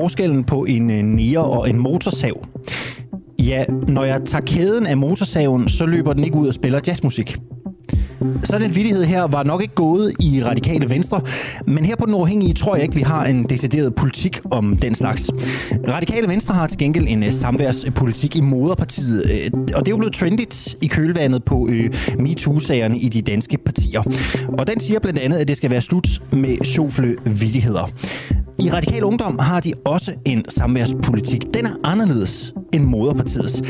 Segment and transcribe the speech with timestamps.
[0.00, 2.46] forskellen på en øh, nier og en motorsav?
[3.38, 7.36] Ja, når jeg tager kæden af motorsaven, så løber den ikke ud og spiller jazzmusik.
[8.42, 11.20] Sådan en vidighed her var nok ikke gået i radikale venstre,
[11.66, 14.94] men her på Den Uafhængige tror jeg ikke, vi har en decideret politik om den
[14.94, 15.30] slags.
[15.88, 19.96] Radikale Venstre har til gengæld en øh, samværspolitik i moderpartiet, øh, og det er jo
[19.96, 21.70] blevet trendigt i kølvandet på uh,
[22.18, 24.02] MeToo-sagerne i de danske partier.
[24.58, 27.90] Og den siger blandt andet, at det skal være slut med sjofle vidigheder.
[28.64, 31.54] I Radikal Ungdom har de også en samværspolitik.
[31.54, 33.62] Den er anderledes end moderpartiets.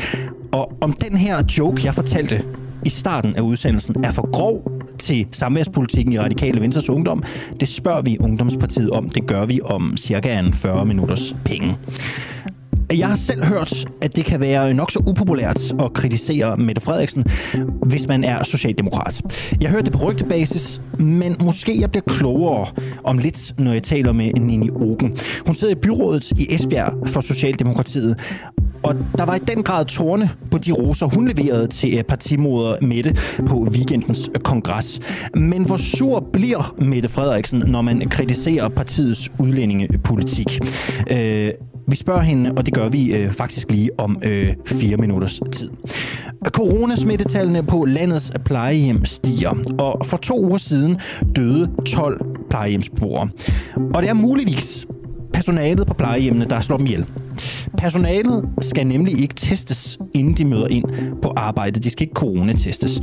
[0.51, 2.43] Og om den her joke, jeg fortalte
[2.85, 7.23] i starten af udsendelsen, er for grov til samværspolitikken i Radikale Venstres Ungdom,
[7.59, 9.09] det spørger vi Ungdomspartiet om.
[9.09, 11.77] Det gør vi om cirka en 40 minutters penge.
[12.97, 17.23] Jeg har selv hørt, at det kan være nok så upopulært at kritisere Mette Frederiksen,
[17.85, 19.21] hvis man er socialdemokrat.
[19.61, 22.67] Jeg hørte det på rygtebasis, men måske jeg bliver klogere
[23.03, 25.17] om lidt, når jeg taler med Nini Ogen.
[25.45, 28.17] Hun sidder i byrådet i Esbjerg for Socialdemokratiet,
[28.83, 32.75] og der var i den grad tårne på de roser, hun leverede til eh, partimoder
[32.81, 34.99] Mette på weekendens eh, kongres.
[35.35, 40.59] Men hvor sur bliver Mette Frederiksen, når man kritiserer partiets udlændingepolitik?
[41.11, 41.51] Øh,
[41.87, 45.69] vi spørger hende, og det gør vi øh, faktisk lige om øh, fire minutters tid.
[46.45, 50.99] Coronasmittetallene på landets plejehjem stiger, og for to uger siden
[51.35, 53.29] døde 12 plejehjemsbeboere.
[53.93, 54.87] Og det er muligvis
[55.33, 57.05] personalet på plejehjemmene, der slår dem ihjel.
[57.77, 60.83] Personalet skal nemlig ikke testes, inden de møder ind
[61.21, 61.79] på arbejde.
[61.79, 63.01] De skal ikke coronatestes.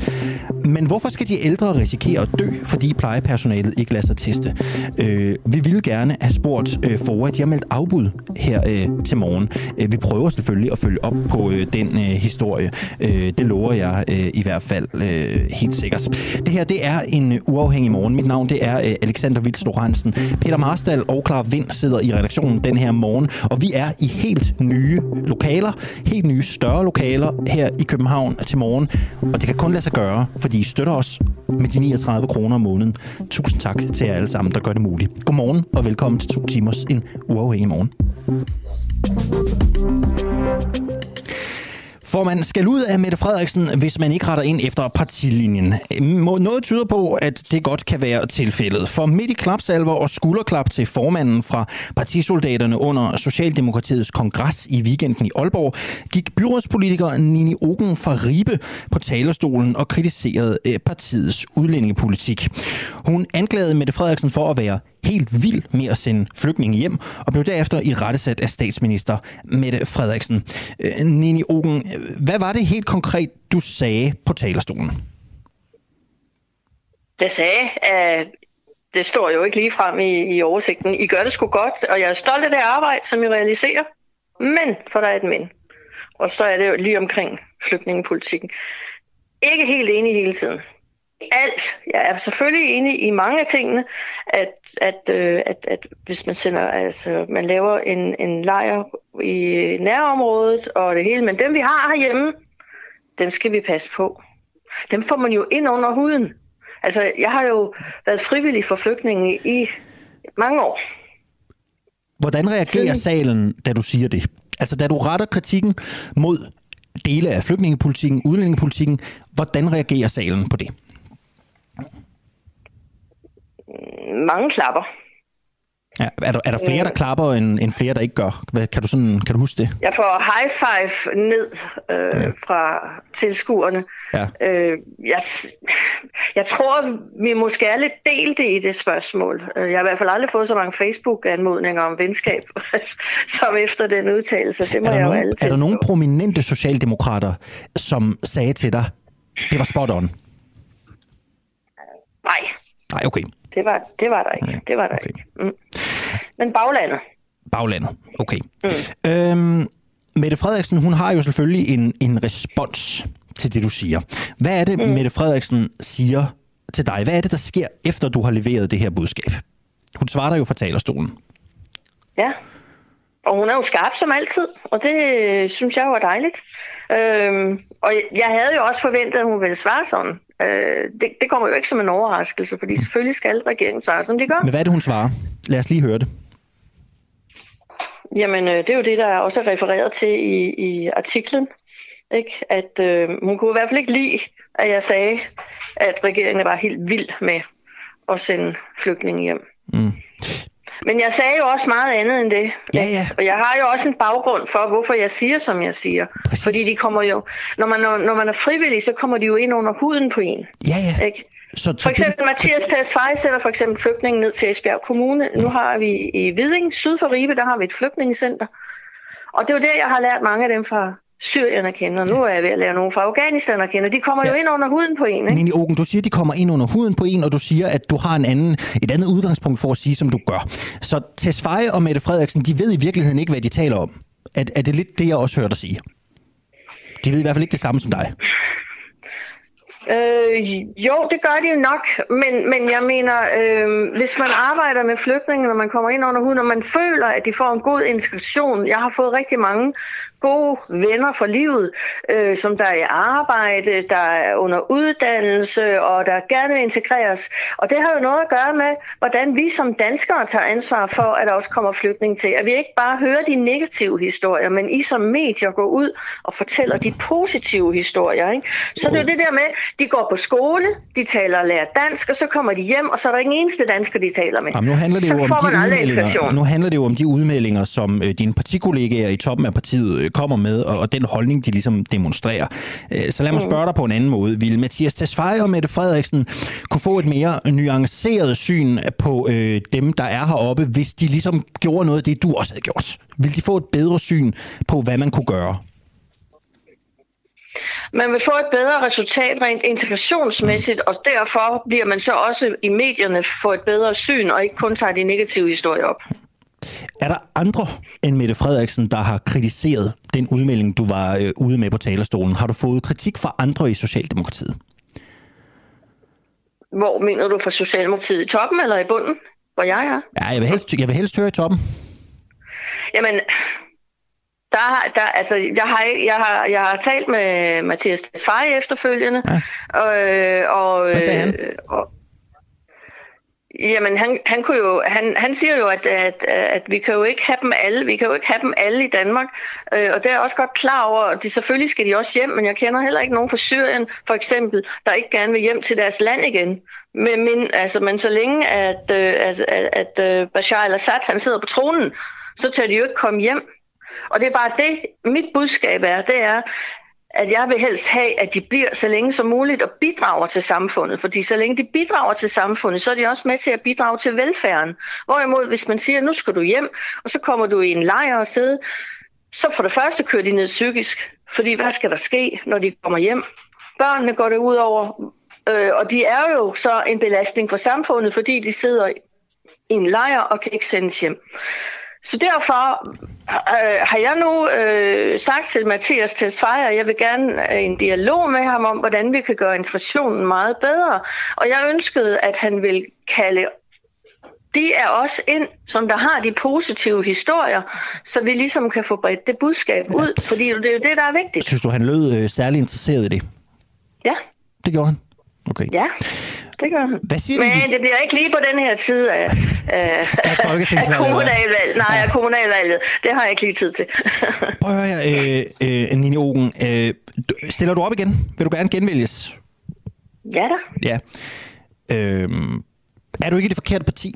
[0.64, 4.54] Men hvorfor skal de ældre risikere at dø, fordi plejepersonalet ikke lader sig teste?
[4.98, 9.16] Øh, vi ville gerne have spurgt øh, at De har meldt afbud her øh, til
[9.16, 9.48] morgen.
[9.78, 12.70] Øh, vi prøver selvfølgelig at følge op på øh, den øh, historie.
[13.00, 16.08] Øh, det lover jeg øh, i hvert fald øh, helt sikkert.
[16.46, 18.16] Det her det er en øh, uafhængig morgen.
[18.16, 20.12] Mit navn det er øh, Alexander Vils Lorentzen.
[20.40, 24.06] Peter Marstal og Clara Vind sidder i redaktionen den her morgen, og vi er i
[24.06, 25.72] helt helt nye lokaler,
[26.06, 28.88] helt nye større lokaler her i København til morgen.
[29.22, 32.54] Og det kan kun lade sig gøre, fordi I støtter os med de 39 kroner
[32.54, 32.94] om måneden.
[33.30, 35.24] Tusind tak til jer alle sammen, der gør det muligt.
[35.24, 37.92] Godmorgen og velkommen til to timers en uafhængig morgen.
[42.08, 45.74] Får man skal ud af Mette Frederiksen, hvis man ikke retter ind efter partilinjen?
[46.40, 48.88] Noget tyder på, at det godt kan være tilfældet.
[48.88, 55.26] For midt i klapsalver og skulderklap til formanden fra partisoldaterne under Socialdemokratiets kongres i weekenden
[55.26, 55.74] i Aalborg,
[56.12, 58.58] gik byrådspolitiker Nini Ogen fra Ribe
[58.90, 62.48] på talerstolen og kritiserede eh, partiets udlændingepolitik.
[63.06, 67.32] Hun anklagede Mette Frederiksen for at være helt vild med at sende flygtninge hjem, og
[67.32, 70.44] blev derefter i rettesat af statsminister Mette Frederiksen.
[70.80, 71.82] Øh, Nini Ogen,
[72.20, 74.90] hvad var det helt konkret, du sagde på talerstolen?
[77.20, 78.26] Det sagde, at
[78.94, 80.94] det står jo ikke lige frem i, i oversigten.
[80.94, 83.84] I gør det sgu godt, og jeg er stolt af det arbejde, som I realiserer.
[84.40, 85.50] Men, for der er et men.
[86.14, 87.38] Og så er det jo lige omkring
[87.68, 88.50] flygtningepolitikken.
[89.42, 90.60] Ikke helt enig hele tiden
[91.20, 91.62] alt.
[91.94, 93.84] Jeg er selvfølgelig enig i mange af tingene,
[94.26, 98.84] at, at, øh, at, at hvis man sender, altså man laver en, en lejr
[99.22, 99.34] i
[99.80, 102.32] nærområdet og det hele, men dem vi har herhjemme,
[103.18, 104.22] dem skal vi passe på.
[104.90, 106.32] Dem får man jo ind under huden.
[106.82, 107.74] Altså, jeg har jo
[108.06, 109.68] været frivillig for flygtninge i
[110.38, 110.80] mange år.
[112.18, 114.26] Hvordan reagerer salen, da du siger det?
[114.60, 115.74] Altså, da du retter kritikken
[116.16, 116.52] mod
[117.04, 118.98] dele af flygtningepolitikken, udlændingepolitikken,
[119.32, 120.68] hvordan reagerer salen på det?
[124.26, 124.82] Mange klapper.
[126.00, 128.42] Ja, er, der, er der flere, der klapper, end, end flere, der ikke gør?
[128.52, 129.68] Hvad, kan, du sådan, kan du huske det?
[129.82, 131.50] Jeg får high five ned
[131.90, 132.28] øh, ja.
[132.46, 132.80] fra
[133.14, 133.84] tilskuerne.
[134.14, 134.26] Ja.
[134.40, 135.22] Øh, jeg,
[136.34, 139.42] jeg tror, vi måske er lidt delte i det spørgsmål.
[139.56, 142.42] Øh, jeg har i hvert fald aldrig fået så mange Facebook-anmodninger om venskab,
[143.38, 144.64] som efter den udtalelse.
[144.64, 147.34] Det må er der jeg nogen, Er der nogle prominente socialdemokrater,
[147.76, 148.84] som sagde til dig,
[149.50, 150.10] det var spot on?
[152.24, 152.40] Nej.
[152.92, 153.22] Nej, okay.
[153.54, 154.46] Det var, det var der ikke.
[154.46, 154.60] Nej.
[154.66, 155.06] Det var der okay.
[155.08, 155.24] ikke.
[155.36, 155.52] Mm.
[156.38, 157.00] Men baglandet.
[157.52, 158.38] Baglandet, okay.
[158.64, 159.10] Mm.
[159.10, 159.66] Øhm,
[160.16, 163.06] Mette Frederiksen, hun har jo selvfølgelig en, en respons
[163.36, 164.00] til det, du siger.
[164.38, 164.84] Hvad er det, mm.
[164.84, 166.26] Mette Frederiksen siger
[166.74, 167.04] til dig?
[167.04, 169.32] Hvad er det, der sker, efter du har leveret det her budskab?
[169.98, 171.18] Hun svarer jo fra talerstolen.
[172.18, 172.32] Ja,
[173.26, 176.36] og hun er jo skarp som altid, og det synes jeg var dejligt.
[176.90, 180.20] Øhm, og jeg havde jo også forventet, at hun ville svare sådan.
[180.42, 184.18] Øh, det, det kommer jo ikke som en overraskelse, fordi selvfølgelig skal regeringen svare, som
[184.18, 184.40] de gør.
[184.42, 185.08] Men hvad er det, hun svarer?
[185.48, 186.08] Lad os lige høre det.
[188.16, 191.48] Jamen, øh, det er jo det, der også er refereret til i, i artiklen.
[192.14, 192.44] Ikke?
[192.50, 194.18] At øh, hun kunne i hvert fald ikke lide,
[194.54, 195.18] at jeg sagde,
[195.76, 197.40] at regeringen var helt vild med
[198.08, 199.46] at sende flygtninge hjem.
[199.72, 199.92] Mm.
[200.86, 202.52] Men jeg sagde jo også meget andet end det.
[202.74, 203.06] Ja, ja.
[203.18, 206.06] Og jeg har jo også en baggrund for, hvorfor jeg siger, som jeg siger.
[206.28, 206.44] Præcis.
[206.44, 207.22] Fordi de kommer jo,
[207.58, 210.46] når man, når man er frivillig, så kommer de jo ind under huden på en.
[210.68, 211.04] Ja, ja.
[211.04, 211.24] Ikke?
[211.54, 215.28] Så, For eksempel Mathias Tesfaye sender for eksempel flygtningen ned til Esbjerg Kommune.
[215.36, 218.46] Nu har vi i Viding, syd for Ribe, der har vi et flygtningecenter.
[219.32, 222.02] Og det er jo der, jeg har lært mange af dem fra Syrien at kende,
[222.02, 223.90] og nu er jeg ved at lære nogle fra Afghanistan at kende.
[223.90, 224.30] De kommer ja.
[224.30, 225.34] jo ind under huden på en, ikke?
[225.34, 227.90] Nini Ogen, du siger, de kommer ind under huden på en, og du siger, at
[227.90, 230.46] du har en anden, et andet udgangspunkt for at sige, som du gør.
[230.80, 233.90] Så Tesfaye og Mette Frederiksen, de ved i virkeligheden ikke, hvad de taler om.
[234.34, 235.78] Er, er det lidt det, jeg også hørte dig sige?
[237.04, 238.14] De ved i hvert fald ikke det samme som dig.
[239.90, 240.50] Øh,
[240.86, 245.46] jo, det gør de nok, men, men jeg mener, øh, hvis man arbejder med flygtninge,
[245.46, 248.66] når man kommer ind under huden, og man føler, at de får en god integration.
[248.66, 249.72] Jeg har fået rigtig mange
[250.20, 251.70] gode venner for livet,
[252.10, 257.28] øh, som der er i arbejde, der er under uddannelse, og der gerne vil integreres.
[257.58, 261.02] Og det har jo noget at gøre med, hvordan vi som danskere tager ansvar for,
[261.02, 262.28] at der også kommer flygtning til.
[262.28, 265.90] At vi ikke bare hører de negative historier, men I som medier går ud
[266.22, 268.30] og fortæller de positive historier.
[268.30, 268.48] Ikke?
[268.76, 269.48] Så det er jo det der med,
[269.78, 270.66] de går på skole,
[270.96, 273.40] de taler og lærer dansk, og så kommer de hjem, og så er der ingen
[273.40, 274.52] eneste dansker, de taler med.
[274.54, 277.06] Jamen, nu handler det så jo om de udmeldinger, nu handler det jo om de
[277.06, 281.44] udmeldinger, som øh, dine partikollegaer i toppen af partiet kommer med, og, og den holdning,
[281.44, 282.46] de ligesom demonstrerer.
[282.92, 284.40] Øh, så lad mig spørge dig på en anden måde.
[284.40, 286.26] Vil Mathias Tesfaye og Mette Frederiksen
[286.70, 291.44] kunne få et mere nuanceret syn på øh, dem, der er heroppe, hvis de ligesom
[291.60, 292.98] gjorde noget af det, du også havde gjort?
[293.18, 294.32] Vil de få et bedre syn
[294.68, 295.58] på, hvad man kunne gøre?
[297.92, 302.68] Man vil få et bedre resultat rent integrationsmæssigt, og derfor bliver man så også i
[302.68, 306.02] medierne få et bedre syn, og ikke kun tager de negative historier op.
[307.00, 307.66] Er der andre
[308.02, 312.36] end Mette Frederiksen, der har kritiseret den udmelding, du var øh, ude med på talerstolen?
[312.36, 314.56] Har du fået kritik fra andre i Socialdemokratiet?
[316.72, 318.22] Hvor mener du fra Socialdemokratiet?
[318.22, 319.14] I toppen eller i bunden?
[319.54, 320.00] Hvor jeg er?
[320.22, 321.58] Ja, jeg vil helst, jeg vil helst høre i toppen.
[322.94, 323.14] Jamen,
[324.52, 329.22] der, har- der, altså, jeg, har, jeg, har, jeg har talt med Mathias Tesfaye efterfølgende.
[329.28, 329.40] Ja.
[329.80, 331.34] Og, øh, og, Hvad sagde han?
[331.40, 331.90] øh, og,
[333.58, 337.02] jamen, han, han, kunne jo, han, han siger jo, at, at, at vi kan jo
[337.02, 337.86] ikke have dem alle.
[337.86, 339.28] Vi kan jo ikke have dem alle i Danmark.
[339.74, 341.00] Øh, og det er jeg også godt klar over.
[341.00, 343.88] Og de, selvfølgelig skal de også hjem, men jeg kender heller ikke nogen fra Syrien,
[344.06, 346.62] for eksempel, der ikke gerne vil hjem til deres land igen.
[346.94, 351.20] Men, men, altså, men så længe, at, øh, at, at, at øh, Bashar al-Assad han
[351.20, 351.92] sidder på tronen,
[352.38, 353.48] så tør de jo ikke komme hjem.
[354.10, 356.42] Og det er bare det, mit budskab er, det er,
[357.10, 360.42] at jeg vil helst have, at de bliver så længe som muligt og bidrager til
[360.42, 361.00] samfundet.
[361.00, 363.98] Fordi så længe de bidrager til samfundet, så er de også med til at bidrage
[363.98, 364.76] til velfærden.
[365.04, 366.68] Hvorimod, hvis man siger, nu skal du hjem,
[367.04, 368.58] og så kommer du i en lejr og sidde,
[369.32, 371.12] så for det første kører de ned psykisk.
[371.32, 373.24] Fordi hvad skal der ske, når de kommer hjem?
[373.78, 375.12] Børnene går det ud over,
[375.48, 378.94] øh, og de er jo så en belastning for samfundet, fordi de sidder i
[379.68, 381.20] en lejr og kan ikke sendes hjem.
[382.04, 382.88] Så derfor
[383.30, 388.30] øh, har jeg nu øh, sagt til Mathias Tesfaye, at jeg vil gerne en dialog
[388.30, 391.00] med ham om, hvordan vi kan gøre integrationen meget bedre.
[391.36, 392.86] Og jeg ønskede, at han vil
[393.16, 393.46] kalde
[394.54, 397.62] de er også ind, som der har de positive historier,
[398.04, 401.02] så vi ligesom kan få bredt det budskab ud, fordi det er jo det, der
[401.02, 401.46] er vigtigt.
[401.46, 403.22] Synes du, han lød øh, særlig interesseret i det?
[404.04, 404.14] Ja,
[404.64, 404.96] Det gjorde han?
[405.50, 405.66] Okay.
[405.72, 405.86] ja,
[406.60, 406.98] det gør han.
[407.02, 407.40] Hvad siger?
[407.40, 409.26] Men det bliver ikke lige på den her tid af,
[409.68, 411.76] af, Af kommunalvalget.
[411.76, 412.78] Nej, af kommunalvalget.
[413.02, 413.86] Det har jeg ikke lige tid til.
[414.60, 416.52] Prøv at høre her, øh, øh, Nini Ogen.
[416.62, 416.94] Øh,
[417.50, 418.08] stiller du op igen?
[418.38, 419.34] Vil du gerne genvælges?
[420.34, 420.88] ja da.
[420.88, 420.98] Ja.
[421.96, 422.28] Øh,
[423.22, 424.14] er du ikke i det forkerte parti?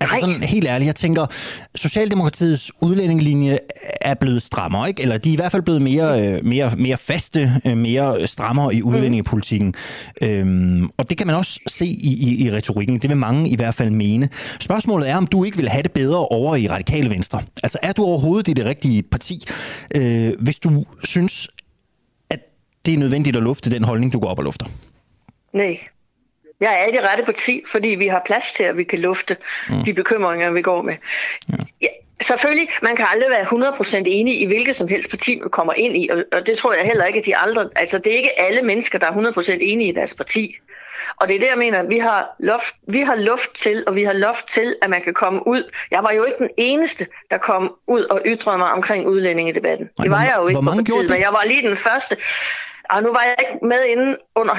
[0.00, 1.26] Altså sådan helt ærligt, jeg tænker,
[1.74, 3.58] Socialdemokratiets udlændingelinje
[4.00, 5.02] er blevet strammere, ikke?
[5.02, 8.74] Eller de er i hvert fald blevet mere, øh, mere, mere faste, øh, mere strammere
[8.74, 9.74] i udlændingepolitikken.
[10.22, 12.98] Øhm, og det kan man også se i, i, i retorikken.
[12.98, 14.28] Det vil mange i hvert fald mene.
[14.60, 17.42] Spørgsmålet er, om du ikke vil have det bedre over i Radikale Venstre.
[17.62, 19.44] Altså er du overhovedet i det rigtige parti,
[19.94, 21.48] øh, hvis du synes,
[22.30, 22.40] at
[22.86, 24.66] det er nødvendigt at lufte den holdning, du går op og lufter?
[25.54, 25.78] Nej.
[26.60, 29.36] Jeg er i det rette parti, fordi vi har plads til, at vi kan lufte
[29.70, 29.84] mm.
[29.84, 30.94] de bekymringer, vi går med.
[31.52, 31.56] Ja.
[31.82, 31.88] Ja,
[32.20, 35.96] selvfølgelig, man kan aldrig være 100% enig i, hvilket som helst parti, man kommer ind
[35.96, 37.68] i, og, og det tror jeg heller ikke, at de aldre...
[37.76, 40.54] Altså, det er ikke alle mennesker, der er 100% enige i deres parti.
[41.16, 44.04] Og det er det, jeg mener, vi har, luft, vi har luft til, og vi
[44.04, 45.70] har luft til, at man kan komme ud.
[45.90, 49.88] Jeg var jo ikke den eneste, der kom ud og ytrede mig omkring udlændingedebatten.
[49.98, 51.10] Nej, Det var jeg jo ikke hvor på mange partiet, gjorde det?
[51.10, 52.16] men jeg var lige den første.
[52.90, 54.56] Og nu var jeg ikke med inde under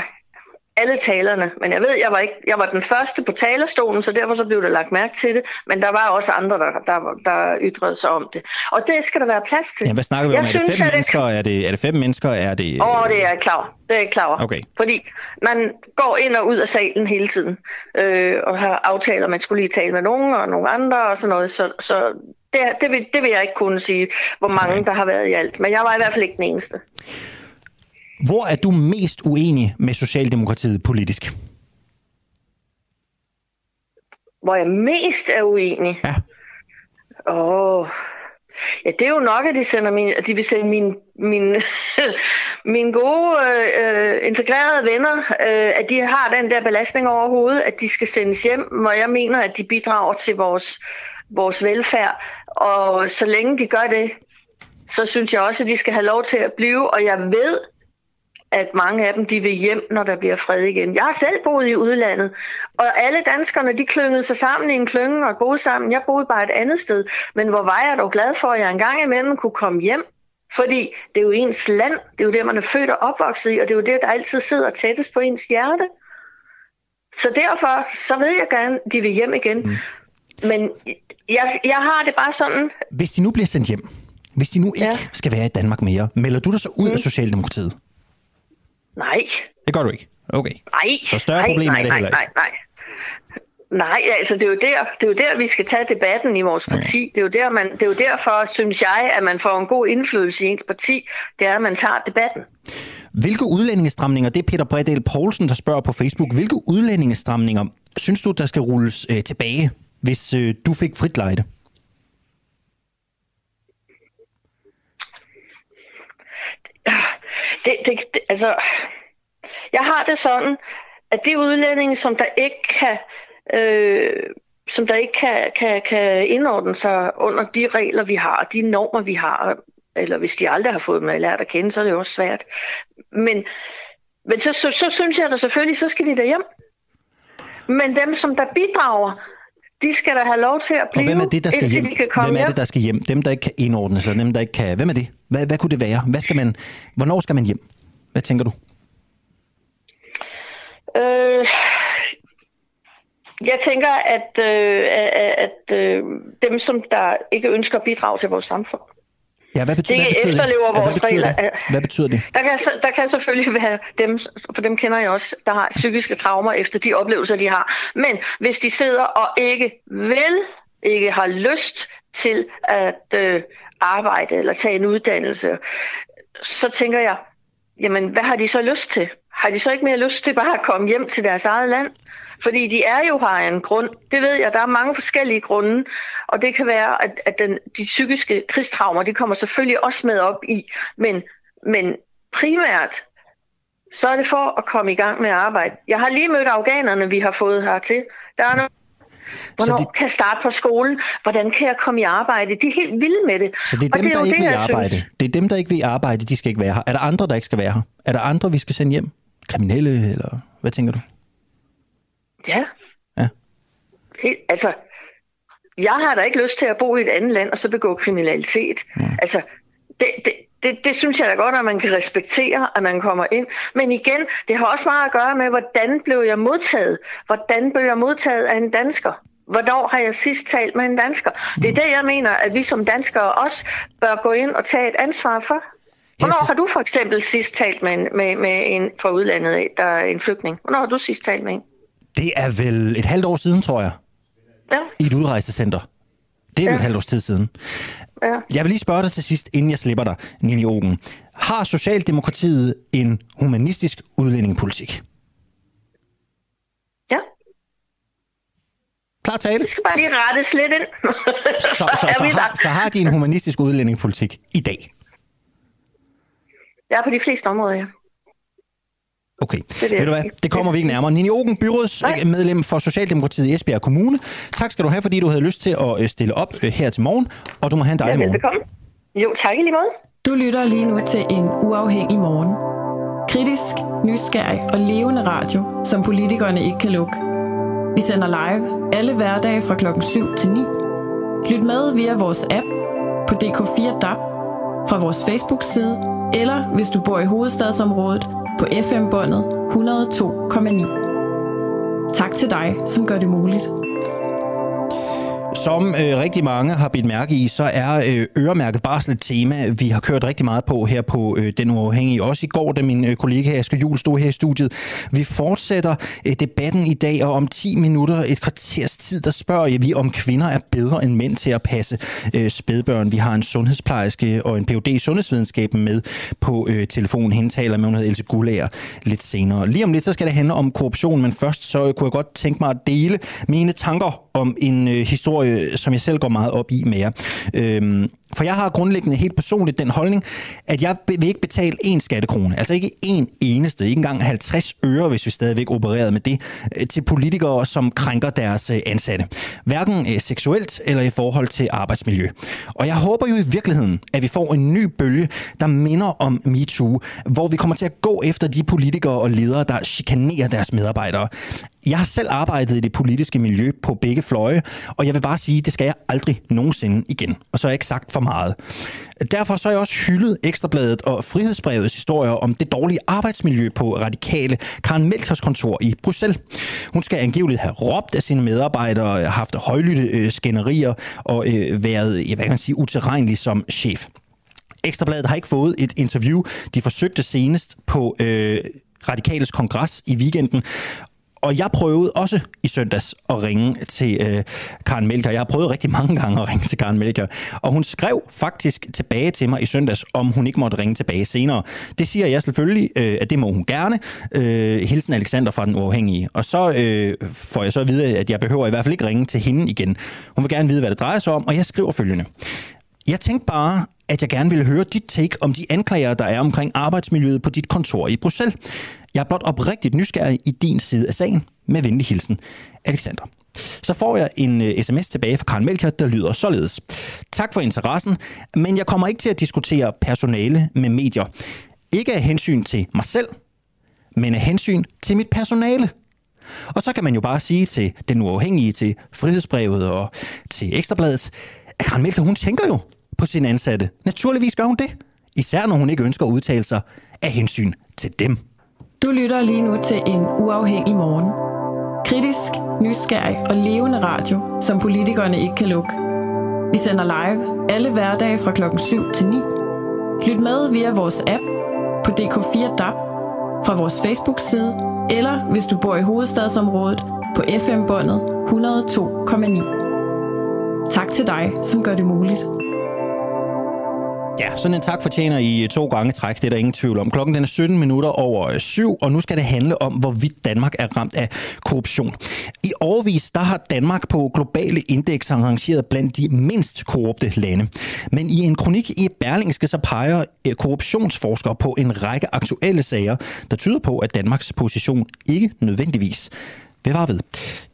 [0.78, 4.12] alle talerne, men jeg ved, jeg var, ikke, jeg var den første på talerstolen, så
[4.12, 7.00] derfor så blev der lagt mærke til det, men der var også andre, der, der,
[7.26, 8.42] der ytrede sig om det.
[8.72, 9.88] Og det skal der være plads til.
[9.88, 10.44] Ja, hvad snakker vi Jeg om?
[10.44, 11.20] Er det synes, fem at det- mennesker?
[11.20, 12.30] Er det, er det fem mennesker?
[12.30, 12.82] Er det...
[12.82, 13.74] Åh, oh, det er jeg klar.
[13.90, 14.44] Det er jeg klar.
[14.44, 14.62] Okay.
[14.78, 15.10] Fordi
[15.42, 17.58] man går ind og ud af salen hele tiden,
[17.98, 21.30] øh, og har aftaler, man skulle lige tale med nogen og nogle andre og sådan
[21.30, 21.52] noget.
[21.52, 22.14] Så, så
[22.54, 24.08] det, det, vil, det vil jeg ikke kunne sige,
[24.40, 24.84] hvor mange Okay.
[24.86, 25.60] der har været i alt.
[25.60, 26.80] Men jeg var i hvert fald ikke den eneste.
[28.26, 31.24] Hvor er du mest uenig med Socialdemokratiet politisk?
[34.44, 35.96] Hvor jeg mest er uenig.
[36.04, 36.16] Ja.
[37.32, 37.88] Åh,
[38.86, 41.62] ja, det er jo nok, at de, sender min, at de vil sende mine, mine,
[42.76, 43.38] mine gode
[43.80, 48.08] øh, integrerede venner, øh, at de har den der belastning over hovedet, at de skal
[48.08, 50.80] sendes hjem, hvor jeg mener, at de bidrager til vores,
[51.30, 52.24] vores velfærd.
[52.48, 54.12] Og så længe de gør det,
[54.96, 56.94] så synes jeg også, at de skal have lov til at blive.
[56.94, 57.60] Og jeg ved,
[58.52, 60.96] at mange af dem de vil hjem, når der bliver fred igen.
[60.96, 62.32] Jeg har selv boet i udlandet,
[62.78, 65.92] og alle danskerne de klyngede sig sammen i en klynge og boede sammen.
[65.92, 68.72] Jeg boede bare et andet sted, men hvor var jeg dog glad for, at jeg
[68.72, 70.04] engang imellem kunne komme hjem.
[70.56, 73.52] Fordi det er jo ens land, det er jo det, man er født og opvokset
[73.54, 75.88] i, og det er jo det, der altid sidder tættest på ens hjerte.
[77.16, 79.58] Så derfor, så ved jeg gerne, at de vil hjem igen.
[79.58, 79.76] Mm.
[80.48, 80.72] Men
[81.30, 83.88] jeg, jeg har det bare sådan, Hvis de nu bliver sendt hjem,
[84.36, 84.98] hvis de nu ikke Ja.
[85.14, 87.74] skal være i Danmark mere, melder du dig så ud af Socialdemokratiet?
[88.98, 89.22] Nej,
[89.66, 90.08] Det gør du ikke.
[90.30, 90.54] Okay.
[90.72, 90.90] Nej.
[91.06, 92.34] Så større nej, problem er nej, det nej, heller ikke.
[92.36, 92.52] Nej, nej.
[93.72, 96.42] Nej, altså det er, jo der, det er jo der, vi skal tage debatten i
[96.42, 97.12] vores parti.
[97.16, 99.68] Det, er jo der, man, det er jo derfor, synes jeg, at man får en
[99.68, 101.08] god indflydelse i ens parti.
[101.40, 102.42] Det er, at man tager debatten.
[103.12, 107.66] Hvilke udlændingestramninger, det er Peter Bredal Poulsen, der spørger på Facebook, hvilke udlændingestramninger
[107.98, 111.44] synes du, der skal rulles øh, tilbage, hvis øh, du fik frit lejde?
[117.66, 118.56] Det, det, det, altså,
[119.74, 120.58] jeg har det sådan,
[121.12, 122.98] at de udlændinge, som der ikke kan,
[123.54, 124.24] øh,
[124.70, 129.02] som der ikke kan, kan, kan indordne sig under de regler, vi har, de normer,
[129.02, 129.58] vi har,
[129.96, 132.14] eller hvis de aldrig har fået dem lært at kende, så er det jo også
[132.14, 132.44] svært.
[133.12, 133.46] Men,
[134.26, 136.44] men så, så, så synes jeg da selvfølgelig, så skal de hjem.
[137.68, 139.12] Men dem, som der bidrager,
[139.82, 141.86] de skal da have lov til at Og blive, hvem er det, der skal hjem?
[141.86, 143.04] de kan komme Hvem er det, der skal hjem?
[143.04, 144.78] Dem, der ikke kan indordne sig, dem, der ikke kan...
[144.78, 145.08] Hvem er det?
[145.28, 146.02] Hvad, hvad kunne det være?
[146.08, 146.56] Hvad skal man...
[146.96, 147.60] Hvornår skal man hjem?
[148.12, 148.52] Hvad tænker du?
[150.98, 151.46] Øh,
[153.42, 154.88] jeg tænker, at, øh,
[155.38, 156.04] at øh,
[156.42, 158.82] dem, som der ikke ønsker at bidrage til vores samfund,
[159.58, 160.78] Ja, hvad betyder, Det hvad efterlever det?
[160.78, 161.50] Ja, vores hvad betyder regler.
[161.50, 161.50] Det?
[161.70, 162.22] Hvad betyder det?
[162.34, 164.20] der kan, der kan selvfølgelig være dem,
[164.56, 167.92] for dem kender jeg også, der har psykiske traumer efter de oplevelser, de har.
[167.96, 170.36] Men hvis de sidder og ikke vil,
[170.84, 173.42] ikke har lyst til at øh,
[173.82, 175.58] arbejde eller tage en uddannelse,
[176.42, 177.18] så tænker jeg,
[177.80, 179.10] jamen hvad har de så lyst til?
[179.32, 181.88] Har de så ikke mere lyst til bare at komme hjem til deres eget land?
[182.44, 183.90] Fordi de er jo her af en grund.
[184.12, 185.84] Det ved jeg, der er mange forskellige grunde.
[186.28, 190.20] Og det kan være, at, at den, de psykiske krigstraumer, de kommer selvfølgelig også med
[190.20, 190.66] op i.
[190.98, 191.24] Men,
[191.66, 191.96] men
[192.34, 192.96] primært,
[193.94, 195.76] så er det for at komme i gang med arbejde.
[195.88, 198.04] Jeg har lige mødt afghanerne, vi har fået hertil.
[198.38, 198.72] Der er noget,
[199.56, 199.96] Hvornår det- det...
[199.96, 201.00] kan jeg starte på skolen?
[201.24, 202.56] Hvordan kan jeg komme i arbejde?
[202.62, 203.52] De er helt vilde med det.
[203.66, 204.90] Så det er dem, jo der ikke vil jeg arbejde.
[204.90, 205.06] Synes.
[205.20, 206.82] Det er dem, der ikke vil arbejde, de skal ikke være her.
[206.88, 207.82] Er der andre, der ikke skal være her?
[208.06, 209.10] Er der andre, vi skal sende hjem?
[209.50, 211.00] Kriminelle, eller hvad tænker du?
[212.48, 212.66] Ja.
[213.18, 213.28] Ja.
[214.22, 214.74] Helt, altså,
[215.78, 217.96] jeg har da ikke lyst til at bo i et andet land og så begå
[217.96, 218.80] kriminalitet.
[219.00, 219.10] Ja.
[219.22, 219.42] Altså,
[220.00, 223.26] det, det, det, det synes jeg da godt, at man kan respektere, at man kommer
[223.32, 223.48] ind.
[223.76, 226.98] Men igen, det har også meget at gøre med, hvordan blev jeg modtaget?
[227.26, 229.14] Hvordan blev jeg modtaget af en dansker?
[229.48, 231.32] Hvornår har jeg sidst talt med en dansker?
[231.62, 233.66] Det er det, jeg mener, at vi som danskere også
[234.02, 235.64] bør gå ind og tage et ansvar for.
[236.20, 239.84] Hvornår har du for eksempel sidst talt med en, med, med en fra udlandet, der
[239.84, 240.60] er en flygtning?
[240.64, 241.64] Hvornår har du sidst talt med en?
[242.18, 243.92] Det er vel et halvt år siden, tror jeg,
[244.72, 245.90] Ja, i et udrejsecenter.
[246.58, 246.76] Det er vel Ja.
[246.76, 247.50] et halvt års tid siden.
[248.24, 248.40] ja.
[248.54, 251.00] Jeg vil lige spørge dig til sidst, inden jeg slipper dig, Nini Ogen.
[251.34, 255.04] Har Socialdemokratiet en humanistisk udlændingepolitik?
[257.12, 257.18] Ja,
[259.24, 259.60] Klar tale.
[259.60, 260.88] det skal bare lige rettes lidt ind.
[261.62, 264.94] Så, så, så, vi har, så har de en humanistisk udlændingepolitik i dag?
[266.92, 267.86] Ja, på de fleste områder, ja.
[269.42, 270.24] Okay, vil jeg ved du hvad?
[270.44, 271.12] Det kommer vi ikke nærmere.
[271.12, 274.20] Nini Ogen, byrådsmedlem for Socialdemokratiet i Esbjerg Kommune.
[274.58, 276.90] Tak skal du have, fordi du havde lyst til at øh, stille op øh, her
[276.90, 277.28] til morgen,
[277.62, 278.34] og du må have en Ja, dejlig morgen.
[278.34, 278.60] velbekomme.
[279.16, 279.92] Jo, tak i lige måde.
[280.26, 282.54] Du lytter lige nu til en uafhængig morgen.
[283.30, 283.76] Kritisk,
[284.06, 287.18] nysgerrig og levende radio, som politikerne ikke kan lukke.
[287.96, 290.60] Vi sender live alle hverdage fra klokken 7 til 9.
[291.50, 292.66] Lyt med via vores app
[293.28, 294.18] på DK4 DAB,
[294.90, 295.98] fra vores Facebook-side,
[296.34, 298.28] eller hvis du bor i hovedstadsområdet
[298.60, 302.14] på FM-båndet 102,9.
[302.14, 303.87] Tak til dig, som gør det muligt.
[305.68, 309.68] Som øh, rigtig mange har bidt mærke i, så er øh, øremærket barsel et tema,
[309.68, 312.24] vi har kørt rigtig meget på her på øh, Den Uafhængige.
[312.24, 314.74] Også i går, da min øh, kollega Aske Jul stod her i studiet.
[315.12, 315.96] Vi fortsætter
[316.26, 320.12] øh, debatten i dag, og om 10 minutter, et kvarters tid, der spørger vi, om
[320.12, 321.98] kvinder er bedre end mænd til at passe
[322.34, 323.12] øh, spædbørn.
[323.12, 324.88] Vi har en sundhedsplejerske og en Ph.D.
[324.88, 326.02] i sundhedsvidenskab med
[326.42, 327.32] på øh, telefonen.
[327.32, 328.68] Hende taler med, hun hedder Else Gullager
[329.04, 329.70] lidt senere.
[329.70, 332.12] Lige om lidt, så skal det handle om korruption, men først så øh, kunne jeg
[332.12, 336.30] godt tænke mig at dele mine tanker om en øh, historie, som jeg selv går
[336.30, 337.12] meget op i med jer.
[337.54, 340.24] Øhm, for jeg har grundlæggende helt personligt den holdning,
[340.68, 345.10] at jeg vil ikke betale én skattekrone, altså ikke én eneste, ikke engang 50 øre,
[345.10, 346.42] hvis vi stadigvæk opererede med det,
[346.80, 349.26] øh, til politikere, som krænker deres øh, ansatte.
[349.66, 352.30] Hverken øh, seksuelt eller i forhold til arbejdsmiljø.
[352.68, 355.30] Og jeg håber jo i virkeligheden, at vi får en ny bølge,
[355.60, 359.64] der minder om MeToo, hvor vi kommer til at gå efter de politikere og ledere,
[359.68, 361.28] der chikanerer deres medarbejdere.
[361.86, 365.38] Jeg har selv arbejdet i det politiske miljø på begge fløje, og jeg vil bare
[365.38, 367.36] sige, det skal jeg aldrig nogensinde igen.
[367.52, 368.56] Og så har jeg ikke sagt for meget.
[369.32, 373.98] Derfor så har jeg også hyldet Ekstrabladet og Frihedsbrevets historier om det dårlige arbejdsmiljø på
[373.98, 376.38] radikale Karen Melchers kontor i Bruxelles.
[376.94, 381.84] Hun skal angiveligt have råbt af sine medarbejdere, haft højlytte øh, skænderier og øh, været,
[381.84, 384.08] været, hvad kan man sige, utilregnelig som chef.
[384.84, 386.44] Ekstrabladet har ikke fået et interview.
[386.74, 388.58] De forsøgte senest på øh,
[389.10, 390.64] Radikales kongres i weekenden,
[391.42, 394.44] og jeg prøvede også i søndags at ringe til øh,
[394.86, 395.30] Karen Melker.
[395.30, 397.28] Jeg har prøvet rigtig mange gange at ringe til Karen Melker.
[397.62, 401.26] Og hun skrev faktisk tilbage til mig i søndags, om hun ikke måtte ringe tilbage
[401.26, 401.64] senere.
[402.00, 404.00] Det siger jeg selvfølgelig, øh, at det må hun gerne.
[404.36, 406.30] Øh, hilsen Alexander fra Den Uafhængige.
[406.34, 409.06] Og så øh, får jeg så at vide, at jeg behøver i hvert fald ikke
[409.06, 409.98] ringe til hende igen.
[410.36, 412.26] Hun vil gerne vide, hvad det drejer sig om, og jeg skriver følgende.
[413.08, 416.40] Jeg tænkte bare, at jeg gerne ville høre dit take om de anklager, der er
[416.40, 418.56] omkring arbejdsmiljøet på dit kontor i Bruxelles.
[419.18, 421.44] Jeg er blot oprigtigt nysgerrig i din side af sagen.
[421.68, 422.40] Med venlig hilsen,
[422.86, 423.24] Alexander.
[423.84, 426.80] Så får jeg en uh, sms tilbage fra Karen Melker, der lyder således.
[427.32, 428.18] Tak for interessen,
[428.56, 431.26] men jeg kommer ikke til at diskutere personale med medier.
[431.92, 433.28] Ikke af hensyn til mig selv,
[434.16, 435.90] men af hensyn til mit personale.
[436.68, 440.12] Og så kan man jo bare sige til den uafhængige, til Frihedsbrevet og
[440.50, 441.30] til Ekstrabladet,
[441.80, 442.78] at Karen Melker, hun tænker jo
[443.18, 443.90] på sine ansatte.
[444.06, 444.96] Naturligvis gør hun det.
[445.36, 446.82] Især når hun ikke ønsker at udtale sig
[447.22, 448.38] af hensyn til dem.
[449.04, 451.32] Du lytter lige nu til en uafhængig morgen.
[452.06, 455.90] Kritisk, nysgerrig og levende radio, som politikerne ikke kan lukke.
[456.72, 459.36] Vi sender live alle hverdage fra klokken 7 til 9.
[460.28, 461.44] Lyt med via vores app
[462.06, 462.94] på DK4 DAB,
[463.66, 464.76] fra vores Facebook-side,
[465.10, 467.04] eller hvis du bor i hovedstadsområdet
[467.36, 470.90] på FM-båndet 102,9.
[470.90, 472.57] Tak til dig, som gør det muligt.
[474.40, 477.00] Ja, sådan en tak fortjener I øh, to gange træk, det er der ingen tvivl
[477.00, 477.12] om.
[477.12, 480.46] Klokken den er 17 minutter over øh, syv, og nu skal det handle om, hvorvidt
[480.46, 481.30] Danmark er ramt af
[481.66, 482.16] korruption.
[482.64, 487.68] I overvis, der har Danmark på globale indeks arrangeret blandt de mindst korrupte lande.
[488.12, 493.16] Men i en kronik i Berlingske, så peger øh, korruptionsforskere på en række aktuelle sager,
[493.52, 496.30] der tyder på, at Danmarks position ikke nødvendigvis
[496.86, 497.20] vil var ved.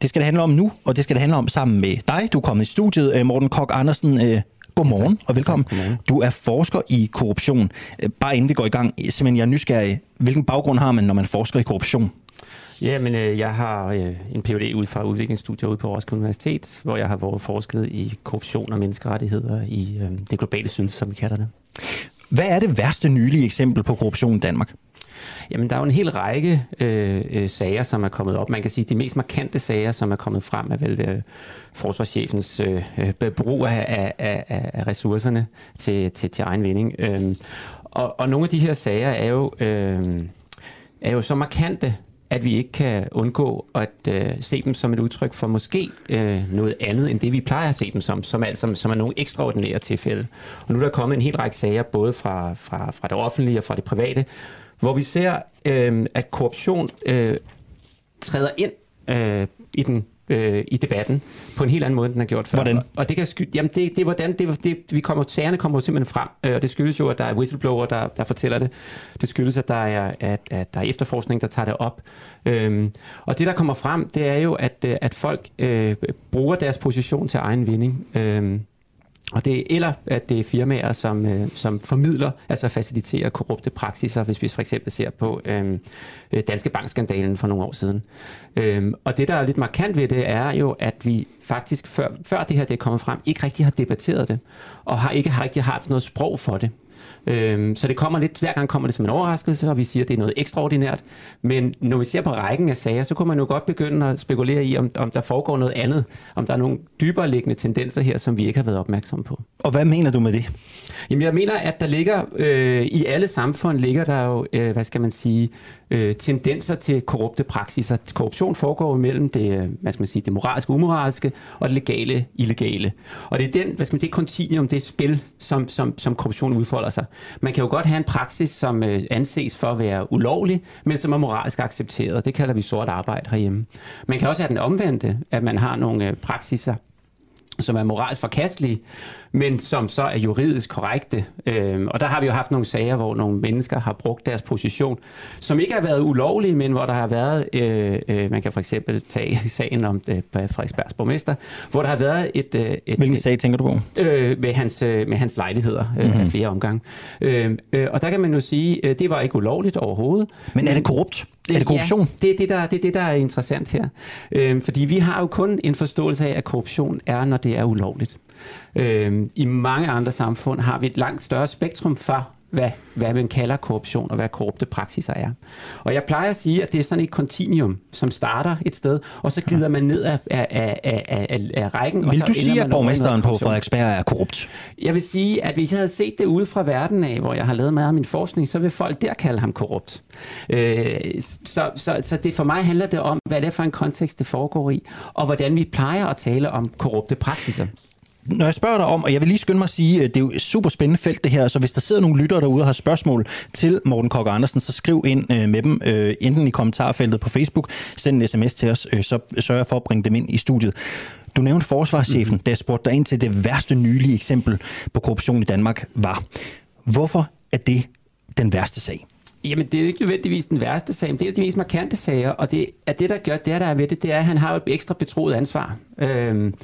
[0.02, 2.28] Det skal det handle om nu, og det skal det handle om sammen med dig.
[2.32, 4.42] Du er kommet i studiet, Morten Kok Andersen,
[4.74, 5.66] Godmorgen ja, og velkommen.
[5.70, 5.98] Godmorgen.
[6.08, 7.70] Du er forsker i korruption.
[8.02, 10.00] Øh, bare inden vi går i gang, simpelthen jeg er nysgerrig.
[10.18, 12.12] Hvilken baggrund har man, når man forsker i korruption?
[12.82, 14.74] Ja, men øh, jeg har øh, en Ph.D.
[14.74, 18.78] ud fra udviklingsstudier ude på Roskilde Universitet, hvor jeg har været forsket i korruption og
[18.78, 21.48] menneskerettigheder i øh, det globale syd, som vi kalder det.
[22.28, 24.74] Hvad er det værste nylige eksempel på korruption i Danmark?
[25.50, 28.48] Jamen, der er jo en hel række øh, øh, sager, som er kommet op.
[28.48, 31.22] Man kan sige, at de mest markante sager, som er kommet frem, er vel øh,
[31.72, 35.46] forsvarschefens øh, øh brug af, af, af ressourcerne
[35.78, 36.94] til, til, til egen vinding.
[36.98, 37.36] Øh,
[37.84, 40.04] og, og nogle af de her sager er jo, øh,
[41.00, 41.94] er jo så markante,
[42.30, 46.52] at vi ikke kan undgå at øh, se dem som et udtryk for måske øh,
[46.52, 49.14] noget andet, end det vi plejer at se dem som, som, altså, som er nogle
[49.16, 50.26] ekstraordinære tilfælde.
[50.66, 53.58] Og nu er der kommet en hel række sager, både fra, fra, fra det offentlige
[53.58, 54.24] og fra det private,
[54.80, 57.36] hvor vi ser, øh, at korruption øh,
[58.20, 58.72] træder ind
[59.08, 61.22] øh, i den øh, i debatten
[61.56, 62.56] på en helt anden måde, end den har gjort før.
[62.56, 62.80] Hvordan?
[62.96, 66.12] Og det kan sky- jamen det, det, hvordan, det, det, vi kommer, sagerne kommer simpelthen
[66.12, 68.70] frem, øh, og det skyldes jo, at der er whistleblower, der, der fortæller det.
[69.20, 72.00] Det skyldes, at der er, at, at der er efterforskning, der tager det op.
[72.46, 72.92] Øhm,
[73.26, 75.96] og det, der kommer frem, det er jo, at, øh, at folk øh,
[76.30, 78.06] bruger deres position til egen vinding.
[78.14, 78.60] Øh,
[79.34, 84.24] og det, eller at det er firmaer, som, øh, som formidler, altså faciliterer korrupte praksiser,
[84.24, 85.80] hvis vi for eksempel ser på øhm,
[86.32, 88.02] øh, Danske Bankskandalen for nogle år siden.
[88.56, 92.08] Øh, og det, der er lidt markant ved det, er jo, at vi faktisk, før,
[92.26, 94.38] før det her det er kommet frem, ikke rigtig har debatteret det,
[94.84, 96.70] og har ikke har rigtig haft noget sprog for det.
[97.26, 100.04] Øhm, så det kommer lidt, hver gang kommer det som en overraskelse, og vi siger,
[100.04, 101.04] at det er noget ekstraordinært.
[101.42, 104.20] Men når vi ser på rækken af sager, så kunne man jo godt begynde at
[104.20, 108.02] spekulere i, om, om der foregår noget andet, om der er nogle dybere liggende tendenser
[108.02, 109.42] her, som vi ikke har været opmærksomme på.
[109.58, 110.50] Og hvad mener du med det?
[111.10, 114.84] Jamen jeg mener, at der ligger, øh, i alle samfund ligger der jo, øh, hvad
[114.84, 115.50] skal man sige,
[115.90, 117.96] øh, tendenser til korrupte praksiser.
[118.14, 122.26] Korruption foregår mellem det, øh, hvad skal man sige, det moralske, umoralske og det legale,
[122.34, 122.92] illegale.
[123.30, 126.14] Og det er den, hvad skal man sige, det kontinuum, det spil, som, som, som
[126.14, 127.04] korruption udfolder sig.
[127.40, 130.98] Man kan jo godt have en praksis, som øh, anses for at være ulovlig, men
[130.98, 132.24] som er moralsk accepteret.
[132.24, 133.66] Det kalder vi sort arbejde herhjemme.
[134.08, 136.74] Man kan også have den omvendte, at man har nogle øh, praksiser,
[137.60, 138.80] som er moralsk forkastelige,
[139.32, 141.24] men som så er juridisk korrekte.
[141.46, 144.42] Øhm, og der har vi jo haft nogle sager, hvor nogle mennesker har brugt deres
[144.42, 144.98] position,
[145.40, 148.60] som ikke har været ulovlige, men hvor der har været, øh, øh, man kan for
[148.60, 151.34] eksempel tage sagen om det, på Frederiksbergs borgmester,
[151.70, 152.54] hvor der har været et...
[152.54, 153.78] Øh, et Hvilken sag tænker du på?
[153.96, 156.20] Øh, med, hans, øh, med hans lejligheder øh, mm-hmm.
[156.20, 156.80] af flere omgange.
[157.20, 160.28] Øh, øh, og der kan man jo sige, øh, det var ikke ulovligt overhovedet.
[160.54, 161.26] Men er det korrupt?
[161.50, 162.00] Er det korruption?
[162.00, 163.88] Ja, det er det, der, det er det, der er interessant her.
[164.32, 167.64] Øh, fordi vi har jo kun en forståelse af, at korruption er, når det er
[167.64, 168.16] ulovligt.
[168.76, 173.28] Øh, I mange andre samfund har vi et langt større spektrum for, hvad, hvad man
[173.28, 175.30] kalder korruption og hvad korrupte praksiser er.
[175.84, 179.00] Og jeg plejer at sige, at det er sådan et kontinuum, som starter et sted,
[179.22, 182.00] og så glider man ned af, af, af, af, af, af rækken.
[182.00, 184.48] Vil og så du sige, at borgmesteren på Frederiksberg er korrupt?
[184.82, 187.46] Jeg vil sige, at hvis jeg havde set det ude fra verden af, hvor jeg
[187.46, 190.02] har lavet meget af min forskning, så vil folk der kalde ham korrupt.
[190.50, 191.00] Øh,
[191.44, 194.18] så, så, så det for mig handler det om, hvad det er for en kontekst,
[194.18, 194.82] det foregår i,
[195.14, 197.66] og hvordan vi plejer at tale om korrupte praksiser
[198.26, 200.20] når jeg spørger dig om, og jeg vil lige skynde mig at sige, det er
[200.20, 202.66] jo et super spændende felt det her, så hvis der sidder nogle lyttere derude og
[202.66, 206.50] har spørgsmål til Morten Kok Andersen, så skriv ind øh, med dem, øh, enten i
[206.50, 210.04] kommentarfeltet på Facebook, send en sms til os, øh, så sørger jeg for at bringe
[210.04, 210.74] dem ind i studiet.
[211.36, 212.38] Du nævnte forsvarschefen, mm.
[212.38, 214.58] da jeg spurgte dig ind til det værste nylige eksempel
[214.92, 216.22] på korruption i Danmark var.
[216.84, 217.86] Hvorfor er det
[218.38, 219.06] den værste sag?
[219.44, 221.96] Jamen, det er jo ikke nødvendigvis den værste sag, men det er de mest markante
[221.96, 224.24] sager, og det, at det, der gør det, der er ved det, det er, at
[224.24, 225.76] han har et ekstra betroet ansvar.
[225.98, 226.54] Øhm,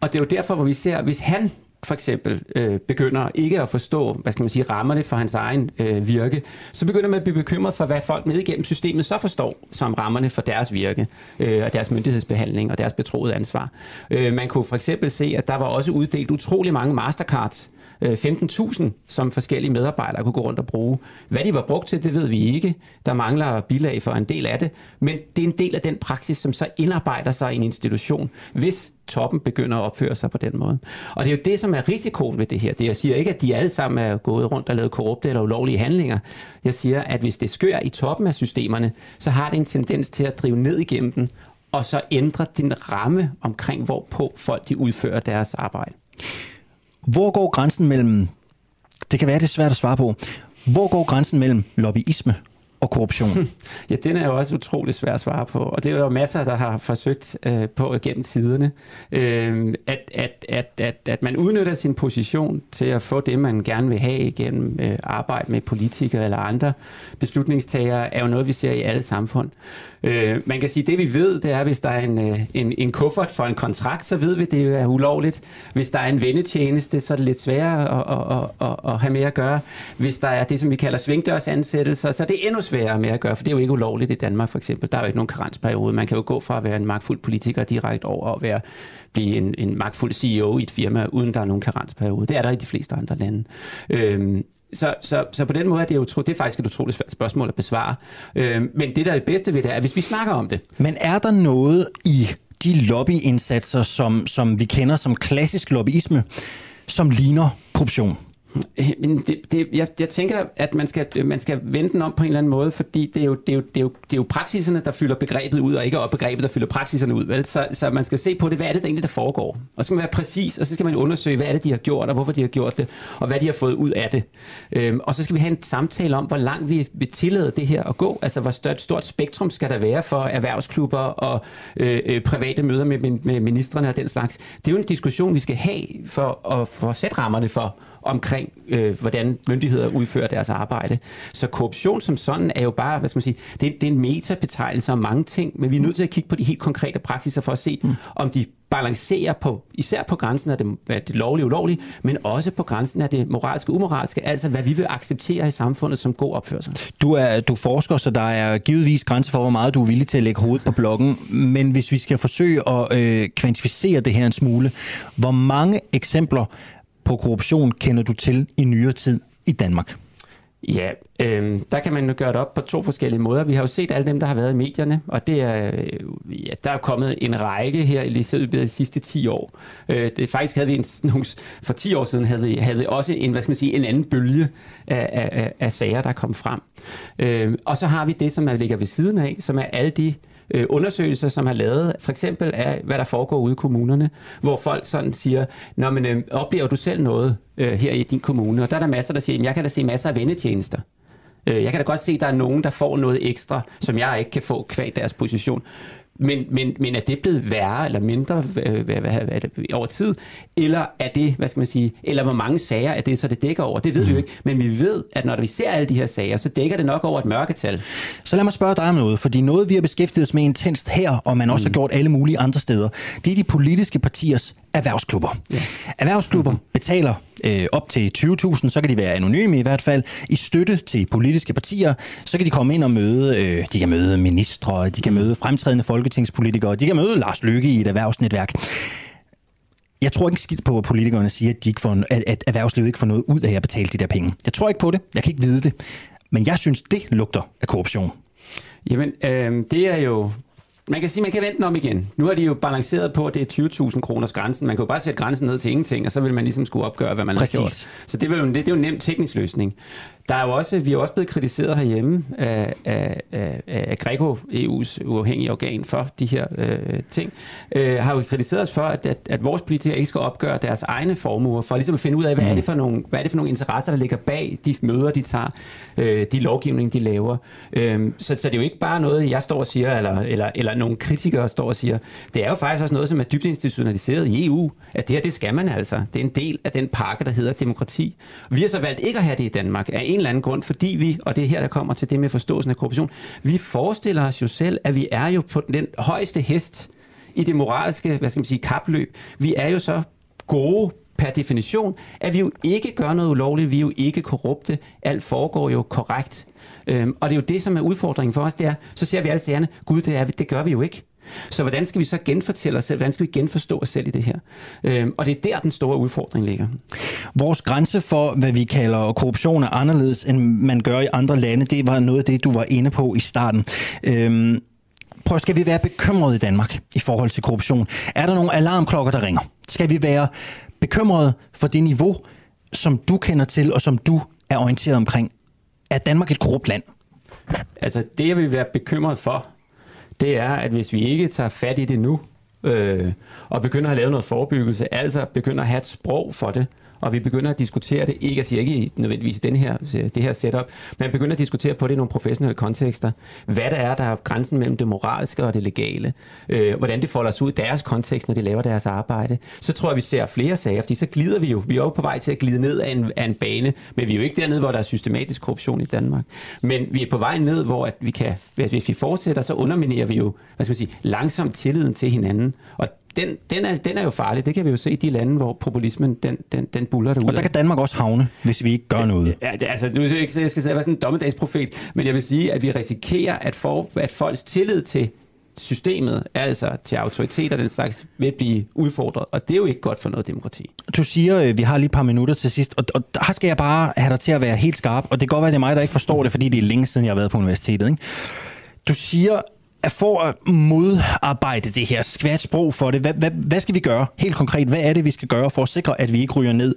[0.00, 1.50] og det er jo derfor, hvor vi ser, hvis han
[1.84, 5.70] for eksempel øh, begynder ikke at forstå, hvad skal man sige, rammerne for hans egen
[5.78, 9.18] øh, virke, så begynder man at blive bekymret for, hvad folk ned igennem systemet så
[9.18, 11.06] forstår som rammerne for deres virke,
[11.38, 13.70] øh, og deres myndighedsbehandling og deres betroede ansvar.
[14.10, 17.70] Øh, man kunne for eksempel se, at der var også uddelt utrolig mange mastercards
[18.02, 20.98] Øh, 15.000, som forskellige medarbejdere kunne gå rundt og bruge.
[21.28, 22.74] Hvad de var brugt til, det ved vi ikke.
[23.06, 25.96] Der mangler bilag for en del af det, men det er en del af den
[25.96, 30.38] praksis, som så indarbejder sig i en institution, hvis toppen begynder at opføre sig på
[30.38, 30.78] den måde.
[31.16, 32.74] Og det er jo det, som er risikoen ved det her.
[32.74, 35.42] Det jeg siger ikke, at de alle sammen er gået rundt og lavet korrupte eller
[35.42, 36.18] ulovlige handlinger.
[36.64, 40.10] Jeg siger, at hvis det skør i toppen af systemerne, så har det en tendens
[40.10, 41.28] til at drive ned igennem den,
[41.72, 45.92] og så ændre din ramme omkring, hvorpå folk de udfører deres arbejde.
[47.06, 48.28] Hvor går grænsen mellem,
[49.10, 50.14] det kan være, det er svært at svare på,
[50.66, 52.34] hvor går grænsen mellem lobbyisme
[52.80, 53.30] og korruption?
[53.90, 56.44] Ja, den er jo også utrolig svær at svare på, og det er jo masser,
[56.44, 58.72] der har forsøgt øh, på gennem tiderne,
[59.12, 63.62] øh, at, at, at, at, at man udnytter sin position til at få det, man
[63.62, 66.72] gerne vil have igennem øh, arbejde med politikere eller andre
[67.18, 69.50] beslutningstagere, er jo noget, vi ser i alle samfund.
[70.02, 72.74] Øh, man kan sige, det vi ved, det er, hvis der er en, øh, en,
[72.78, 75.40] en kuffert for en kontrakt, så ved vi, det er ulovligt.
[75.72, 79.12] Hvis der er en vendetjeneste, så er det lidt sværere at, at, at, at have
[79.12, 79.60] med at gøre.
[79.96, 83.20] Hvis der er det, som vi kalder svingdørsansættelser, så er det endnu sværere med at
[83.20, 84.88] gøre, for det er jo ikke ulovligt i Danmark for eksempel.
[84.92, 85.92] Der er jo ikke nogen karensperiode.
[85.92, 88.60] Man kan jo gå fra at være en magtfuld politiker direkte over at være,
[89.12, 92.26] blive en, en magtfuld CEO i et firma, uden der er nogen karensperiode.
[92.26, 93.44] Det er der i de fleste andre lande.
[93.90, 94.42] Øh,
[94.76, 97.12] så, så, så på den måde er det jo det er faktisk et utroligt svært
[97.12, 97.94] spørgsmål at besvare.
[98.34, 100.60] Øh, men det, der er det bedste ved det, er, hvis vi snakker om det.
[100.78, 102.28] Men er der noget i
[102.64, 106.24] de lobbyindsatser, som, som vi kender som klassisk lobbyisme,
[106.86, 108.18] som ligner korruption?
[108.98, 112.22] Men det, det, jeg, jeg tænker, at man skal, man skal vende den om på
[112.22, 114.12] en eller anden måde, fordi det er, jo, det, er jo, det, er jo, det
[114.12, 117.24] er jo praksiserne, der fylder begrebet ud, og ikke op begrebet, der fylder praksiserne ud.
[117.24, 117.44] Vel?
[117.44, 119.56] Så, så man skal se på det, hvad er det der egentlig, der foregår?
[119.76, 121.70] Og så skal man være præcis, og så skal man undersøge, hvad er det, de
[121.70, 122.88] har gjort, og hvorfor de har gjort det,
[123.18, 124.22] og hvad de har fået ud af det.
[124.72, 127.66] Øhm, og så skal vi have en samtale om, hvor langt vi vil tillade det
[127.66, 128.18] her at gå.
[128.22, 131.40] Altså, hvor stort, stort spektrum skal der være for erhvervsklubber og
[131.76, 134.36] øh, øh, private møder med, med ministerne og den slags.
[134.36, 137.76] Det er jo en diskussion, vi skal have for at, for at sætte rammerne for,
[138.06, 140.98] omkring, øh, hvordan myndigheder udfører deres arbejde.
[141.32, 144.00] Så korruption som sådan er jo bare, hvad skal man sige, det, det er en
[144.00, 146.98] metabetegnelse om mange ting, men vi er nødt til at kigge på de helt konkrete
[146.98, 147.94] praksiser for at se, mm.
[148.14, 152.50] om de balancerer på, især på grænsen af det, af det lovlige ulovlige, men også
[152.50, 156.34] på grænsen af det moralske umoralske, altså hvad vi vil acceptere i samfundet som god
[156.34, 156.78] opførsel.
[157.02, 160.08] Du er du forsker, så der er givetvis grænser for, hvor meget du er villig
[160.08, 164.14] til at lægge hovedet på bloggen, men hvis vi skal forsøge at øh, kvantificere det
[164.14, 164.72] her en smule,
[165.16, 166.44] hvor mange eksempler
[167.06, 169.96] på korruption kender du til i nyere tid i Danmark?
[170.68, 170.90] Ja,
[171.20, 173.44] øh, der kan man jo gøre det op på to forskellige måder.
[173.44, 176.46] Vi har jo set alle dem, der har været i medierne, og det er, øh,
[176.46, 179.58] ja, der er kommet en række her i løbet af de sidste 10 år.
[179.88, 180.84] Øh, det, faktisk havde vi en,
[181.62, 183.84] for 10 år siden havde vi, havde vi også en, hvad skal man sige, en
[183.84, 184.48] anden bølge
[184.86, 186.60] af, af, af sager, der kom frem.
[187.18, 189.90] Øh, og så har vi det, som er ligger ved siden af, som er alle
[189.90, 190.14] de øh,
[190.54, 194.56] Øh, undersøgelser, som har lavet for eksempel af, hvad der foregår ude i kommunerne, hvor
[194.56, 195.44] folk sådan siger,
[195.76, 198.62] Nå, men øh, oplever du selv noget øh, her i din kommune?
[198.62, 200.78] Og der er der masser, der siger, jeg kan da se masser af vendetjenester.
[201.46, 203.98] Øh, jeg kan da godt se, at der er nogen, der får noget ekstra, som
[203.98, 205.62] jeg ikke kan få kvad deres position.
[206.18, 209.40] Men, men, men er det blevet værre eller mindre hvad, hvad, hvad, hvad,
[209.72, 210.14] over tid?
[210.56, 213.42] Eller er det, hvad skal man sige, eller hvor mange sager er det, så det
[213.42, 213.80] dækker over?
[213.80, 214.08] Det ved mm.
[214.08, 214.30] vi jo ikke.
[214.44, 217.04] Men vi ved, at når vi ser alle de her sager, så dækker det nok
[217.04, 217.82] over et mørketal.
[218.24, 220.88] Så lad mig spørge dig om noget, fordi noget vi har beskæftiget os med intenst
[220.88, 221.66] her, og man også mm.
[221.66, 222.88] har gjort alle mulige andre steder,
[223.24, 225.36] det er de politiske partiers erhvervsklubber.
[225.52, 225.62] Ja.
[225.98, 226.58] Erhvervsklubber mm.
[226.72, 227.14] betaler
[227.46, 231.06] øh, op til 20.000, så kan de være anonyme i hvert fald, i støtte til
[231.10, 231.94] politiske partier.
[232.24, 235.34] Så kan de komme ind og møde, øh, de kan møde ministre, de kan møde
[235.34, 238.52] fremtrædende folketingspolitikere, de kan møde Lars Løkke i et erhvervsnetværk.
[240.02, 242.86] Jeg tror ikke skidt på, at politikerne siger, at, de ikke får, at, at erhvervslivet
[242.86, 244.32] ikke får noget ud af at betale de der penge.
[244.44, 245.00] Jeg tror ikke på det.
[245.14, 245.72] Jeg kan ikke vide det.
[246.30, 248.10] Men jeg synes, det lugter af korruption.
[248.90, 250.30] Jamen, øh, det er jo
[250.88, 252.10] man kan sige, man kan vente den om igen.
[252.16, 254.66] Nu har de jo balanceret på, at det er 20.000 kroners grænsen.
[254.66, 256.84] Man kan jo bare sætte grænsen ned til ingenting, og så vil man ligesom skulle
[256.84, 257.54] opgøre, hvad man Præcis.
[257.54, 257.88] har gjort.
[258.06, 259.74] Så det er, jo, det, det er jo en nem teknisk løsning.
[260.28, 264.38] Der er jo også, vi er også blevet kritiseret herhjemme af, af, af, af Greco,
[264.48, 267.32] EU's uafhængige organ for de her øh, ting,
[267.76, 270.82] øh, har jo kritiseret os for, at, at, at vores politikere ikke skal opgøre deres
[270.82, 273.22] egne formuer, for ligesom at finde ud af, hvad er det for nogle, hvad er
[273.22, 275.50] det for nogle interesser, der ligger bag de møder, de tager,
[275.96, 277.36] øh, de lovgivning, de laver.
[277.72, 280.50] Øh, så, så det er jo ikke bare noget, jeg står og siger, eller, eller,
[280.54, 281.98] eller nogle kritikere står og siger.
[282.34, 285.22] Det er jo faktisk også noget, som er dybt institutionaliseret i EU, at det her,
[285.22, 286.02] det skal man altså.
[286.14, 288.16] Det er en del af den pakke, der hedder demokrati.
[288.50, 290.62] Vi har så valgt ikke at have det i Danmark af en eller anden grund,
[290.62, 293.10] fordi vi, og det er her, der kommer til det med forståelsen af korruption,
[293.42, 296.90] vi forestiller os jo selv, at vi er jo på den højeste hest
[297.34, 299.16] i det moralske, hvad skal man sige, kapløb.
[299.38, 300.02] Vi er jo så
[300.46, 304.78] gode per definition, at vi jo ikke gør noget ulovligt, vi er jo ikke korrupte,
[305.02, 306.46] alt foregår jo korrekt.
[306.86, 309.22] Øhm, og det er jo det, som er udfordringen for os, det er, så ser
[309.22, 311.02] vi alle sagerne, gud, det, er, det gør vi jo ikke.
[311.50, 312.98] Så hvordan skal vi så genfortælle os selv?
[312.98, 314.38] Hvordan skal vi genforstå os selv i det her?
[314.84, 316.66] Øhm, og det er der, den store udfordring ligger.
[317.34, 321.66] Vores grænse for, hvad vi kalder korruption, er anderledes, end man gør i andre lande.
[321.66, 323.64] Det var noget af det, du var inde på i starten.
[324.04, 324.62] Øhm,
[325.24, 327.86] prøv, skal vi være bekymrede i Danmark i forhold til korruption?
[328.14, 329.40] Er der nogle alarmklokker, der ringer?
[329.68, 330.28] Skal vi være
[330.80, 332.16] bekymrede for det niveau,
[332.72, 334.20] som du kender til, og som du
[334.50, 335.32] er orienteret omkring?
[335.90, 336.82] Er Danmark et korrupt land?
[337.80, 339.46] Altså, det jeg vil være bekymret for,
[340.20, 342.20] det er, at hvis vi ikke tager fat i det nu,
[342.62, 343.12] øh,
[343.48, 346.66] og begynder at lave noget forebyggelse, altså begynder at have et sprog for det,
[347.00, 349.76] og vi begynder at diskutere det, ikke jeg siger ikke nødvendigvis den her,
[350.14, 350.66] det her setup,
[350.98, 353.10] men begynder at diskutere på det i nogle professionelle kontekster.
[353.46, 356.12] Hvad der er, der er grænsen mellem det moralske og det legale.
[356.48, 359.38] Øh, hvordan det folder sig ud i deres kontekst, når de laver deres arbejde.
[359.60, 361.62] Så tror jeg, vi ser flere sager, fordi så glider vi jo.
[361.66, 364.08] Vi er jo på vej til at glide ned af en, af en bane, men
[364.08, 366.24] vi er jo ikke dernede, hvor der er systematisk korruption i Danmark.
[366.60, 370.06] Men vi er på vej ned, hvor at vi kan, hvis vi fortsætter, så underminerer
[370.06, 372.54] vi jo hvad skal man sige, langsomt tilliden til hinanden.
[372.76, 374.46] Og den, den, er, den er jo farlig.
[374.46, 377.30] Det kan vi jo se i de lande, hvor populismen den, den, den buller derude.
[377.30, 379.34] Og der kan Danmark også havne, hvis vi ikke gør noget.
[379.42, 382.14] Ja, det, altså, nu skal jeg ikke jeg skal være sådan en dommedagsprofet, men jeg
[382.14, 385.10] vil sige, at vi risikerer, at, for, at folks tillid til
[385.58, 390.00] systemet, altså til autoriteter den slags, vil blive udfordret, og det er jo ikke godt
[390.00, 390.70] for noget demokrati.
[390.96, 393.48] Du siger, øh, vi har lige et par minutter til sidst, og, og her skal
[393.48, 395.52] jeg bare have dig til at være helt skarp, og det kan godt være, at
[395.52, 397.30] det er mig, der ikke forstår det, fordi det er længe siden, jeg har været
[397.30, 397.88] på universitetet.
[397.90, 398.02] Ikke?
[398.88, 399.40] Du siger,
[399.88, 404.06] for at modarbejde det her skvært sprog for det, hvad, hvad, hvad skal vi gøre
[404.18, 404.68] helt konkret?
[404.68, 406.74] Hvad er det, vi skal gøre for at sikre, at vi ikke ryger ned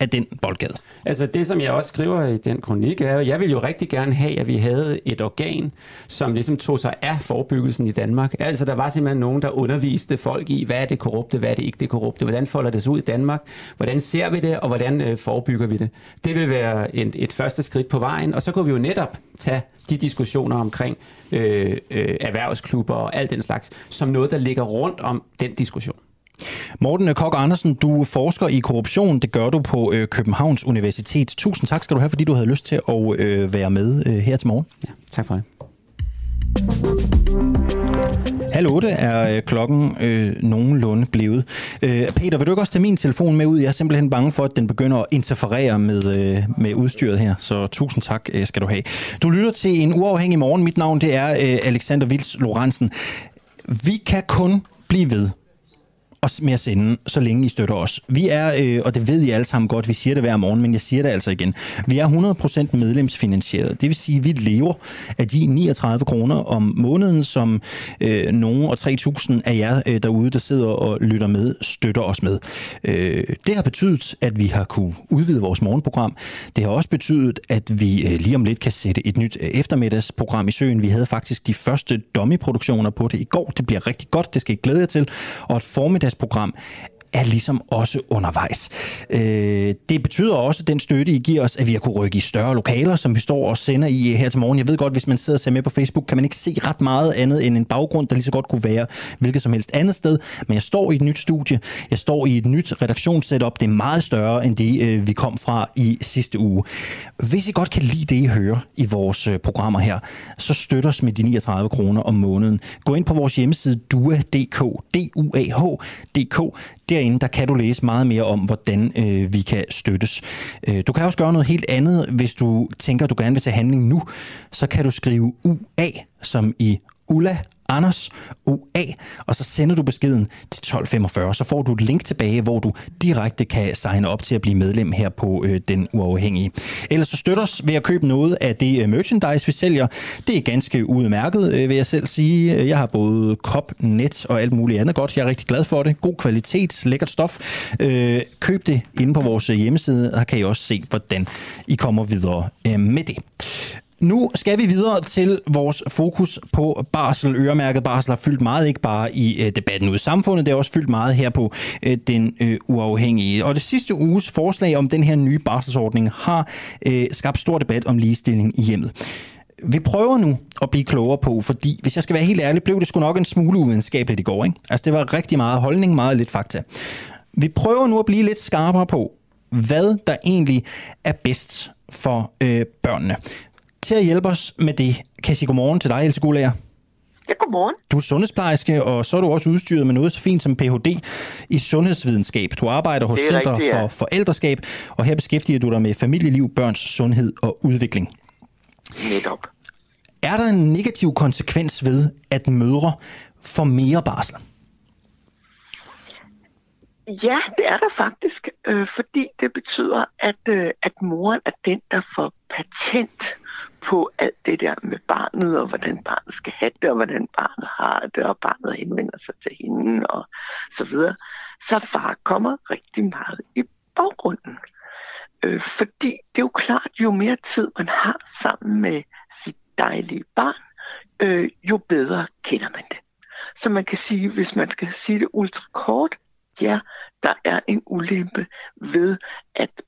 [0.00, 0.74] af den boldgade?
[1.06, 3.88] Altså det, som jeg også skriver i den kronik, er, at jeg vil jo rigtig
[3.88, 5.72] gerne have, at vi havde et organ,
[6.08, 8.34] som ligesom tog sig af forebyggelsen i Danmark.
[8.38, 11.54] Altså der var simpelthen nogen, der underviste folk i, hvad er det korrupte, hvad er
[11.54, 13.42] det ikke det korrupte, hvordan folder det sig ud i Danmark,
[13.76, 15.90] hvordan ser vi det, og hvordan øh, forebygger vi det.
[16.24, 19.18] Det vil være et, et første skridt på vejen, og så kunne vi jo netop
[19.38, 20.98] tage de diskussioner omkring
[21.32, 25.96] øh, øh, erhvervsklubber og alt den slags, som noget, der ligger rundt om den diskussion.
[26.80, 29.18] Morten Kok Andersen, du forsker i korruption.
[29.18, 31.34] Det gør du på øh, Københavns Universitet.
[31.36, 34.18] Tusind tak skal du have, fordi du havde lyst til at øh, være med øh,
[34.18, 34.66] her til morgen.
[34.88, 35.44] Ja, tak for det.
[38.52, 41.44] Halv otte er øh, klokken øh, nogenlunde blevet.
[41.82, 43.58] Øh, Peter, vil du ikke også tage min telefon med ud?
[43.58, 47.34] Jeg er simpelthen bange for, at den begynder at interferere med, øh, med udstyret her,
[47.38, 48.82] så tusind tak øh, skal du have.
[49.22, 50.64] Du lytter til en uafhængig morgen.
[50.64, 52.90] Mit navn det er øh, Alexander Vils Lorentzen.
[53.84, 55.28] Vi kan kun blive ved
[56.42, 58.00] med at sende, så længe I støtter os.
[58.08, 60.62] Vi er, øh, og det ved I alle sammen godt, vi siger det hver morgen,
[60.62, 61.54] men jeg siger det altså igen.
[61.86, 62.08] Vi er
[62.72, 63.80] 100% medlemsfinansieret.
[63.80, 64.74] Det vil sige, at vi lever
[65.18, 67.62] af de 39 kroner om måneden, som
[68.00, 72.22] øh, nogen og 3.000 af jer øh, derude, der sidder og lytter med, støtter os
[72.22, 72.38] med.
[72.84, 76.16] Øh, det har betydet, at vi har kunne udvide vores morgenprogram.
[76.56, 79.48] Det har også betydet, at vi øh, lige om lidt kan sætte et nyt øh,
[79.48, 80.82] eftermiddagsprogram i søen.
[80.82, 83.52] Vi havde faktisk de første dummy-produktioner på det i går.
[83.56, 85.08] Det bliver rigtig godt, det skal I glæde jer til.
[85.42, 85.62] Og et
[86.14, 86.52] formiddagsprogram
[87.12, 88.68] er ligesom også undervejs.
[89.10, 92.16] Øh, det betyder også, at den støtte, I giver os, at vi har kunne rykke
[92.16, 94.58] i større lokaler, som vi står og sender i her til morgen.
[94.58, 96.56] Jeg ved godt, hvis man sidder og ser med på Facebook, kan man ikke se
[96.64, 98.86] ret meget andet end en baggrund, der lige så godt kunne være
[99.18, 100.18] hvilket som helst andet sted.
[100.48, 103.70] Men jeg står i et nyt studie, jeg står i et nyt redaktionssetup, det er
[103.70, 106.64] meget større end det, øh, vi kom fra i sidste uge.
[107.30, 109.98] Hvis I godt kan lide det, I hører i vores øh, programmer her,
[110.38, 112.60] så støtter os med de 39 kroner om måneden.
[112.84, 114.60] Gå ind på vores hjemmeside dua.dk,
[114.94, 116.40] D-U-A-H.dk.
[117.00, 120.22] Derinde der kan du læse meget mere om, hvordan øh, vi kan støttes.
[120.68, 123.42] Øh, du kan også gøre noget helt andet, hvis du tænker, at du gerne vil
[123.42, 124.02] tage handling nu.
[124.52, 125.88] Så kan du skrive UA,
[126.22, 127.38] som i Ulla
[127.70, 128.10] Anders
[128.46, 128.84] OA,
[129.26, 131.34] og så sender du beskeden til 1245.
[131.34, 134.54] Så får du et link tilbage, hvor du direkte kan signe op til at blive
[134.54, 136.50] medlem her på øh, Den Uafhængige.
[136.90, 139.86] Ellers så støtter os ved at købe noget af det øh, merchandise, vi sælger.
[140.26, 142.68] Det er ganske udmærket, øh, vil jeg selv sige.
[142.68, 145.16] Jeg har både kop, net og alt muligt andet godt.
[145.16, 146.00] Jeg er rigtig glad for det.
[146.00, 147.40] God kvalitet, lækkert stof.
[147.80, 151.26] Øh, køb det inde på vores hjemmeside, og kan I også se, hvordan
[151.68, 153.16] I kommer videre øh, med det.
[154.00, 157.36] Nu skal vi videre til vores fokus på barsel.
[157.36, 160.58] Øremærket barsel har fyldt meget, ikke bare i øh, debatten ud i samfundet, det har
[160.58, 163.44] også fyldt meget her på øh, den øh, uafhængige.
[163.44, 166.48] Og det sidste uges forslag om den her nye barselsordning har
[166.86, 168.92] øh, skabt stor debat om ligestilling i hjemmet.
[169.64, 172.80] Vi prøver nu at blive klogere på, fordi hvis jeg skal være helt ærlig, blev
[172.80, 174.44] det sgu nok en smule uvidenskabeligt i går.
[174.44, 174.56] Ikke?
[174.70, 176.62] Altså det var rigtig meget holdning, meget lidt fakta.
[177.32, 179.12] Vi prøver nu at blive lidt skarpere på,
[179.50, 180.64] hvad der egentlig
[181.04, 183.16] er bedst for øh, børnene
[183.82, 186.50] til at hjælpe os med det, kan jeg sige godmorgen til dig, Else Gulager.
[187.28, 187.74] Ja, godmorgen.
[187.92, 191.00] Du er sundhedsplejerske, og så er du også udstyret med noget så fint som Ph.D.
[191.50, 192.50] i sundhedsvidenskab.
[192.60, 193.82] Du arbejder hos Center rigtigt, ja.
[193.82, 194.58] for Forældreskab,
[194.90, 198.08] og her beskæftiger du dig med familieliv, børns sundhed og udvikling.
[199.12, 199.46] Netop.
[200.22, 202.92] Er der en negativ konsekvens ved, at mødre
[203.42, 204.36] får mere barsel?
[207.22, 211.80] Ja, det er der faktisk, øh, fordi det betyder, at, øh, at moren er den,
[211.90, 213.36] der får patent
[213.82, 217.68] på alt det der med barnet, og hvordan barnet skal have det, og hvordan barnet
[217.78, 220.28] har det, og barnet henvender sig til hende, og
[220.76, 221.14] så videre.
[221.68, 223.64] Så far kommer rigtig meget i
[223.96, 224.58] baggrunden.
[225.44, 229.02] Øh, fordi det er jo klart, jo mere tid man har sammen med
[229.44, 230.62] sit dejlige barn,
[231.22, 232.98] øh, jo bedre kender man det.
[233.56, 236.18] Så man kan sige, hvis man skal sige det ultra kort,
[236.60, 236.80] ja,
[237.22, 238.46] der er en ulempe
[238.80, 239.18] ved,
[239.54, 239.82] at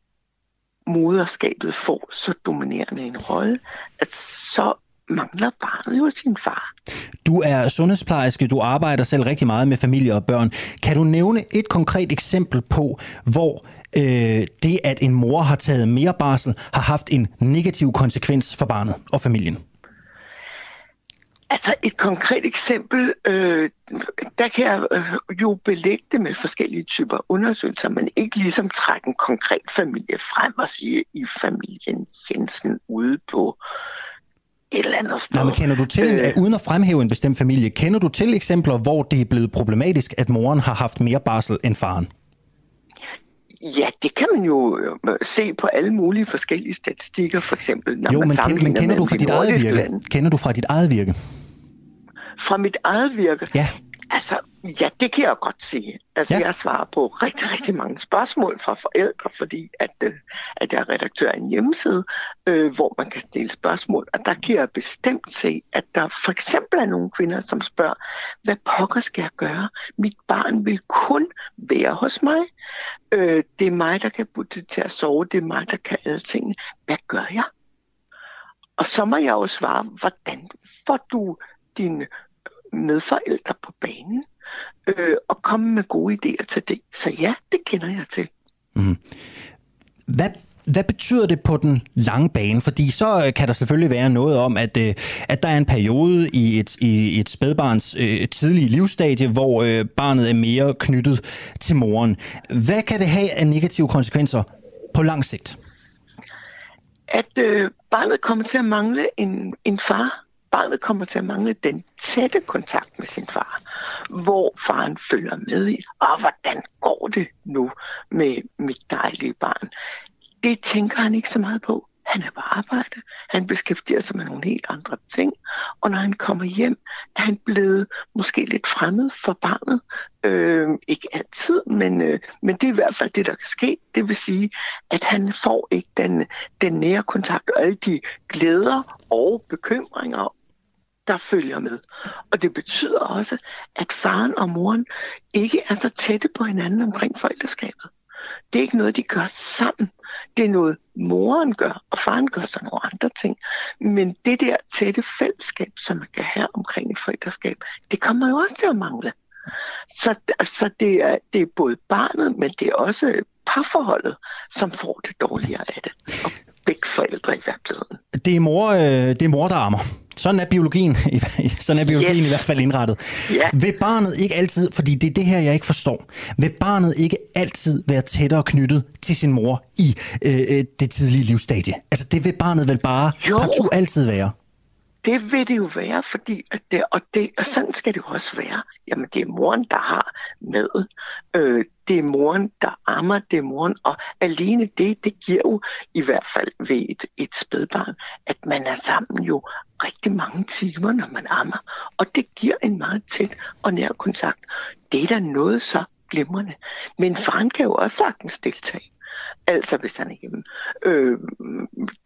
[0.86, 3.58] moderskabet får så dominerende en rolle,
[3.98, 4.14] at
[4.54, 4.74] så
[5.08, 6.74] mangler barnet jo sin far.
[7.26, 10.50] Du er sundhedsplejerske, du arbejder selv rigtig meget med familie og børn.
[10.82, 13.66] Kan du nævne et konkret eksempel på, hvor
[13.96, 18.66] øh, det, at en mor har taget mere barsel, har haft en negativ konsekvens for
[18.66, 19.58] barnet og familien?
[21.52, 23.70] Altså et konkret eksempel, øh,
[24.38, 25.12] der kan jeg øh,
[25.42, 30.52] jo belægge det med forskellige typer undersøgelser, men ikke ligesom trække en konkret familie frem
[30.58, 33.58] og sige, i familien Jensen ude på
[34.70, 35.34] et eller andet sted.
[35.34, 38.34] Nej, men kender du til, øh, uden at fremhæve en bestemt familie, kender du til
[38.34, 42.08] eksempler, hvor det er blevet problematisk, at moren har haft mere barsel end faren?
[43.62, 48.12] Ja, det kan man jo øh, se på alle mulige forskellige statistikker, for eksempel når
[48.12, 49.76] jo, man men, men kender du fra dit eget virke?
[49.76, 50.00] Lande.
[50.10, 51.14] Kender du fra dit eget virke?
[52.38, 53.48] Fra mit eget virke?
[53.54, 53.68] Ja.
[54.14, 54.38] Altså,
[54.80, 55.98] ja, det kan jeg godt sige.
[56.16, 56.40] Altså, ja.
[56.40, 60.12] jeg svarer på rigtig, rigtig mange spørgsmål fra forældre, fordi at, øh,
[60.56, 62.04] at jeg er redaktør af en hjemmeside,
[62.46, 64.06] øh, hvor man kan stille spørgsmål.
[64.12, 67.94] Og der kan jeg bestemt se, at der for eksempel er nogle kvinder, som spørger,
[68.42, 69.68] hvad pokker skal jeg gøre?
[69.98, 72.40] Mit barn vil kun være hos mig.
[73.12, 75.24] Øh, det er mig, der kan putte til at sove.
[75.24, 76.54] Det er mig, der kan alle tingene.
[76.86, 77.44] Hvad gør jeg?
[78.76, 80.48] Og så må jeg jo svare, hvordan
[80.86, 81.36] får du
[81.78, 82.06] din
[82.72, 84.24] medforældre på banen
[84.86, 86.80] øh, og komme med gode idéer til det.
[86.94, 88.28] Så ja, det kender jeg til.
[88.76, 88.96] Mm.
[90.06, 90.30] Hvad
[90.72, 92.60] hvad betyder det på den lange bane?
[92.60, 94.94] Fordi så øh, kan der selvfølgelig være noget om, at, øh,
[95.28, 99.84] at der er en periode i et, i et spædbarns øh, tidlige livsstadie, hvor øh,
[99.84, 101.20] barnet er mere knyttet
[101.60, 102.16] til moren.
[102.66, 104.42] Hvad kan det have af negative konsekvenser
[104.94, 105.58] på lang sigt?
[107.08, 110.21] At øh, barnet kommer til at mangle en, en far
[110.52, 113.60] barnet kommer til at mangle den tætte kontakt med sin far,
[114.10, 117.70] hvor faren følger med i, og hvordan går det nu
[118.10, 119.70] med mit dejlige barn.
[120.42, 121.88] Det tænker han ikke så meget på.
[122.06, 123.02] Han er på arbejde.
[123.30, 125.32] Han beskæftiger sig med nogle helt andre ting.
[125.80, 126.78] Og når han kommer hjem,
[127.16, 129.80] er han blevet måske lidt fremmed for barnet.
[130.24, 133.76] Øh, ikke altid, men, øh, men det er i hvert fald det, der kan ske.
[133.94, 134.50] Det vil sige,
[134.90, 136.26] at han får ikke den,
[136.60, 140.34] den nære kontakt og alle de glæder og bekymringer
[141.06, 141.78] der følger med.
[142.30, 143.38] Og det betyder også,
[143.76, 144.86] at faren og moren
[145.34, 147.90] ikke er så tætte på hinanden omkring forældreskabet.
[148.52, 149.90] Det er ikke noget, de gør sammen.
[150.36, 153.36] Det er noget, moren gør, og faren gør så nogle andre ting.
[153.80, 157.56] Men det der tætte fællesskab, som man kan have omkring et forældreskab,
[157.90, 159.12] det kommer jo også til at mangle.
[159.88, 164.16] Så, så det, er, det er både barnet, men det er også parforholdet,
[164.50, 165.92] som får det dårligere af det.
[166.24, 166.30] Og
[166.66, 167.98] begge forældre i virkeligheden.
[168.24, 169.78] Det er mor, øh, det er mor der ammer.
[170.16, 170.96] Sådan er biologien,
[171.60, 172.26] sådan er biologien yes.
[172.26, 172.98] i hvert fald indrettet.
[173.34, 173.48] Ja.
[173.52, 177.16] Vil barnet ikke altid, fordi det er det her, jeg ikke forstår, vil barnet ikke
[177.34, 181.74] altid være tættere knyttet til sin mor i øh, øh det tidlige livsstadie?
[181.90, 183.68] Altså det vil barnet vel bare jo.
[183.72, 184.30] altid være?
[185.04, 188.06] Det vil det jo være, fordi at det, og, det, og sådan skal det jo
[188.06, 188.62] også være.
[188.86, 190.68] Jamen, det er moren, der har med.
[191.36, 195.60] Øh, det er moren, der ammer, det er moren, og alene det, det giver jo
[195.94, 197.94] i hvert fald ved et, et spædbarn,
[198.26, 199.42] at man er sammen jo
[199.84, 201.58] rigtig mange timer, når man ammer.
[201.96, 204.40] Og det giver en meget tæt og nær kontakt.
[204.92, 206.54] Det er da noget så glimrende.
[206.98, 208.92] Men faren kan jo også sagtens deltage.
[209.46, 210.42] Altså hvis han er hjemme.
[210.82, 211.18] Øh,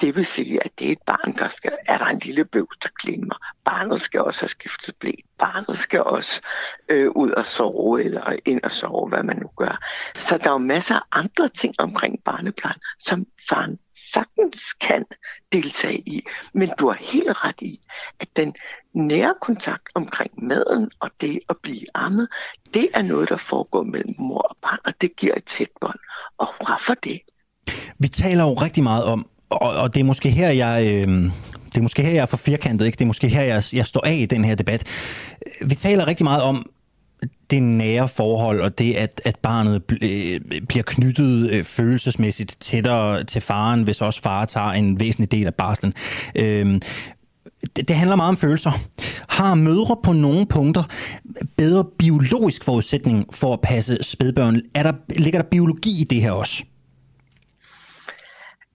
[0.01, 2.69] det vil sige, at det er et barn, der skal, er der en lille bøv,
[2.83, 3.35] der klimmer.
[3.65, 5.11] Barnet skal også have skiftet blæ.
[5.39, 6.41] Barnet skal også
[6.89, 9.85] øh, ud og sove, eller ind og sove, hvad man nu gør.
[10.17, 13.79] Så der er jo masser af andre ting omkring barneplejen, som faren
[14.13, 15.05] sagtens kan
[15.53, 16.27] deltage i.
[16.55, 17.81] Men du har helt ret i,
[18.21, 18.55] at den
[18.97, 22.29] nærkontakt omkring maden og det at blive ammet,
[22.75, 25.99] det er noget, der foregår mellem mor og barn, og det giver et tæt bånd.
[26.39, 27.21] Og hurra for det.
[27.99, 30.87] Vi taler jo rigtig meget om, og, og det er måske her, jeg...
[30.87, 31.31] Øh
[31.67, 32.97] det er måske her, jeg er for firkantet, ikke?
[32.97, 34.85] Det er måske her, jeg, jeg står af i den her debat.
[35.67, 36.67] Vi taler rigtig meget om
[37.51, 43.25] det nære forhold, og det, at, at barnet bl- øh, bliver knyttet øh, følelsesmæssigt tættere
[43.25, 45.95] til faren, hvis også far tager en væsentlig del af barslen.
[46.37, 46.81] Øhm,
[47.77, 48.73] det, det handler meget om følelser.
[49.29, 50.83] Har mødre på nogle punkter
[51.57, 54.61] bedre biologisk forudsætning for at passe spædbørn?
[54.75, 56.65] Er der, ligger der biologi i det her også?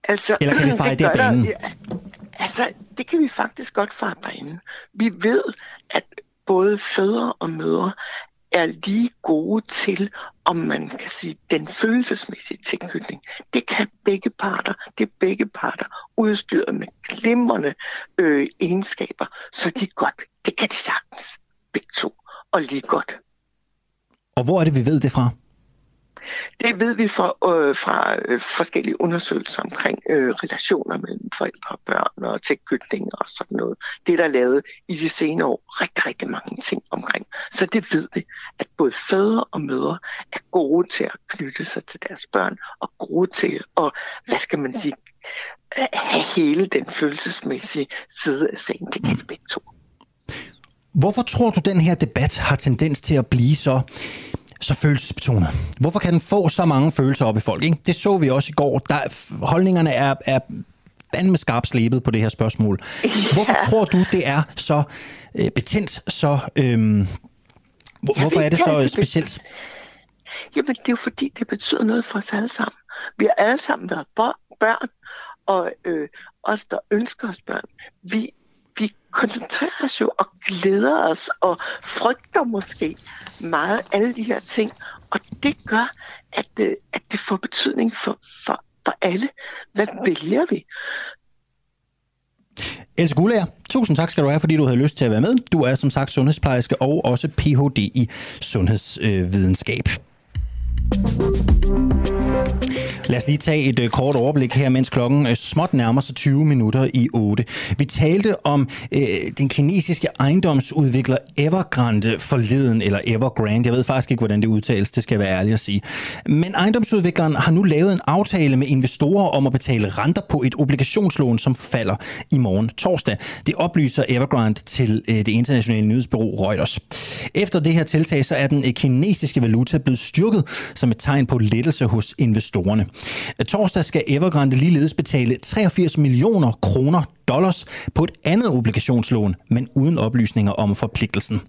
[0.04, 1.44] Altså, Eller kan vi fejre det, det banen?
[1.44, 1.52] Ja,
[2.38, 4.60] altså, det kan vi faktisk godt fejre banen.
[4.94, 5.42] Vi ved,
[5.90, 6.04] at
[6.46, 7.92] både fædre og mødre
[8.52, 10.10] er lige gode til,
[10.44, 13.22] om man kan sige, den følelsesmæssige tilknytning.
[13.52, 14.74] Det kan begge parter.
[14.98, 15.86] Det er begge parter
[16.16, 17.74] udstyret med glimrende
[18.18, 21.38] øh, egenskaber, så de godt, det kan de sagtens,
[21.72, 22.14] begge to,
[22.52, 23.18] og lige godt.
[24.36, 25.30] Og hvor er det, vi ved det fra?
[26.60, 31.80] Det ved vi fra, øh, fra øh, forskellige undersøgelser omkring øh, relationer mellem forældre og
[31.86, 33.76] børn og tilknytninger og sådan noget.
[34.06, 37.26] Det er der lavet i de senere år rigtig, rigtig mange ting omkring.
[37.52, 38.24] Så det ved vi,
[38.58, 39.98] at både fædre og mødre
[40.32, 43.90] er gode til at knytte sig til deres børn og gode til at,
[44.26, 44.94] hvad skal man sige,
[45.92, 47.86] have hele den følelsesmæssige
[48.22, 48.86] side af sagen.
[48.92, 49.60] Det kan de begge to.
[50.94, 53.80] Hvorfor tror du, den her debat har tendens til at blive så
[54.62, 55.48] så følelsesbetonet.
[55.80, 57.64] Hvorfor kan den få så mange følelser op i folk?
[57.64, 57.78] Ikke?
[57.86, 58.78] Det så vi også i går.
[58.78, 58.98] Der,
[59.46, 60.38] holdningerne er, er
[61.14, 62.80] fandme skarpt slebet på det her spørgsmål.
[63.34, 63.70] Hvorfor ja.
[63.70, 64.82] tror du, det er så
[65.34, 66.38] øh, betændt, så...
[66.56, 67.06] Øh,
[68.02, 69.38] hvor, hvorfor er det så specielt?
[70.56, 72.76] Jamen, det er jo fordi, det betyder noget for os alle sammen.
[73.18, 74.06] Vi har alle sammen været
[74.60, 74.88] børn,
[75.46, 76.08] og øh,
[76.42, 77.64] os, der ønsker os børn,
[78.02, 78.30] vi
[78.78, 82.96] vi koncentrerer os jo og glæder os og frygter måske
[83.40, 84.70] meget alle de her ting.
[85.10, 85.92] Og det gør,
[86.32, 89.28] at, det, at det får betydning for, for, for alle.
[89.72, 90.64] Hvad vælger vi?
[92.98, 95.34] Else Gulager, tusind tak skal du have, fordi du havde lyst til at være med.
[95.52, 97.78] Du er som sagt sundhedsplejerske og også Ph.D.
[97.78, 98.08] i
[98.40, 99.88] sundhedsvidenskab.
[103.12, 106.14] Lad os lige tage et øh, kort overblik her, mens klokken øh, småt nærmer sig
[106.14, 107.44] 20 minutter i 8.
[107.78, 109.02] Vi talte om øh,
[109.38, 113.68] den kinesiske ejendomsudvikler Evergrande forleden, eller Evergrande.
[113.68, 115.82] Jeg ved faktisk ikke, hvordan det udtales, det skal jeg være ærlig at sige.
[116.26, 120.54] Men ejendomsudvikleren har nu lavet en aftale med investorer om at betale renter på et
[120.58, 121.96] obligationslån, som falder
[122.30, 123.16] i morgen torsdag.
[123.46, 126.80] Det oplyser Evergrande til øh, det internationale nyhedsbureau Reuters.
[127.34, 131.26] Efter det her tiltag, så er den øh, kinesiske valuta blevet styrket som et tegn
[131.26, 132.86] på lettelse hos investorerne.
[133.48, 137.64] Torsdag skal Evergrande ligeledes betale 83 millioner kroner dollars
[137.94, 141.40] på et andet obligationslån, men uden oplysninger om forpligtelsen.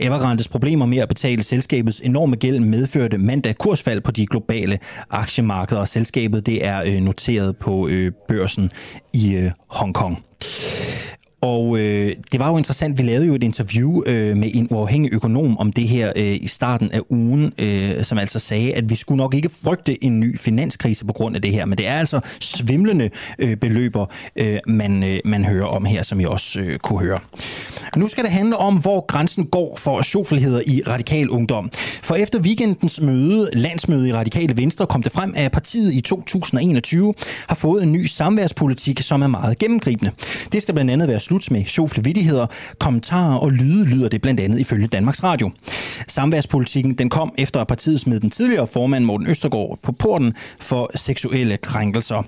[0.00, 4.78] Evergrandes problemer med at betale selskabets enorme gæld medførte mandag kursfald på de globale
[5.10, 8.70] aktiemarkeder, og selskabet det er øh, noteret på øh, børsen
[9.12, 10.24] i øh, Hongkong.
[11.42, 15.12] Og øh, det var jo interessant, vi lavede jo et interview øh, med en uafhængig
[15.12, 18.96] økonom om det her øh, i starten af ugen, øh, som altså sagde, at vi
[18.96, 21.94] skulle nok ikke frygte en ny finanskrise på grund af det her, men det er
[21.94, 26.78] altså svimlende øh, beløber, øh, man, øh, man hører om her, som I også øh,
[26.78, 27.18] kunne høre.
[27.96, 31.70] Nu skal det handle om, hvor grænsen går for sjofelheder i radikal ungdom.
[32.02, 37.14] For efter weekendens møde, landsmøde i Radikale Venstre, kom det frem, at partiet i 2021
[37.48, 40.12] har fået en ny samværspolitik, som er meget gennemgribende.
[40.52, 42.46] Det skal blandt andet være slut med sjofle vittigheder,
[42.78, 45.50] kommentarer og lyde, lyder det blandt andet ifølge Danmarks Radio.
[46.08, 50.90] Samværspolitikken den kom efter at partiet smed den tidligere formand Morten Østergaard på porten for
[50.94, 52.22] seksuelle krænkelser.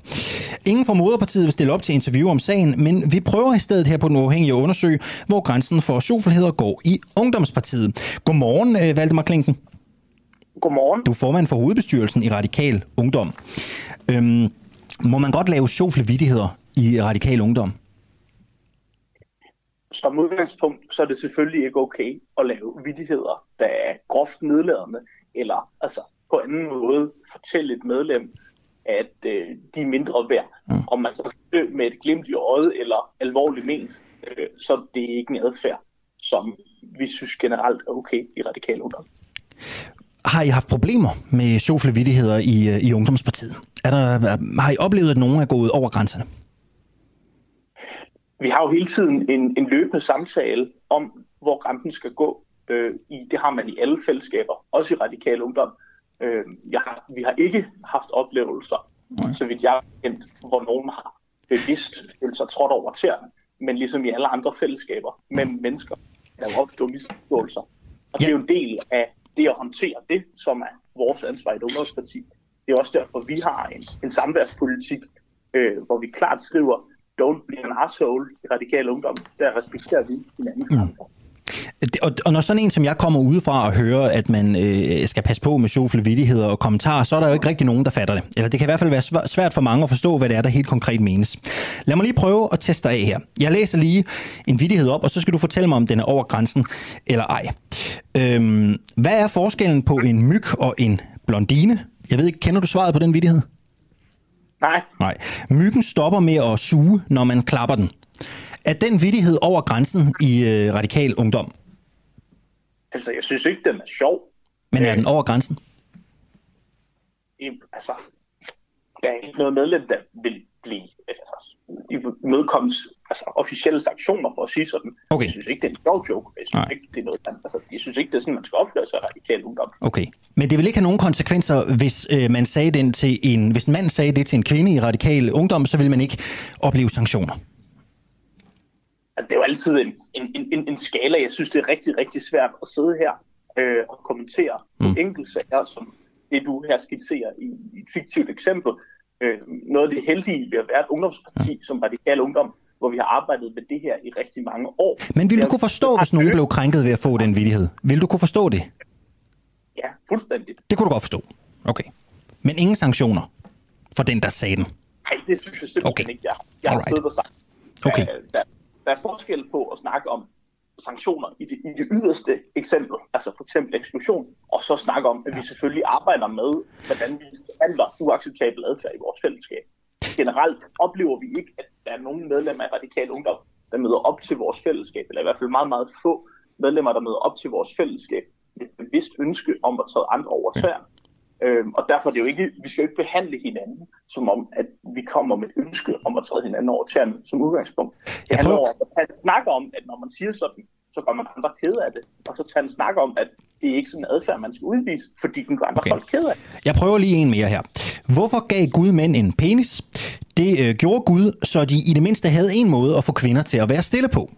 [0.66, 3.86] Ingen fra moderpartiet vil stille op til interview om sagen, men vi prøver i stedet
[3.86, 8.18] her på den uafhængige at undersøge, hvor grænsen for sjofleheder går i Ungdomspartiet.
[8.24, 9.57] Godmorgen, øh, Valdemar Klinken.
[10.61, 11.02] Godmorgen.
[11.07, 13.32] Du er formand for hovedbestyrelsen i Radikal Ungdom.
[14.09, 14.48] Øhm,
[15.02, 16.05] må man godt lave sjofle
[16.76, 17.72] i Radikal Ungdom?
[19.95, 25.01] Som udgangspunkt, så er det selvfølgelig ikke okay at lave vidigheder, der er groft nedladende,
[25.34, 28.32] eller altså på anden måde fortælle et medlem,
[28.84, 30.51] at øh, de er mindre værd.
[30.68, 30.82] Mm.
[30.86, 35.03] Om man så dø med et glimt i øjet eller alvorligt ment, øh, så det
[35.03, 35.80] er ikke en adfærd,
[36.22, 36.55] som
[36.99, 39.05] vi synes generelt er okay i radikale ungdom.
[40.24, 43.55] Har I haft problemer med sjofle vittigheder i, øh, i Ungdomspartiet?
[43.84, 44.07] Er der,
[44.62, 46.24] har I oplevet, at nogen er gået over grænserne?
[48.41, 52.45] Vi har jo hele tiden en, en løbende samtale om, hvor grænsen skal gå.
[52.68, 55.72] Øh, i, det har man i alle fællesskaber, også i radikal ungdom.
[56.20, 59.32] Øh, jeg har, vi har ikke haft oplevelser, Nej.
[59.32, 63.30] så vidt jeg kendt, hvor nogen har bevidst følt sig trådt over tæerne,
[63.61, 65.59] men ligesom i alle andre fællesskaber med mm.
[65.62, 65.97] mennesker,
[66.41, 67.61] der har opstået misforståelser.
[67.61, 68.26] Og ja.
[68.26, 71.57] det er jo en del af det at håndtere det, som er vores ansvar i
[71.57, 72.24] et ungdomsparti.
[72.66, 75.01] Det er også derfor, vi har en, en samværspolitik,
[75.55, 76.89] øh, hvor vi klart skriver,
[77.20, 79.16] don't be an asshole i radikal ungdom.
[79.38, 80.66] Der respekterer vi hinanden.
[80.70, 80.88] Mm.
[82.02, 85.22] Og, og når sådan en som jeg kommer udefra og hører, at man øh, skal
[85.22, 88.14] passe på med sjofle og kommentarer, så er der jo ikke rigtig nogen, der fatter
[88.14, 88.24] det.
[88.36, 90.42] Eller det kan i hvert fald være svært for mange at forstå, hvad det er,
[90.42, 91.36] der helt konkret menes.
[91.84, 93.18] Lad mig lige prøve at teste af her.
[93.40, 94.04] Jeg læser lige
[94.46, 96.64] en vittighed op, og så skal du fortælle mig, om den er over grænsen
[97.06, 97.46] eller ej.
[98.16, 101.78] Øhm, hvad er forskellen på en myg og en blondine?
[102.10, 103.40] Jeg ved ikke, kender du svaret på den vittighed?
[104.64, 104.82] Nej.
[105.00, 105.16] Nej.
[105.50, 107.90] Myggen stopper med at suge, når man klapper den.
[108.64, 111.54] Er den vittighed over grænsen i øh, radikal ungdom?
[112.92, 114.20] Altså, jeg synes ikke, den er sjov.
[114.72, 115.58] Men er den over grænsen?
[117.72, 117.92] Altså,
[119.02, 121.56] der er ikke noget medlem, der vil blive altså,
[122.24, 122.76] imødekommes
[123.10, 124.90] altså, officielle sanktioner for at sige sådan.
[125.10, 125.24] Okay.
[125.24, 126.28] Jeg synes ikke, det er en sjov joke.
[126.38, 128.56] Jeg synes, ikke, det er noget, altså, jeg synes ikke, det er sådan, man skal
[128.56, 129.70] opføre sig radikalt ungdom.
[129.80, 130.06] Okay.
[130.34, 133.64] Men det vil ikke have nogen konsekvenser, hvis øh, man sagde den til en, hvis
[133.64, 136.18] en mand sagde det til en kvinde i radikal ungdom, så vil man ikke
[136.60, 137.34] opleve sanktioner.
[139.16, 141.16] Altså, det er jo altid en, en, en, en skala.
[141.22, 143.12] Jeg synes, det er rigtig, rigtig svært at sidde her
[143.58, 144.94] øh, og kommentere mm.
[144.98, 145.94] enkelte sager, som
[146.30, 148.72] det du her skitserer i, i et fiktivt eksempel
[149.20, 151.62] øh, noget af det heldige ved at være et ungdomsparti ja.
[151.62, 154.98] som radikal ungdom, hvor vi har arbejdet med det her i rigtig mange år.
[155.14, 157.68] Men vil du kunne forstå, hvis nogen blev krænket ved at få den vidighed?
[157.82, 158.62] Vil du kunne forstå det?
[159.76, 160.60] Ja, fuldstændigt.
[160.70, 161.22] Det kunne du godt forstå.
[161.64, 161.84] Okay.
[162.42, 163.32] Men ingen sanktioner
[163.96, 164.66] for den, der sagde den?
[165.10, 166.08] Nej, det synes jeg simpelthen okay.
[166.08, 166.34] ikke, jeg,
[166.64, 167.32] jeg har siddet og sagt.
[167.86, 168.06] Okay.
[168.32, 168.42] Der,
[168.84, 170.26] der er forskel på at snakke om
[170.78, 175.24] sanktioner i det, i det yderste eksempel, altså for eksempel eksklusion, og så snakke om,
[175.26, 176.50] at vi selvfølgelig arbejder med,
[176.86, 177.26] hvordan vi
[177.62, 179.64] handler uacceptabel adfærd i vores fællesskab.
[180.16, 183.38] Generelt oplever vi ikke, at der er nogen medlemmer af radikal ungdom,
[183.72, 187.00] der møder op til vores fællesskab, eller i hvert fald meget, meget få medlemmer, der
[187.00, 188.24] møder op til vores fællesskab
[188.56, 190.84] med et bevidst ønske om at tage andre over tværen.
[191.43, 194.49] Øhm, og derfor er det jo ikke, vi skal jo ikke behandle hinanden, som om,
[194.61, 194.66] at
[194.97, 197.93] vi kommer med et ønske om at træde hinanden over tæerne som udgangspunkt.
[198.28, 198.66] Det handler om
[199.01, 200.64] at snakke om, at når man siger sådan,
[200.95, 202.03] så gør man andre kede af det.
[202.28, 203.28] Og så tage en snak om, at
[203.61, 205.91] det er ikke sådan en adfærd, man skal udvise, fordi den gør andre okay.
[205.91, 206.66] folk kede af det.
[206.66, 207.62] Jeg prøver lige en mere her.
[208.14, 209.82] Hvorfor gav Gud mænd en penis?
[210.37, 213.43] Det øh, gjorde Gud, så de i det mindste havde en måde at få kvinder
[213.43, 214.30] til at være stille på.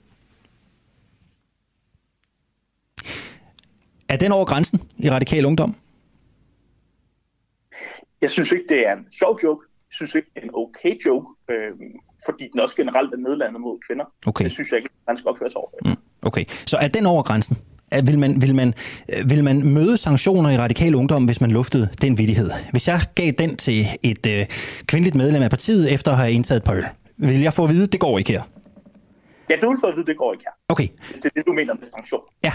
[4.08, 5.76] Er den over grænsen i radikal ungdom?
[8.22, 9.66] Jeg synes ikke, det er en sjov joke.
[9.90, 11.70] Jeg synes ikke, det er en okay joke, øh,
[12.26, 14.04] fordi den også generelt er nedlandet mod kvinder.
[14.26, 14.44] Okay.
[14.44, 15.70] Det synes jeg ikke, man skal opføre sig over.
[15.84, 15.96] Mm.
[16.22, 17.56] Okay, så er den over grænsen?
[18.04, 18.74] vil man, vil, man,
[19.08, 22.50] øh, vil man møde sanktioner i radikal ungdom, hvis man luftede den vidighed?
[22.70, 24.46] Hvis jeg gav den til et øh,
[24.86, 26.84] kvindeligt medlem af partiet, efter at have indtaget et par øl,
[27.16, 28.42] vil jeg få at vide, at det går ikke her?
[29.50, 30.52] Ja, du vil få at vide, at det går ikke her.
[30.68, 32.20] Okay, Hvis det er det, du mener med sanktion.
[32.44, 32.52] ja.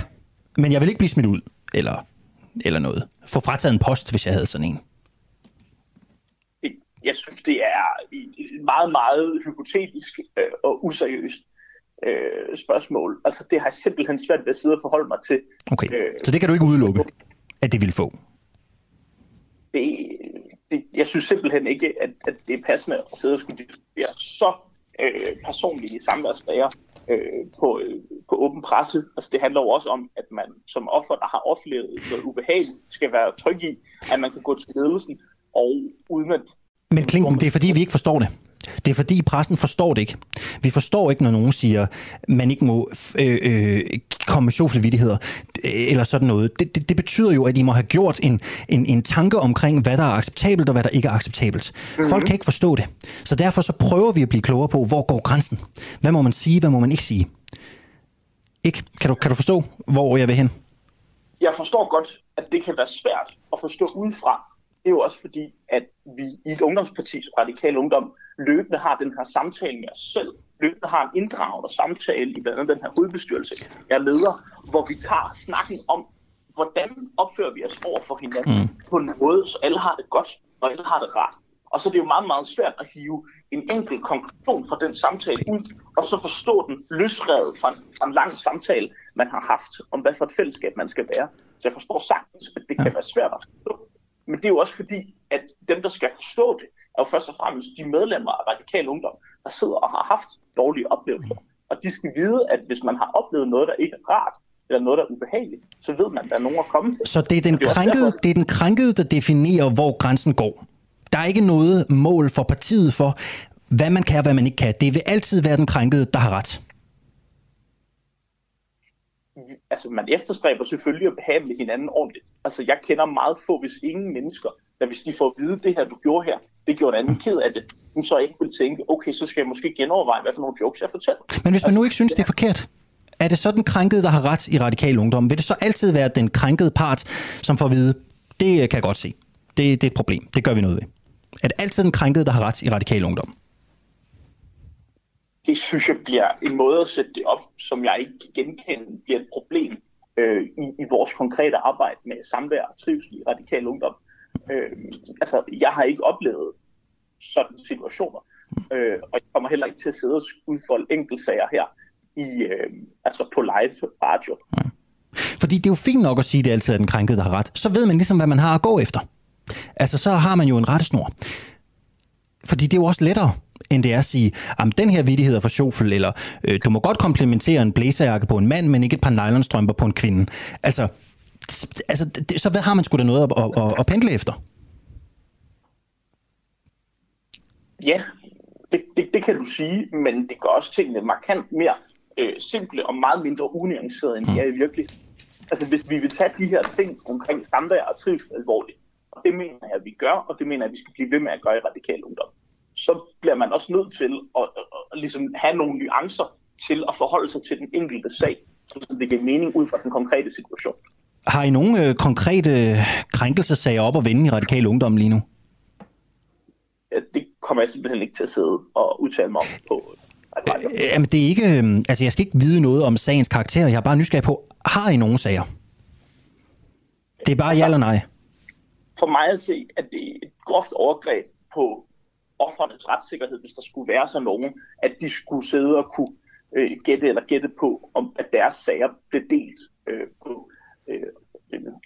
[0.58, 1.42] Men jeg vil ikke blive smidt ud,
[1.74, 2.06] eller,
[2.66, 3.08] eller noget.
[3.28, 4.80] Få frataget en post, hvis jeg havde sådan en.
[7.04, 11.42] Jeg synes, det er et meget, meget hypotetisk øh, og useriøst
[12.08, 13.22] øh, spørgsmål.
[13.26, 15.42] Altså, det har jeg simpelthen svært ved at sidde og forholde mig til.
[15.72, 17.04] Okay, Øh, så det kan du ikke udelukke,
[17.62, 18.14] at det ville få.
[19.74, 20.08] det,
[20.72, 24.14] det, jeg synes simpelthen ikke, at, at det er passende at sidde og skulle diskutere
[24.18, 24.54] så
[25.00, 26.70] øh, personlige samværsdager
[27.10, 28.00] øh, på, øh,
[28.30, 29.04] på åben presse.
[29.18, 32.80] Altså, det handler jo også om, at man som offer, der har oplevet noget ubehageligt,
[32.90, 33.78] skal være tryg i,
[34.14, 35.20] at man kan gå til ledelsen
[35.54, 35.72] og
[36.10, 36.42] uden at
[36.92, 38.28] Men Klinken, det er fordi, vi ikke forstår det.
[38.86, 40.16] Det er fordi, pressen forstår det ikke.
[40.62, 41.86] Vi forstår ikke, når nogen siger,
[42.28, 42.90] man ikke må
[43.20, 43.82] øh, øh,
[44.28, 45.18] komme med sjofle vittigheder,
[45.64, 46.60] eller sådan noget.
[46.60, 49.82] Det, det, det betyder jo, at I må have gjort en, en, en tanke omkring,
[49.82, 51.72] hvad der er acceptabelt og hvad der ikke er acceptabelt.
[51.76, 52.10] Mm-hmm.
[52.10, 52.86] Folk kan ikke forstå det.
[53.24, 55.60] Så derfor så prøver vi at blive klogere på, hvor går grænsen?
[56.02, 57.28] Hvad må man sige, hvad må man ikke sige?
[58.64, 58.84] Ikke?
[59.02, 60.52] Kan du, kan du forstå, hvor jeg vil hen?
[61.42, 64.51] jeg forstår godt, at det kan være svært at forstå udefra.
[64.84, 65.84] Det er jo også fordi, at
[66.18, 70.32] vi i et ungdomsparti, radikal ungdom, løbende har den her samtale med os selv.
[70.62, 73.56] Løbende har en inddragende samtale i blandt andet den her hovedbestyrelse,
[73.90, 74.34] jeg er leder,
[74.72, 76.06] hvor vi tager snakken om,
[76.54, 78.70] hvordan opfører vi os over for hinanden mm.
[78.90, 80.30] på en måde, så alle har det godt,
[80.62, 81.36] og alle har det rart.
[81.72, 83.18] Og så er det jo meget, meget svært at hive
[83.52, 85.64] en enkelt konklusion fra den samtale ud,
[85.98, 90.00] og så forstå den løsredet fra en, fra en lang samtale, man har haft om,
[90.00, 91.28] hvad for et fællesskab man skal være.
[91.60, 93.91] Så jeg forstår sagtens, at det kan være svært at forstå.
[94.28, 96.68] Men det er jo også fordi, at dem, der skal forstå det,
[96.98, 100.30] er jo først og fremmest de medlemmer af radikal ungdom, der sidder og har haft
[100.58, 101.36] dårlige oplevelser.
[101.70, 104.34] Og de skal vide, at hvis man har oplevet noget, der ikke er rart,
[104.70, 107.02] eller noget, der er ubehageligt, så ved man, at der er nogen at komme til.
[107.06, 110.34] Så det er den Det krænkede, derfor- det er den krænkede, der definerer, hvor grænsen
[110.34, 110.66] går.
[111.12, 113.18] Der er ikke noget mål for partiet for,
[113.68, 114.74] hvad man kan og hvad man ikke kan.
[114.82, 116.62] Det vil altid være den krænkede, der har ret.
[119.70, 122.26] Altså man efterstræber selvfølgelig at behandle hinanden ordentligt.
[122.46, 125.76] Altså jeg kender meget få, hvis ingen mennesker, der hvis de får at vide, det
[125.78, 126.38] her du gjorde her,
[126.68, 127.64] det gjorde en anden ked af det,
[128.06, 130.90] så ikke vil tænke, okay, så skal jeg måske genoverveje, hvad for nogle jokes jeg
[130.92, 131.24] fortæller.
[131.44, 132.68] Men hvis man nu ikke synes, det er forkert,
[133.20, 135.30] er det så den krænkede, der har ret i radikal ungdom?
[135.30, 137.00] Vil det så altid være den krænkede part,
[137.44, 137.94] som får at vide,
[138.40, 139.14] det kan jeg godt se.
[139.58, 140.28] Det, det er et problem.
[140.36, 140.84] Det gør vi noget ved.
[141.44, 143.34] Er det altid den krænkede, der har ret i radikal ungdom?
[145.46, 149.02] Det synes jeg bliver en måde at sætte det op, som jeg ikke kan genkende
[149.06, 149.84] bliver et problem
[150.18, 153.96] øh, i, i vores konkrete arbejde med samvær og trivsel i radikal ungdom.
[154.52, 154.72] Øh,
[155.22, 156.52] altså, jeg har ikke oplevet
[157.34, 158.20] sådan situationer,
[158.74, 161.66] øh, og jeg kommer heller ikke til at sidde og udfolde enkeltsager her
[162.16, 162.70] i, øh,
[163.06, 164.38] altså på live radio.
[165.16, 167.24] Fordi det er jo fint nok at sige, at det altid er den krænkede, der
[167.24, 167.52] har ret.
[167.58, 169.00] Så ved man ligesom, hvad man har at gå efter.
[169.76, 171.12] Altså, så har man jo en rettesnor.
[172.46, 173.32] Fordi det er jo også lettere,
[173.70, 176.12] end det er at sige, at den her vidighed er for sjofel, eller
[176.48, 179.74] øh, du må godt komplementere en blæserjakke på en mand, men ikke et par nylonstrømper
[179.74, 180.32] på en kvinde.
[180.64, 180.88] Altså,
[181.90, 184.34] altså det, så hvad har man sgu da noget at, at, at, at pendle efter?
[187.84, 188.02] Ja,
[188.72, 191.74] det, det, det kan du sige, men det gør også tingene markant mere
[192.18, 195.00] øh, simple og meget mindre unuancerede, end de er i virkeligheden.
[195.52, 198.78] Altså hvis vi vil tage de her ting omkring samvær og trivsel alvorligt,
[199.12, 201.12] og det mener jeg, at vi gør, og det mener jeg, at vi skal blive
[201.12, 202.30] ved med at gøre i radikal ungdom,
[202.86, 206.28] så bliver man også nødt til at, at, at, ligesom have nogle nuancer
[206.68, 208.36] til at forholde sig til den enkelte sag,
[208.68, 210.76] så det giver mening ud fra den konkrete situation.
[211.28, 212.52] Har I nogle øh, konkrete
[213.14, 215.22] krænkelsesager op at vende i radikal ungdom lige nu?
[216.94, 219.96] Øh, Det kommer jeg simpelthen ikke til at sidde og udtale mig om på
[220.38, 220.70] radio.
[220.74, 221.58] Øh, Jamen, det er ikke...
[221.58, 223.68] øh, Altså, jeg skal ikke vide noget om sagens karakter.
[223.68, 225.44] Jeg er bare nysgerrig på, har I nogle sager?
[227.26, 228.00] Det er bare ja eller nej.
[229.00, 231.86] for mig at se, at det er et groft overgreb på
[232.46, 234.50] offernes retssikkerhed, hvis der skulle være så nogen,
[234.84, 236.14] at de skulle sidde og kunne
[236.58, 240.50] øh, gætte eller gætte på, om at deres sager blev delt øh, på
[240.90, 241.10] øh,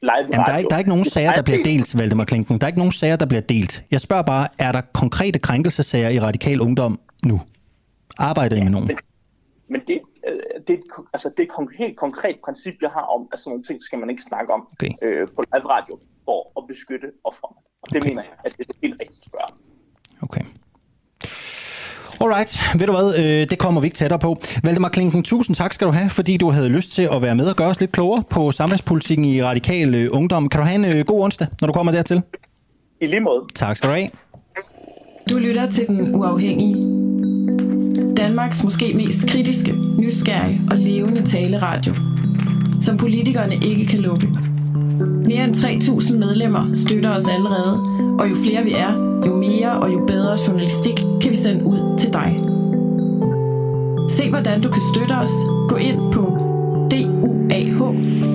[0.09, 2.57] live Jamen, der er, ikke, der er ikke nogen sager, der bliver delt, Valdemar Klinken.
[2.59, 3.83] Der er ikke nogen sager, der bliver delt.
[3.91, 7.41] Jeg spørger bare, er der konkrete krænkelsesager i radikal ungdom nu?
[8.17, 8.89] Arbejder I med nogen?
[9.67, 10.83] Men det, øh, det, er et,
[11.13, 13.99] altså, det er et helt konkret princip, jeg har om, at sådan nogle ting skal
[13.99, 14.91] man ikke snakke om Okay.
[15.01, 17.57] øh, på live radio for at beskytte offrene.
[17.81, 18.09] Og det Okay.
[18.09, 19.51] mener jeg, at det er helt rigtigt at gøre.
[20.21, 20.41] Okay.
[22.21, 24.41] Alright, ved du hvad, øh, det kommer vi ikke tættere på.
[24.63, 27.45] Valdemar Klinken, tusind tak skal du have, fordi du havde lyst til at være med
[27.45, 30.49] og gøre os lidt klogere på samfundspolitikken i radikal øh, ungdom.
[30.49, 32.21] Kan du have en øh, god onsdag, når du kommer dertil?
[33.01, 33.41] I lige måde.
[33.55, 34.09] Tak skal du have.
[35.29, 36.75] Du lytter til Den Uafhængige.
[38.17, 41.93] Danmarks måske mest kritiske, nysgerrige og levende taleradio.
[42.81, 44.27] som politikerne ikke kan lukke.
[45.27, 47.79] Mere end 3.000 medlemmer støtter os allerede,
[48.19, 48.93] og jo flere vi er,
[49.25, 52.39] jo mere og jo bedre journalistik kan vi sende ud til dig.
[54.09, 55.31] Se hvordan du kan støtte os.
[55.69, 56.21] Gå ind på
[56.91, 58.25] duah.dk.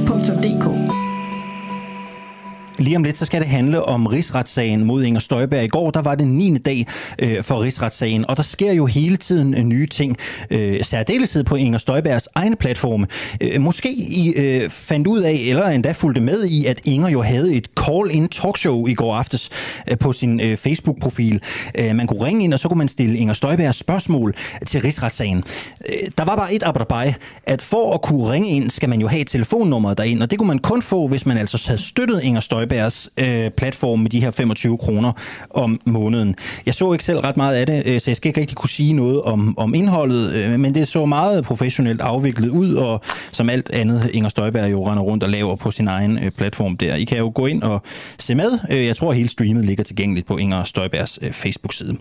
[2.80, 5.64] Lige om lidt, så skal det handle om rigsretssagen mod Inger Støjberg.
[5.64, 6.58] I går, der var det 9.
[6.58, 6.86] dag
[7.18, 10.16] øh, for rigsretssagen, og der sker jo hele tiden øh, nye ting.
[10.50, 13.06] Øh, særdeleshed på Inger Støjbergs egne platforme.
[13.40, 17.22] Øh, måske I øh, fandt ud af, eller endda fulgte med i, at Inger jo
[17.22, 19.50] havde et call-in talkshow i går aftes
[19.90, 21.42] øh, på sin øh, Facebook-profil.
[21.78, 24.34] Øh, man kunne ringe ind, og så kunne man stille Inger Støjbergs spørgsmål
[24.66, 25.44] til rigsretssagen.
[25.88, 27.14] Øh, der var bare et arbejde
[27.46, 30.48] at for at kunne ringe ind, skal man jo have telefonnummeret derind, og det kunne
[30.48, 34.20] man kun få, hvis man altså havde støttet Inger Støjberg Støjbergs øh, platform med de
[34.20, 35.12] her 25 kroner
[35.50, 36.36] om måneden.
[36.66, 38.70] Jeg så ikke selv ret meget af det, øh, så jeg skal ikke rigtig kunne
[38.70, 43.00] sige noget om, om indholdet, øh, men det så meget professionelt afviklet ud, og
[43.32, 46.76] som alt andet Inger Støjberg jo render rundt og laver på sin egen øh, platform
[46.76, 46.94] der.
[46.94, 47.82] I kan jo gå ind og
[48.18, 48.58] se med.
[48.70, 51.96] Øh, jeg tror, at hele streamet ligger tilgængeligt på Inger Støjbergs øh, Facebook-side.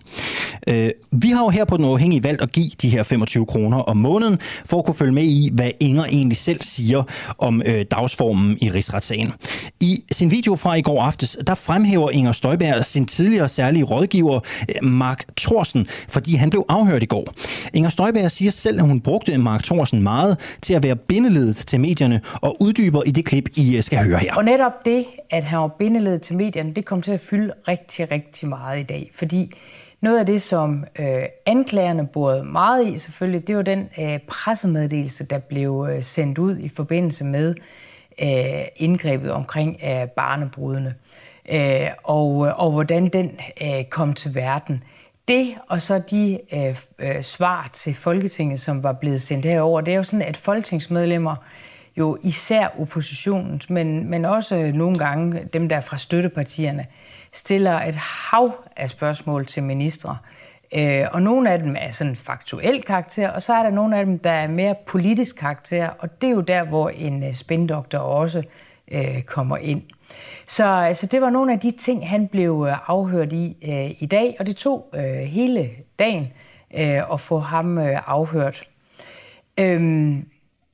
[0.68, 3.78] Øh, vi har jo her på Den Overhængige valgt at give de her 25 kroner
[3.78, 7.04] om måneden, for at kunne følge med i, hvad Inger egentlig selv siger
[7.38, 9.34] om øh, dagsformen i rigsretssagen.
[9.80, 14.40] I sin video fra i går aftes, der fremhæver Inger Støjberg sin tidligere særlige rådgiver,
[14.70, 17.34] eh, Mark Thorsen, fordi han blev afhørt i går.
[17.74, 21.80] Inger Støjberg siger selv, at hun brugte Mark Thorsen meget til at være bindeledet til
[21.80, 24.34] medierne, og uddyber i det klip, I eh, skal høre her.
[24.36, 28.12] Og netop det, at han var bindeledet til medierne, det kom til at fylde rigtig,
[28.12, 29.52] rigtig meget i dag, fordi
[30.02, 35.24] noget af det, som øh, anklagerne borede meget i selvfølgelig, det var den øh, pressemeddelelse,
[35.24, 37.56] der blev øh, sendt ud i forbindelse med
[38.22, 40.96] øh, indgrebet omkring øh, barnebrudene,
[41.50, 44.84] øh, og, øh, og hvordan den øh, kom til verden.
[45.28, 49.92] Det og så de øh, øh, svar til Folketinget, som var blevet sendt herover, det
[49.92, 51.36] er jo sådan, at folketingsmedlemmer,
[51.98, 56.86] jo især oppositionens, men, men også nogle gange dem, der er fra støttepartierne,
[57.34, 60.18] stiller et hav af spørgsmål til ministre.
[60.22, 60.39] Øh,
[60.76, 64.06] Øh, og nogle af dem er sådan faktuel karakter, og så er der nogle af
[64.06, 68.00] dem, der er mere politisk karakter, og det er jo der, hvor en uh, spindoktor
[68.00, 68.44] også
[68.92, 69.82] øh, kommer ind.
[70.48, 74.06] Så altså, det var nogle af de ting, han blev øh, afhørt i øh, i
[74.06, 76.34] dag, og det tog øh, hele dagen
[76.78, 78.68] øh, at få ham øh, afhørt.
[79.58, 80.26] Øhm,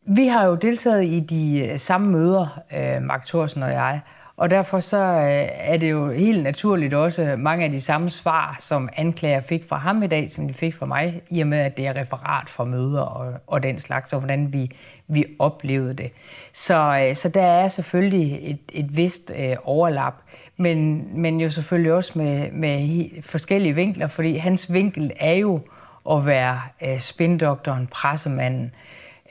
[0.07, 4.01] vi har jo deltaget i de øh, samme møder, øh, Mark Thorsen og jeg,
[4.37, 8.55] og derfor så øh, er det jo helt naturligt også mange af de samme svar,
[8.59, 11.57] som anklager fik fra ham i dag, som de fik fra mig, i og med,
[11.57, 14.71] at det er referat fra møder og, og den slags, og hvordan vi,
[15.07, 16.11] vi oplevede det.
[16.53, 20.13] Så, øh, så der er selvfølgelig et, et vist øh, overlap,
[20.57, 25.59] men, men jo selvfølgelig også med, med forskellige vinkler, fordi hans vinkel er jo
[26.11, 28.71] at være øh, spindoktoren, pressemanden.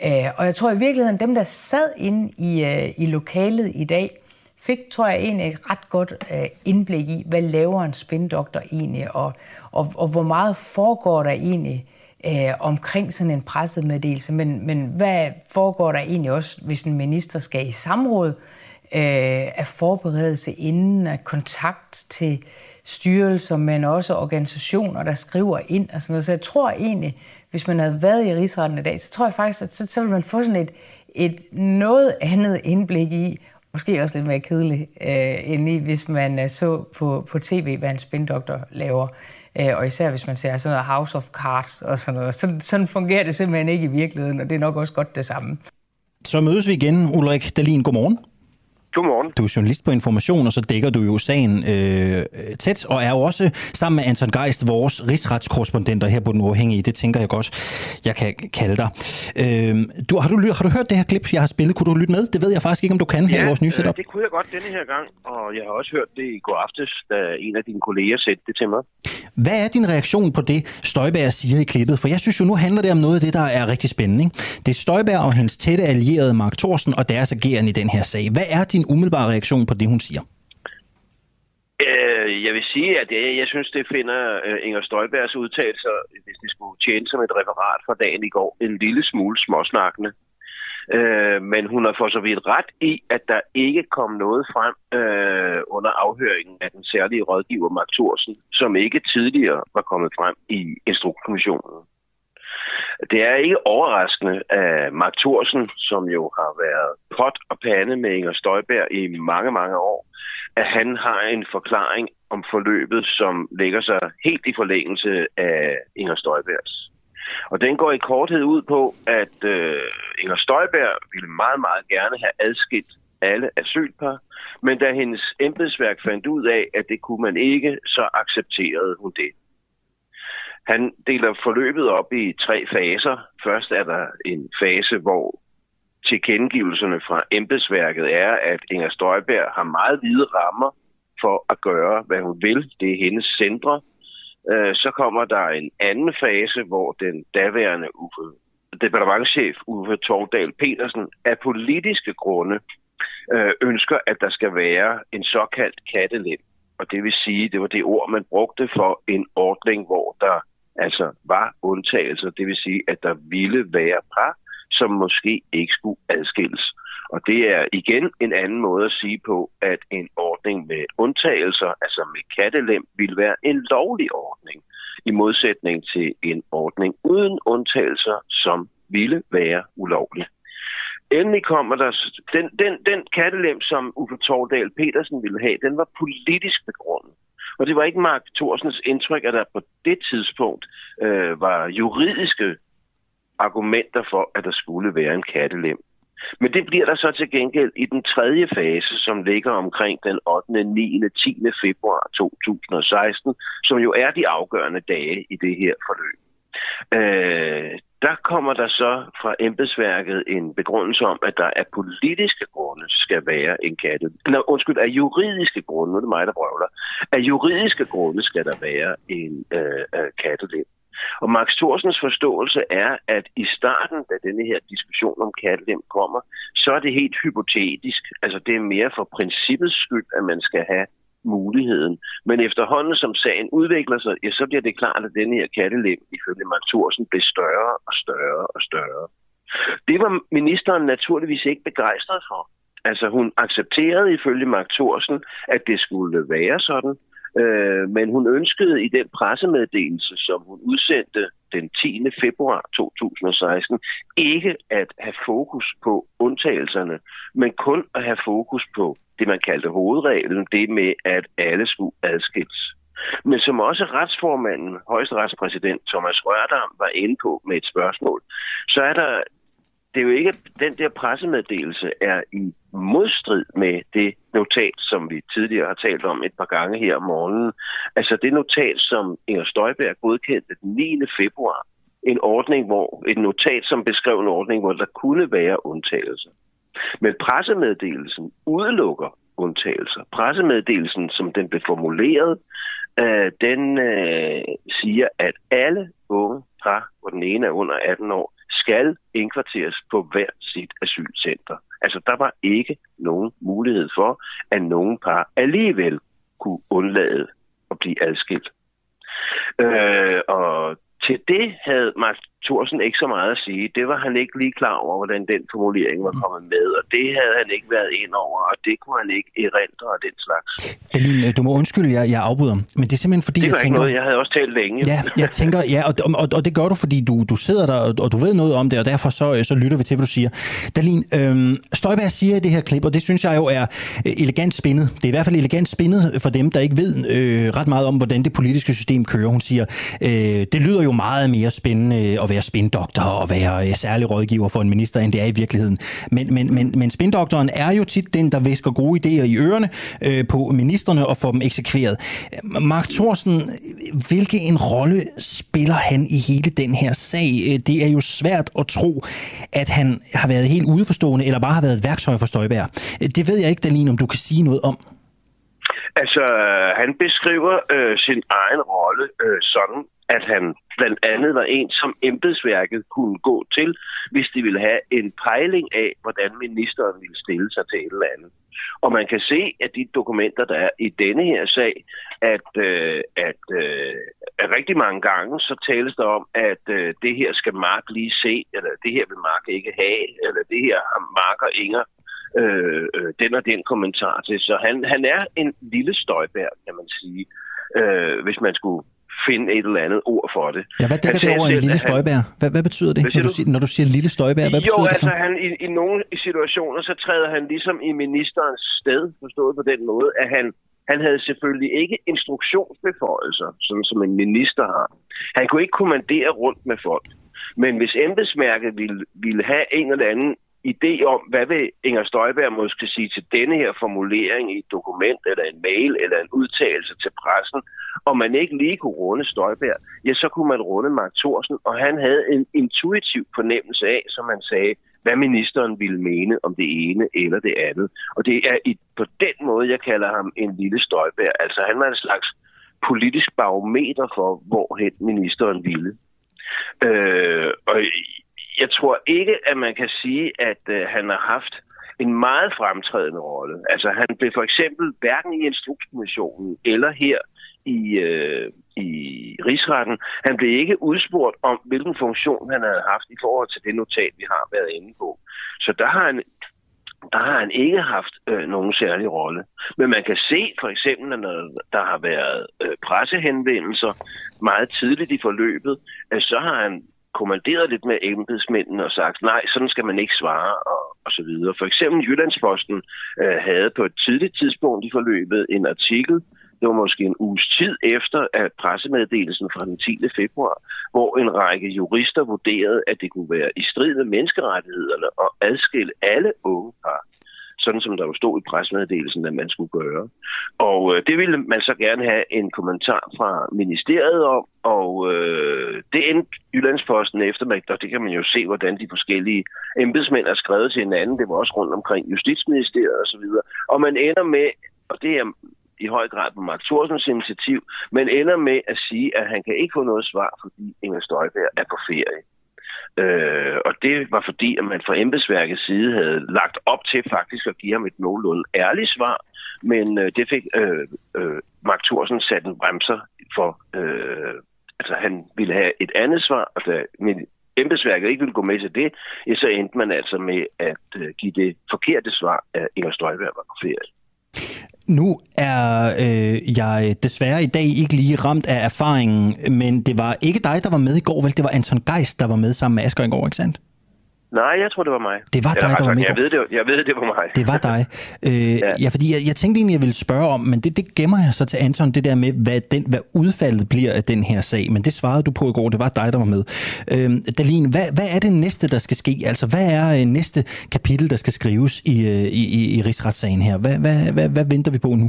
[0.06, 3.84] Øh, og jeg tror i virkeligheden, dem der sad inde i, øh, i lokalet i
[3.84, 4.18] dag,
[4.66, 9.14] fik, tror jeg, egentlig et ret godt øh, indblik i, hvad laver en spindoktor egentlig,
[9.16, 9.32] og,
[9.72, 11.86] og, og hvor meget foregår der egentlig
[12.26, 17.38] øh, omkring sådan en pressemeddelelse, men, men hvad foregår der egentlig også, hvis en minister
[17.38, 22.42] skal i samråd øh, af forberedelse inden, af kontakt til
[22.84, 26.24] styrelser, men også organisationer, der skriver ind og sådan noget.
[26.24, 27.16] Så jeg tror egentlig,
[27.50, 30.00] hvis man havde været i rigsretten i dag, så tror jeg faktisk, at så, så
[30.00, 30.70] ville man få sådan et,
[31.14, 33.40] et noget andet indblik i,
[33.74, 37.76] måske også lidt mere kedelig, øh, end i, hvis man øh, så på, på tv,
[37.76, 39.08] hvad en spindoktor laver.
[39.60, 42.34] Øh, og især hvis man ser sådan noget House of Cards og sådan noget.
[42.34, 45.26] Sådan, sådan fungerer det simpelthen ikke i virkeligheden, og det er nok også godt det
[45.26, 45.58] samme.
[46.24, 47.82] Så mødes vi igen, Ulrik Dalin.
[47.82, 48.18] Godmorgen.
[48.94, 49.32] Godmorgen.
[49.38, 52.24] Du er journalist på Information, og så dækker du jo sagen øh,
[52.58, 56.82] tæt, og er jo også sammen med Anton Geist, vores rigsretskorrespondenter her på Den Uafhængige.
[56.82, 57.48] Det tænker jeg godt,
[58.04, 58.88] jeg kan kalde dig.
[59.42, 59.74] Øh,
[60.10, 61.76] du, har, du, har du hørt det her klip, jeg har spillet?
[61.76, 62.26] Kunne du lytte med?
[62.26, 63.86] Det ved jeg faktisk ikke, om du kan her ja, i vores nye setup.
[63.86, 66.40] Øh, det kunne jeg godt denne her gang, og jeg har også hørt det i
[66.46, 68.82] går aftes, da en af dine kolleger satte det til mig.
[69.44, 71.98] Hvad er din reaktion på det, Støjberg siger i klippet?
[71.98, 74.24] For jeg synes jo, nu handler det om noget af det, der er rigtig spændende.
[74.24, 74.36] Ikke?
[74.66, 78.02] Det er Støjberg og hendes tætte allierede Mark Thorsen og deres agerende i den her
[78.02, 78.30] sag.
[78.30, 80.22] Hvad er din umiddelbare reaktion på det, hun siger?
[81.88, 86.38] Øh, jeg vil sige, at jeg, jeg synes, det finder øh, Inger Støjbergs udtalelser, hvis
[86.42, 90.12] det skulle tjene som et referat fra dagen i går, en lille smule småsnakkende.
[90.96, 94.74] Øh, men hun har for så vidt ret i, at der ikke kom noget frem
[94.98, 100.34] øh, under afhøringen af den særlige rådgiver Mark Thorsen, som ikke tidligere var kommet frem
[100.48, 101.76] i Instrukskommissionen.
[103.10, 108.10] Det er ikke overraskende, at Mark Thorsen, som jo har været pot og pande med
[108.10, 110.06] Inger Støjberg i mange, mange år,
[110.56, 116.14] at han har en forklaring om forløbet, som ligger sig helt i forlængelse af Inger
[116.14, 116.90] Støjbergs.
[117.50, 119.82] Og den går i korthed ud på, at øh,
[120.18, 124.18] Inger Støjberg ville meget, meget gerne have adskilt alle asylpar,
[124.62, 129.12] men da hendes embedsværk fandt ud af, at det kunne man ikke, så accepterede hun
[129.16, 129.30] det.
[130.66, 133.16] Han deler forløbet op i tre faser.
[133.44, 135.40] Først er der en fase, hvor
[136.06, 140.70] tilkendegivelserne fra embedsværket er, at Inger Støjberg har meget hvide rammer
[141.20, 142.72] for at gøre, hvad hun vil.
[142.80, 143.80] Det er hendes centre.
[144.52, 148.26] Øh, så kommer der en anden fase, hvor den daværende Uffe,
[148.80, 152.58] departementchef Uffe Torgdal Petersen af politiske grunde
[153.34, 156.40] øh, ønsker, at der skal være en såkaldt kattelem.
[156.78, 160.40] Og det vil sige, det var det ord, man brugte for en ordning, hvor der
[160.76, 162.30] altså var undtagelser.
[162.30, 164.38] Det vil sige, at der ville være par,
[164.70, 166.64] som måske ikke skulle adskilles.
[167.10, 171.70] Og det er igen en anden måde at sige på, at en ordning med undtagelser,
[171.84, 174.62] altså med kattelem, vil være en lovlig ordning,
[175.04, 180.26] i modsætning til en ordning uden undtagelser, som ville være ulovlig.
[181.10, 181.90] Endelig kommer der...
[182.32, 187.14] Den, den, den kattelem, som Uffe Tordal Petersen ville have, den var politisk begrundet.
[187.58, 190.66] Og det var ikke Mark Thorsens indtryk, at der på det tidspunkt
[191.02, 192.56] øh, var juridiske
[193.38, 195.78] argumenter for, at der skulle være en kattelem.
[196.40, 200.18] Men det bliver der så til gengæld i den tredje fase, som ligger omkring den
[200.26, 201.36] 8., 9., 10.
[201.64, 203.34] februar 2016,
[203.64, 206.18] som jo er de afgørende dage i det her forløb.
[206.96, 212.86] Øh, der kommer der så fra embedsværket en begrundelse om, at der af politiske grunde
[212.88, 214.06] skal være en katte.
[214.26, 216.68] Nå, undskyld, af juridiske grunde, nu er det mig, der brøvler.
[217.12, 220.68] Af juridiske grunde skal der være en øh, øh kattelem.
[221.22, 226.20] Og Max Thorsens forståelse er, at i starten, da denne her diskussion om kattelem kommer,
[226.62, 228.02] så er det helt hypotetisk.
[228.22, 230.86] Altså det er mere for princippets skyld, at man skal have
[231.24, 231.98] muligheden.
[232.28, 236.00] Men efterhånden, som sagen udvikler sig, ja, så bliver det klart, at denne her kattelem,
[236.16, 239.04] ifølge Max Thorsen, bliver større og større og større.
[239.88, 242.50] Det var ministeren naturligvis ikke begejstret for.
[242.84, 246.94] Altså hun accepterede ifølge Mark Thorsen, at det skulle være sådan,
[247.42, 252.06] Øh, men hun ønskede i den pressemeddelelse, som hun udsendte den 10.
[252.24, 253.78] februar 2016,
[254.16, 256.98] ikke at have fokus på undtagelserne,
[257.34, 261.96] men kun at have fokus på det, man kaldte hovedreglen, det med, at alle skulle
[262.02, 262.60] adskilles.
[263.24, 268.20] Men som også retsformanden, højesteretspræsident Thomas Rørdam var inde på med et spørgsmål,
[268.68, 269.22] så er der
[269.94, 275.20] det er jo ikke, den der pressemeddelelse er i modstrid med det notat, som vi
[275.34, 277.52] tidligere har talt om et par gange her om morgenen.
[277.96, 281.00] Altså det notat, som Inger Støjberg godkendte den 9.
[281.20, 281.66] februar.
[282.02, 286.30] En ordning, hvor et notat, som beskrev en ordning, hvor der kunne være undtagelser.
[287.00, 290.02] Men pressemeddelelsen udelukker undtagelser.
[290.12, 292.38] Pressemeddelelsen, som den blev formuleret,
[293.00, 294.44] øh, den øh,
[294.80, 300.08] siger, at alle unge par, hvor den ene er under 18 år, skal indkvarteres på
[300.12, 301.56] hver sit asylcenter.
[301.82, 305.98] Altså, der var ikke nogen mulighed for, at nogen par alligevel
[306.38, 307.26] kunne undlade
[307.70, 308.48] at blive adskilt.
[309.58, 313.64] Øh, og til det havde Mark Thorsen ikke så meget at sige.
[313.78, 317.06] Det var han ikke lige klar over, hvordan den formulering var kommet med, og det
[317.18, 320.50] havde han ikke været ind over, og det kunne han ikke erindre og den slags.
[320.94, 323.78] Dalin, du må undskylde, jeg, jeg afbryder, men det er simpelthen fordi, det jeg tænker...
[323.80, 323.92] Noget.
[323.98, 324.78] Jeg havde også talt længe.
[324.92, 327.78] Ja, jeg tænker, ja, og, og, og det gør du, fordi du, du sidder der,
[328.04, 330.12] og du ved noget om det, og derfor så, så lytter vi til, hvad du
[330.18, 330.30] siger.
[330.76, 333.64] Dalin, øhm, Støjberg siger i det her klip, og det synes jeg jo er
[334.06, 334.86] øh, elegant spændet.
[334.96, 337.86] Det er i hvert fald elegant spændet for dem, der ikke ved øh, ret meget
[337.86, 339.28] om, hvordan det politiske system kører.
[339.28, 339.64] Hun siger,
[340.02, 344.48] øh, det lyder jo meget mere spændende at være spindoktor og være øh, særlig rådgiver
[344.48, 345.78] for en minister, end det er i virkeligheden.
[346.10, 349.68] Men, men, men, men spindoktoren er jo tit den, der væsker gode idéer i ørerne
[350.02, 351.96] øh, på ministerne og får dem eksekveret.
[352.60, 353.42] Mark Thorsen,
[354.08, 357.42] hvilken en rolle spiller han i hele den her sag?
[357.46, 359.04] Øh, det er jo svært at tro,
[359.52, 362.66] at han har været helt udeforstående, eller bare har været et værktøj for Støjbær.
[363.00, 364.93] Øh, det ved jeg ikke, Dalin, om du kan sige noget om.
[365.96, 366.24] Altså,
[366.76, 371.96] han beskriver øh, sin egen rolle øh, sådan, at han blandt andet var en, som
[372.02, 373.76] embedsværket kunne gå til,
[374.10, 378.14] hvis de ville have en pejling af, hvordan ministeren ville stille sig til et eller
[378.16, 378.30] andet.
[378.84, 381.84] Og man kan se, at de dokumenter, der er i denne her sag,
[382.20, 383.96] at, øh, at, øh,
[384.38, 388.12] at rigtig mange gange, så tales der om, at øh, det her skal Mark lige
[388.24, 391.84] se, eller det her vil Mark ikke have, eller det her har Mark og Inger
[392.40, 394.38] øh, øh, den og den kommentar til.
[394.48, 397.22] Så han, han er en lille støjbær, kan man sige,
[397.78, 398.80] øh, hvis man skulle
[399.28, 400.62] finde et eller andet ord for det.
[400.80, 402.20] Ja, hvad dækker det over en lille støjbær?
[402.38, 404.46] Hvad, hvad betyder det, når du, siger, når du siger lille støjbær?
[404.52, 405.22] Hvad jo, betyder det altså så?
[405.24, 409.80] han, i, i nogle situationer, så træder han ligesom i ministerens sted, forstået på den
[409.92, 410.44] måde, at han,
[410.90, 414.86] han havde selvfølgelig ikke instruktionsbeføjelser, sådan som en minister har.
[415.38, 417.08] Han kunne ikke kommandere rundt med folk.
[417.62, 420.32] Men hvis embedsmærket ville, ville have en eller anden
[420.72, 425.20] idé om, hvad vil Inger Støjberg måske sige til denne her formulering i et dokument,
[425.26, 427.60] eller en mail, eller en udtalelse til pressen,
[428.04, 431.74] og man ikke lige kunne runde Støjberg, ja, så kunne man runde Mark Thorsen, og
[431.78, 436.68] han havde en intuitiv fornemmelse af, som man sagde, hvad ministeren ville mene om det
[436.90, 437.88] ene eller det andet.
[438.16, 441.34] Og det er i, på den måde, jeg kalder ham en lille Støjberg.
[441.40, 442.28] Altså han var en slags
[442.88, 445.90] politisk barometer for, hvorhen ministeren ville.
[446.86, 447.76] Øh, og
[448.60, 451.54] jeg tror ikke, at man kan sige, at øh, han har haft
[451.98, 453.56] en meget fremtrædende rolle.
[453.70, 457.18] Altså han blev for eksempel hverken i Instrukskommissionen eller her
[457.64, 458.90] i, øh, i
[459.46, 459.98] rigsretten.
[460.26, 464.12] Han blev ikke udspurgt om, hvilken funktion han havde haft i forhold til det notat,
[464.18, 465.18] vi har været inde på.
[465.60, 466.22] Så der har han,
[467.12, 469.44] der har han ikke haft øh, nogen særlig rolle.
[469.78, 473.92] Men man kan se for eksempel, når der har været øh, pressehenvendelser
[474.42, 475.76] meget tidligt i forløbet,
[476.10, 476.82] at så har han
[477.20, 481.22] kommanderet lidt med embedsmændene og sagt, nej, sådan skal man ikke svare, og, og så
[481.28, 481.54] videre.
[481.58, 482.82] For eksempel Jyllandsposten
[483.22, 486.16] øh, havde på et tidligt tidspunkt i forløbet en artikel,
[486.64, 489.98] det var måske en uges tid efter at pressemeddelelsen fra den 10.
[490.20, 490.56] februar,
[490.94, 495.92] hvor en række jurister vurderede, at det kunne være i strid med menneskerettighederne at adskille
[496.02, 497.00] alle unge par
[497.64, 500.08] sådan som der jo stod i pressemeddelelsen, at man skulle gøre.
[500.58, 505.82] Og øh, det ville man så gerne have en kommentar fra ministeriet om, og øh,
[505.92, 509.44] det endte Jyllandsposten efter, og det kan man jo se, hvordan de forskellige
[509.84, 511.18] embedsmænd er skrevet til hinanden.
[511.18, 513.24] Det var også rundt omkring Justitsministeriet osv.
[513.40, 514.48] Og, og man ender med,
[514.88, 515.24] og det er
[515.80, 517.60] i høj grad på Mark Thorsens initiativ,
[517.92, 521.50] men ender med at sige, at han kan ikke få noget svar, fordi Inger Støjberg
[521.56, 522.20] er på ferie.
[522.96, 527.46] Øh, og det var fordi, at man fra embedsværkets side havde lagt op til faktisk
[527.46, 529.16] at give ham et nogenlunde ærligt svar,
[529.62, 530.84] men øh, det fik øh,
[531.16, 532.98] øh, Mark Thorsen sat en bremser
[533.36, 533.50] for.
[533.78, 534.34] Øh,
[534.78, 537.26] altså han ville have et andet svar, og da min
[537.56, 538.94] embedsværket ikke ville gå med til det,
[539.26, 543.32] ja, så endte man altså med at øh, give det forkerte svar, at Inger Støjberg
[543.36, 543.86] var på ferie.
[544.86, 550.16] Nu er øh, jeg desværre i dag ikke lige ramt af erfaringen, men det var
[550.20, 551.36] ikke dig, der var med i går, vel?
[551.36, 553.60] Det var Anton Geist, der var med sammen med Asger i går, ikke sandt?
[554.40, 555.18] Nej, jeg tror, det var mig.
[555.34, 557.26] Det var dig, der var med jeg ved, det, jeg ved, det var mig.
[557.38, 557.80] Det var dig.
[558.28, 558.72] Øh, ja.
[558.84, 561.32] ja, fordi jeg, jeg tænkte egentlig, jeg ville spørge om, men det, det gemmer jeg
[561.40, 564.64] så til Anton, det der med, hvad, den, hvad udfaldet bliver af den her sag.
[564.74, 566.42] Men det svarede du på i går, det var dig, der var med.
[566.94, 569.14] Øh, Dalin, hvad, hvad er det næste, der skal ske?
[569.30, 570.40] Altså, hvad er øh, næste
[570.76, 573.56] kapitel, der skal skrives i, øh, i, i, i rigsretssagen her?
[573.64, 575.06] Hvad, hvad, hvad, hvad venter vi på nu?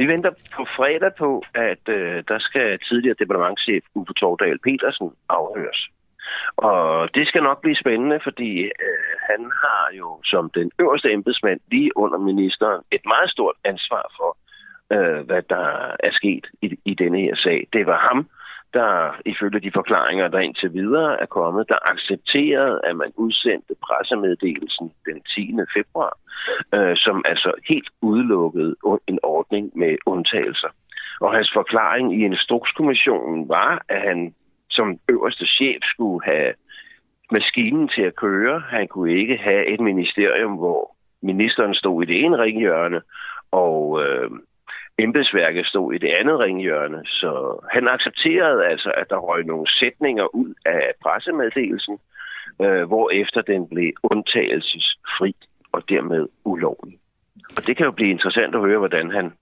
[0.00, 1.30] Vi venter på fredag på,
[1.70, 5.80] at øh, der skal tidligere departementchef Uffe Tordal Petersen afhøres.
[6.56, 11.60] Og det skal nok blive spændende, fordi øh, han har jo som den øverste embedsmand
[11.70, 14.36] lige under ministeren et meget stort ansvar for,
[14.94, 15.66] øh, hvad der
[16.06, 17.68] er sket i, i denne her sag.
[17.72, 18.28] Det var ham,
[18.74, 24.92] der ifølge de forklaringer, der indtil videre er kommet, der accepterede, at man udsendte pressemeddelelsen
[25.06, 25.56] den 10.
[25.76, 26.18] februar,
[26.74, 28.76] øh, som altså helt udelukkede
[29.06, 30.68] en ordning med undtagelser.
[31.20, 34.34] Og hans forklaring i Instrukskommissionen var, at han
[34.72, 36.52] som øverste chef skulle have
[37.30, 38.60] maskinen til at køre.
[38.60, 43.00] Han kunne ikke have et ministerium, hvor ministeren stod i det ene ringhjørne,
[43.50, 44.30] og øh,
[44.98, 47.00] embedsværket stod i det andet ringhjørne.
[47.04, 47.32] Så
[47.72, 51.98] han accepterede altså, at der røg nogle sætninger ud af pressemeddelelsen,
[52.62, 55.34] øh, hvor efter den blev undtagelsesfri
[55.72, 56.98] og dermed ulovlig.
[57.56, 59.32] Og det kan jo blive interessant at høre, hvordan han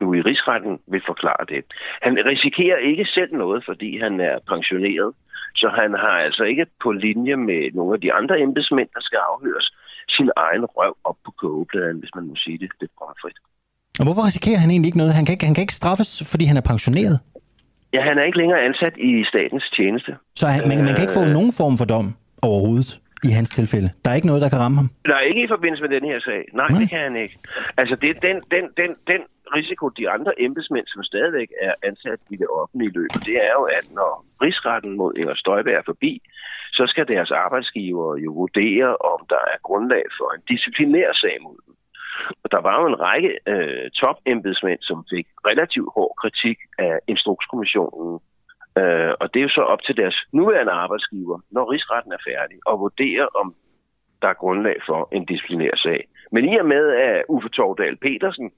[0.00, 1.60] nu i rigsretten vil forklare det.
[2.06, 5.10] Han risikerer ikke selv noget, fordi han er pensioneret,
[5.60, 9.20] så han har altså ikke på linje med nogle af de andre embedsmænd, der skal
[9.32, 9.66] afhøres,
[10.16, 13.38] sin egen røv op på kogepladen, hvis man må sige det lidt bramfrit.
[14.00, 15.14] Og hvorfor risikerer han egentlig ikke noget?
[15.18, 17.16] Han kan ikke, han kan ikke straffes, fordi han er pensioneret.
[17.94, 20.12] Ja, han er ikke længere ansat i statens tjeneste.
[20.40, 22.06] Så han, man, man kan ikke få nogen form for dom
[22.42, 23.88] overhovedet i hans tilfælde.
[24.02, 24.90] Der er ikke noget, der kan ramme ham.
[25.06, 26.42] Nej, ikke i forbindelse med den her sag.
[26.52, 26.78] Nej, Nej.
[26.80, 27.36] det kan han ikke.
[27.80, 29.22] Altså, det er den, den, den, den
[29.58, 33.64] risiko, de andre embedsmænd, som stadigvæk er ansat i det offentlige løb, det er jo,
[33.78, 34.12] at når
[34.42, 36.12] rigsretten mod Inger Støjberg er forbi,
[36.72, 41.58] så skal deres arbejdsgiver jo vurdere, om der er grundlag for en disciplinær sag mod
[41.66, 41.74] dem.
[42.42, 48.20] Og der var jo en række øh, topembedsmænd, som fik relativt hård kritik af Instrukskommissionen.
[48.78, 52.58] Øh, og det er jo så op til deres nuværende arbejdsgiver, når rigsretten er færdig,
[52.66, 53.54] og vurdere, om
[54.22, 56.08] der er grundlag for en disciplinær sag.
[56.32, 58.50] Men i og med, at Uffe Tordal Petersen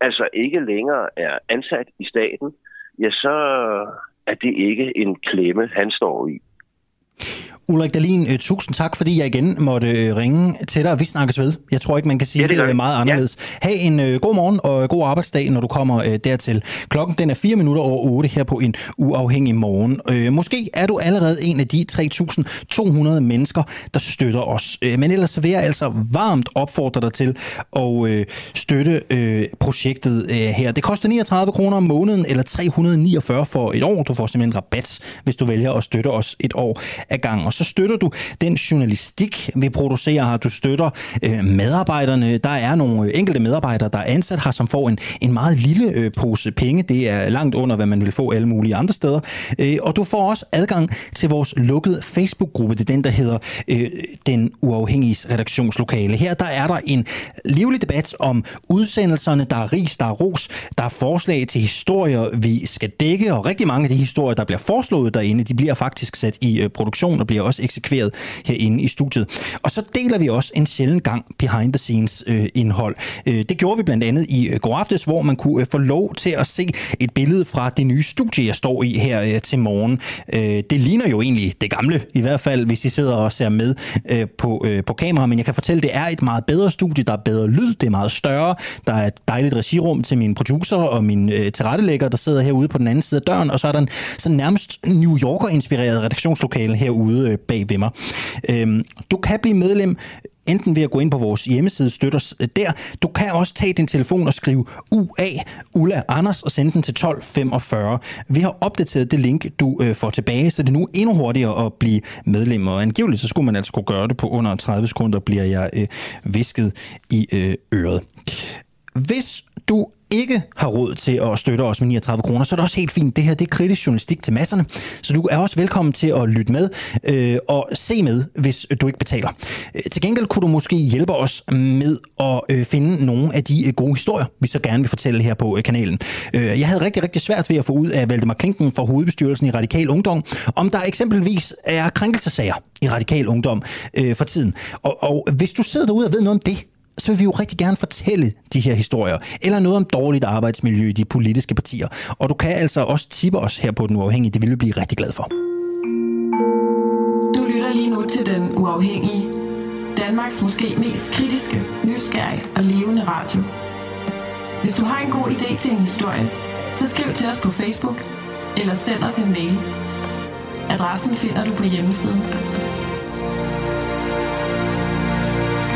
[0.00, 2.54] altså ikke længere er ansat i staten,
[2.98, 3.34] ja, så
[4.26, 6.38] er det ikke en klemme, han står i.
[7.70, 11.38] Ulrik Dahlin, øh, tusind tak, fordi jeg igen måtte øh, ringe til dig, vi snakkes
[11.38, 11.52] ved.
[11.70, 13.36] Jeg tror ikke, man kan sige ja, det, det meget anderledes.
[13.64, 13.68] Ja.
[13.68, 16.62] Ha' en uh, god morgen og god arbejdsdag, når du kommer uh, dertil.
[16.88, 20.00] Klokken den er 4 minutter over 8 her på en uafhængig morgen.
[20.10, 23.62] Uh, måske er du allerede en af de 3.200 mennesker,
[23.94, 24.78] der støtter os.
[24.86, 27.36] Uh, men ellers vil jeg altså varmt opfordre dig til
[27.76, 28.10] at uh,
[28.54, 30.72] støtte uh, projektet uh, her.
[30.72, 34.02] Det koster 39 kroner om måneden, eller 349 for et år.
[34.02, 37.46] Du får simpelthen rabat, hvis du vælger at støtte os et år ad gang.
[37.46, 40.36] Og så støtter du den journalistik, vi producerer her.
[40.36, 40.90] Du støtter
[41.22, 42.38] øh, medarbejderne.
[42.38, 45.90] Der er nogle enkelte medarbejdere, der er ansat her, som får en, en meget lille
[45.90, 46.82] øh, pose penge.
[46.82, 49.20] Det er langt under, hvad man vil få alle mulige andre steder.
[49.58, 52.74] Øh, og du får også adgang til vores lukkede Facebook-gruppe.
[52.74, 53.38] Det er den, der hedder
[53.68, 53.90] øh,
[54.26, 56.16] Den Uafhængige Redaktionslokale.
[56.16, 57.06] Her der er der en
[57.44, 59.44] livlig debat om udsendelserne.
[59.44, 60.48] Der er ris, der er ros,
[60.78, 64.44] der er forslag til historier, vi skal dække, og rigtig mange af de historier, der
[64.44, 68.14] bliver foreslået derinde, de bliver faktisk sat i øh, produktion og bliver også eksekveret
[68.46, 69.56] herinde i studiet.
[69.62, 72.96] Og så deler vi også en sjældent gang behind the scenes øh, indhold.
[73.26, 75.78] Øh, det gjorde vi blandt andet i øh, går aftes, hvor man kunne øh, få
[75.78, 76.68] lov til at se
[77.00, 80.00] et billede fra det nye studie, jeg står i her øh, til morgen.
[80.32, 83.48] Øh, det ligner jo egentlig det gamle, i hvert fald hvis I sidder og ser
[83.48, 83.74] med
[84.10, 87.04] øh, på, øh, på kamera, men jeg kan fortælle, det er et meget bedre studie,
[87.04, 88.54] der er bedre lyd, det er meget større,
[88.86, 92.68] der er et dejligt regirum til min producer og min øh, tilrettelægger, der sidder herude
[92.68, 93.88] på den anden side af døren, og så er der en
[94.18, 97.90] sådan nærmest New Yorker-inspireret redaktionslokale herude øh, øh, bag ved mig.
[98.50, 99.96] Øhm, du kan blive medlem
[100.48, 102.72] enten ved at gå ind på vores hjemmeside, støtter os øh, der.
[103.02, 105.28] Du kan også tage din telefon og skrive UA,
[105.74, 107.98] Ulla Anders, og sende den til 1245.
[108.28, 111.66] Vi har opdateret det link, du øh, får tilbage, så det er nu endnu hurtigere
[111.66, 112.68] at blive medlem.
[112.68, 115.70] Og angiveligt, så skulle man altså kunne gøre det på under 30 sekunder, bliver jeg
[115.72, 115.86] øh,
[116.24, 116.72] visket
[117.10, 118.00] i øh, øret.
[118.94, 122.64] Hvis du ikke har råd til at støtte os med 39 kroner, så er det
[122.64, 123.16] også helt fint.
[123.16, 124.64] Det her det er kritisk journalistik til masserne,
[125.02, 126.68] så du er også velkommen til at lytte med
[127.04, 129.28] øh, og se med, hvis du ikke betaler.
[129.74, 133.66] Øh, til gengæld kunne du måske hjælpe os med at øh, finde nogle af de
[133.66, 135.98] øh, gode historier, vi så gerne vil fortælle her på øh, kanalen.
[136.34, 139.46] Øh, jeg havde rigtig, rigtig svært ved at få ud af Valdemar Klinken fra hovedbestyrelsen
[139.46, 140.24] i Radikal Ungdom,
[140.56, 143.62] om der eksempelvis er krænkelsesager i Radikal Ungdom
[143.94, 144.54] øh, for tiden.
[144.82, 146.64] Og, og hvis du sidder derude og ved noget om det,
[146.98, 150.88] så vil vi jo rigtig gerne fortælle de her historier, eller noget om dårligt arbejdsmiljø
[150.88, 151.88] i de politiske partier.
[152.18, 154.72] Og du kan altså også tippe os her på Den Uafhængige, det vil vi blive
[154.76, 155.28] rigtig glad for.
[157.36, 159.24] Du lytter lige nu til Den Uafhængige,
[159.98, 163.40] Danmarks måske mest kritiske, nysgerrige og levende radio.
[164.62, 166.30] Hvis du har en god idé til en historie,
[166.76, 168.10] så skriv til os på Facebook,
[168.56, 169.58] eller send os en mail.
[170.70, 172.22] Adressen finder du på hjemmesiden.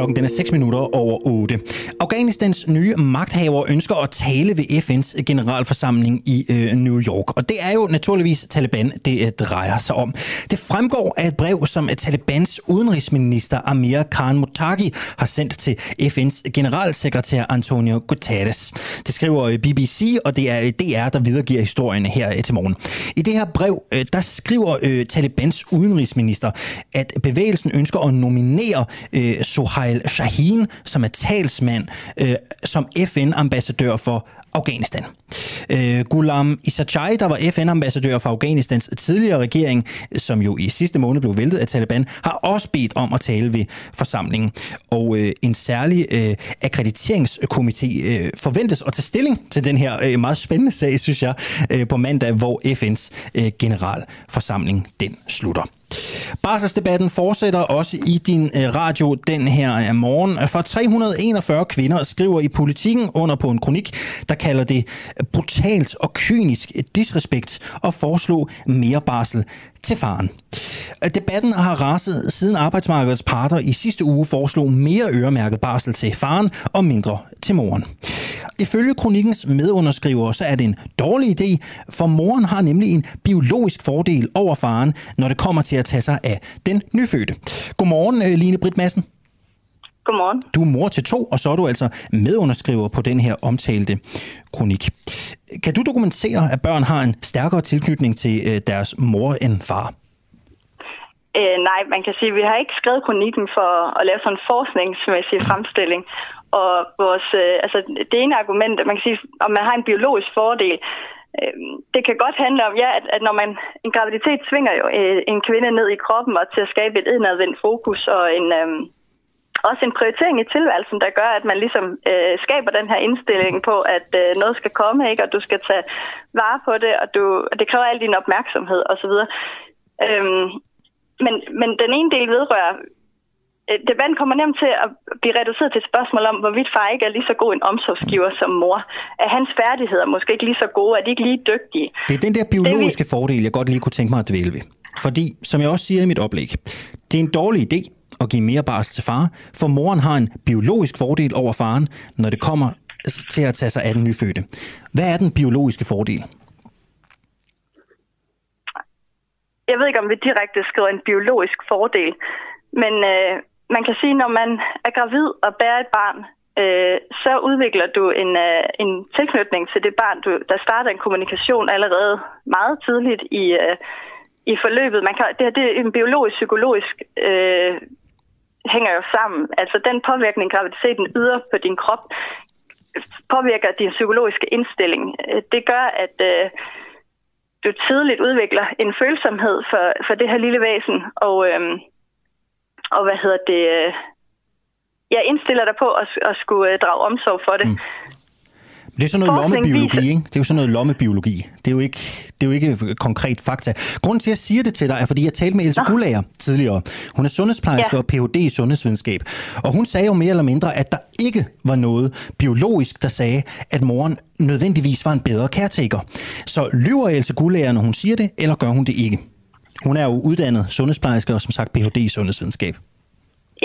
[0.00, 1.60] Klokken den er 6 minutter over 8.
[2.00, 7.36] Afghanistans nye magthaver ønsker at tale ved FN's generalforsamling i øh, New York.
[7.36, 10.14] Og det er jo naturligvis Taliban, det øh, drejer sig om.
[10.50, 16.42] Det fremgår af et brev, som Talibans udenrigsminister Amir Khan Muttaqi har sendt til FN's
[16.54, 18.72] generalsekretær Antonio Guterres.
[19.06, 22.54] Det skriver øh, BBC, og det er øh, DR, der videregiver historien her øh, til
[22.54, 22.76] morgen.
[23.16, 26.50] I det her brev, øh, der skriver øh, Talibans udenrigsminister,
[26.92, 31.86] at bevægelsen ønsker at nominere øh, Sohail Ismail Shahin, som er talsmand
[32.16, 32.34] øh,
[32.64, 35.04] som FN-ambassadør for Afghanistan.
[35.70, 39.86] Øh, Ghulam Isachai, der var FN-ambassadør for Afghanistans tidligere regering,
[40.16, 43.52] som jo i sidste måned blev væltet af Taliban, har også bedt om at tale
[43.52, 43.64] ved
[43.94, 44.52] forsamlingen.
[44.90, 50.20] Og øh, en særlig øh, akkrediteringskomité øh, forventes at tage stilling til den her øh,
[50.20, 51.34] meget spændende sag, synes jeg,
[51.70, 55.79] øh, på mandag, hvor FN's øh, generalforsamling den slutter.
[56.42, 60.48] Barselsdebatten fortsætter også i din øh, radio den her øh, morgen.
[60.48, 63.96] For 341 kvinder skriver i politikken under på en kronik,
[64.28, 64.88] der kalder det
[65.32, 69.44] brutalt og kynisk disrespekt og foreslå mere barsel
[69.82, 70.30] til faren.
[71.14, 76.50] Debatten har raset siden arbejdsmarkedets parter i sidste uge foreslog mere øremærket barsel til faren
[76.64, 77.84] og mindre til moren.
[78.58, 81.56] Ifølge kronikens medunderskriver, så er det en dårlig idé,
[81.88, 86.02] for moren har nemlig en biologisk fordel over faren, når det kommer til at tage
[86.02, 87.34] sig af den nyfødte.
[87.76, 89.04] Godmorgen, øh, Line Britt Madsen.
[90.04, 90.42] Godmorgen.
[90.54, 93.94] Du er mor til to, og så er du altså medunderskriver på den her omtalte
[94.56, 94.82] kronik.
[95.64, 99.86] Kan du dokumentere, at børn har en stærkere tilknytning til øh, deres mor end far?
[101.38, 104.36] Øh, nej, man kan sige, at vi har ikke skrevet kronikken for at lave sådan
[104.36, 106.02] en forskningsmæssig fremstilling.
[106.60, 106.72] Og
[107.04, 107.78] vores, øh, altså
[108.10, 110.76] det ene argument, man kan sige, om man har en biologisk fordel,
[111.40, 111.54] øh,
[111.94, 113.50] det kan godt handle om, ja, at, at når man,
[113.84, 117.08] en graviditet tvinger jo øh, en kvinde ned i kroppen og til at skabe et
[117.16, 118.68] indadvendt fokus og en, øh,
[119.68, 123.56] også en prioritering i tilværelsen, der gør, at man ligesom øh, skaber den her indstilling
[123.68, 125.24] på, at øh, noget skal komme, ikke?
[125.24, 125.84] og du skal tage
[126.40, 129.14] vare på det, og, du, og det kræver al din opmærksomhed osv.
[130.06, 130.46] Øhm,
[131.24, 132.74] men, men den ene del vedrører
[133.70, 134.88] øh, debatten kommer nemt til at
[135.22, 138.30] blive reduceret til et spørgsmål om, hvorvidt far ikke er lige så god en omsorgsgiver
[138.40, 138.78] som mor.
[139.24, 140.92] Er hans færdigheder måske ikke lige så gode?
[140.98, 141.88] Er de ikke lige dygtige?
[142.08, 143.10] Det er den der biologiske vi...
[143.14, 144.64] fordel, jeg godt lige kunne tænke mig at dvæle ved.
[145.06, 146.50] Fordi, som jeg også siger i mit oplæg,
[147.08, 147.80] det er en dårlig idé
[148.22, 149.24] at give mere barsel til far,
[149.60, 151.86] for moren har en biologisk fordel over faren,
[152.18, 152.70] når det kommer
[153.34, 154.42] til at tage sig af den nyfødte.
[154.94, 156.22] Hvad er den biologiske fordel?
[159.70, 162.12] Jeg ved ikke, om vi direkte skriver en biologisk fordel,
[162.82, 163.32] men øh,
[163.74, 164.50] man kan sige, når man
[164.86, 166.18] er gravid og bærer et barn,
[166.62, 170.18] øh, så udvikler du en, øh, en tilknytning til det barn.
[170.24, 172.14] Du, der starter en kommunikation allerede
[172.56, 173.76] meget tidligt i, øh,
[174.52, 175.00] i forløbet.
[175.08, 176.94] Man kan, det, her, det er en biologisk-psykologisk
[177.28, 177.74] øh,
[178.66, 179.48] hænger jo sammen.
[179.58, 182.04] Altså den påvirkning, graviditeten yder på din krop,
[183.34, 185.16] påvirker din psykologiske indstilling.
[185.28, 186.50] Øh, det gør, at øh,
[187.64, 191.60] du tidligt udvikler en følsomhed for, for det her lille væsen, og, øh,
[192.90, 193.92] og hvad hedder det, øh,
[195.10, 197.68] jeg indstiller dig på at, at skulle øh, drage omsorg for det.
[197.68, 197.78] Mm.
[198.96, 200.20] Det er sådan noget lommebiologi, ikke?
[200.20, 201.46] Det er jo sådan noget lommebiologi.
[201.64, 201.98] Det er jo ikke,
[202.40, 203.72] det er jo ikke konkret fakta.
[204.02, 206.22] Grunden til, at jeg siger det til dig, er, fordi jeg talte med Else Gullager
[206.38, 206.82] tidligere.
[207.14, 207.98] Hun er sundhedsplejerske ja.
[207.98, 208.36] og Ph.D.
[208.36, 209.20] i sundhedsvidenskab.
[209.64, 213.42] Og hun sagde jo mere eller mindre, at der ikke var noget biologisk, der sagde,
[213.70, 215.98] at moren nødvendigvis var en bedre caretaker.
[216.46, 219.18] Så lyver Else Gullager, når hun siger det, eller gør hun det ikke?
[219.84, 221.96] Hun er jo uddannet sundhedsplejerske og som sagt Ph.D.
[221.96, 222.76] i sundhedsvidenskab.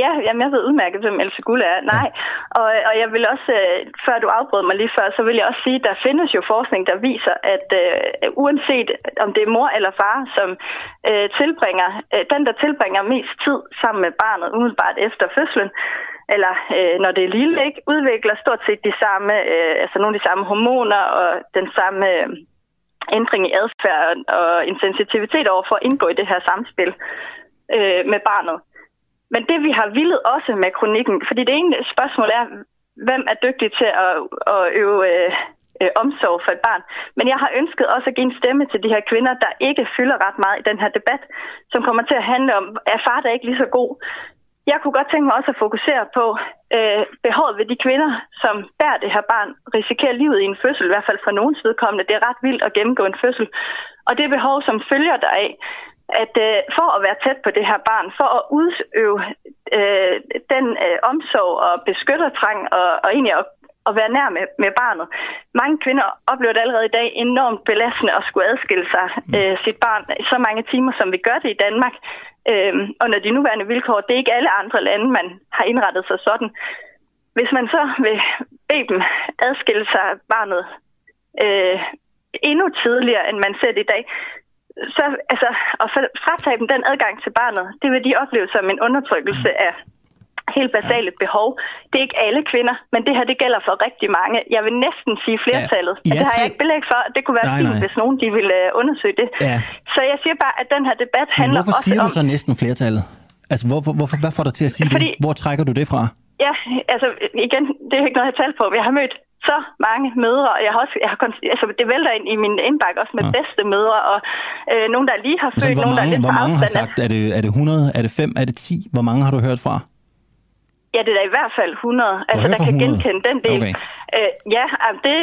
[0.01, 1.79] Ja, jamen, jeg ved udmærket, hvem Else Gulle er.
[1.93, 2.21] Nej, ja.
[2.59, 5.47] og, og jeg vil også, øh, før du afbrød mig lige før, så vil jeg
[5.49, 8.89] også sige, at der findes jo forskning, der viser, at uh, uanset
[9.23, 10.49] om det er mor eller far, som
[11.09, 15.69] uh, tilbringer, uh, den der tilbringer mest tid sammen med barnet umiddelbart efter fødslen,
[16.35, 20.13] eller uh, når det er lille, ikke, udvikler stort set de samme, uh, altså nogle
[20.15, 22.29] af de samme hormoner og den samme uh,
[23.17, 26.91] ændring i adfærd og en sensitivitet over for at indgå i det her samspil
[27.75, 28.59] uh, med barnet.
[29.35, 32.45] Men det vi har villet også med kronikken, fordi det ene spørgsmål er,
[33.07, 34.13] hvem er dygtig til at,
[34.55, 35.31] at øve øh,
[35.81, 36.81] øh, omsorg for et barn.
[37.17, 39.85] Men jeg har ønsket også at give en stemme til de her kvinder, der ikke
[39.97, 41.23] fylder ret meget i den her debat,
[41.71, 43.91] som kommer til at handle om, er far der ikke lige så god?
[44.71, 46.25] Jeg kunne godt tænke mig også at fokusere på
[46.77, 48.11] øh, behovet ved de kvinder,
[48.43, 51.61] som bærer det her barn, risikerer livet i en fødsel, i hvert fald for nogens
[51.67, 52.07] vedkommende.
[52.07, 53.47] Det er ret vildt at gennemgå en fødsel.
[54.07, 55.51] Og det behov, som følger deraf,
[56.09, 59.19] at øh, for at være tæt på det her barn, for at udøve
[59.77, 60.15] øh,
[60.53, 63.45] den øh, omsorg og beskyttertrang og, og egentlig at,
[63.87, 65.07] at være nær med, med barnet.
[65.61, 69.33] Mange kvinder oplever det allerede i dag enormt belastende at skulle adskille sig mm.
[69.37, 71.95] øh, sit barn så mange timer, som vi gør det i Danmark.
[72.51, 72.73] Øh,
[73.11, 75.27] når de nuværende vilkår, det er ikke alle andre lande, man
[75.57, 76.49] har indrettet sig sådan.
[77.37, 78.17] Hvis man så vil
[78.69, 79.01] bede dem
[79.47, 80.63] adskille sig barnet
[81.43, 81.79] øh,
[82.51, 84.01] endnu tidligere, end man ser det i dag,
[84.97, 85.03] så
[85.33, 85.49] altså,
[85.83, 85.89] at
[86.25, 89.73] fratage dem den adgang til barnet, det vil de opleve som en undertrykkelse af
[90.57, 91.19] helt basale ja.
[91.23, 91.47] behov.
[91.89, 94.37] Det er ikke alle kvinder, men det her det gælder for rigtig mange.
[94.55, 95.95] Jeg vil næsten sige flertallet.
[95.97, 96.07] Ja.
[96.09, 96.99] Ja, det har jeg ikke belæg for.
[97.15, 97.83] Det kunne være nej, fint, nej.
[97.83, 99.27] hvis nogen de ville uh, undersøge det.
[99.49, 99.57] Ja.
[99.95, 101.73] Så jeg siger bare, at den her debat handler også om...
[101.73, 103.03] hvorfor siger du så næsten flertallet?
[103.53, 105.23] Altså, hvorfor, hvorfor, hvad får dig til at sige Fordi, det?
[105.23, 106.01] Hvor trækker du det fra?
[106.45, 106.53] Ja,
[106.93, 107.07] altså
[107.47, 108.65] igen, det er ikke noget, jeg har talt på.
[108.79, 109.15] Jeg har mødt
[109.49, 109.57] så
[109.87, 111.17] mange mødre, og jeg har også, jeg har,
[111.53, 113.31] altså, det vælter ind i min indbakke også med ja.
[113.37, 114.17] bedste mødre, og
[114.73, 116.95] øh, nogen, der lige har født, altså, nogen, der er lidt Hvor mange har sagt,
[117.05, 118.89] er det, er det 100, er det 5, er det 10?
[118.95, 119.75] Hvor mange har du hørt fra?
[120.95, 122.83] Ja, det er da i hvert fald 100, altså der kan 100.
[122.83, 123.61] genkende den del.
[123.61, 123.73] Okay.
[124.17, 124.65] Øh, ja,
[125.05, 125.17] det,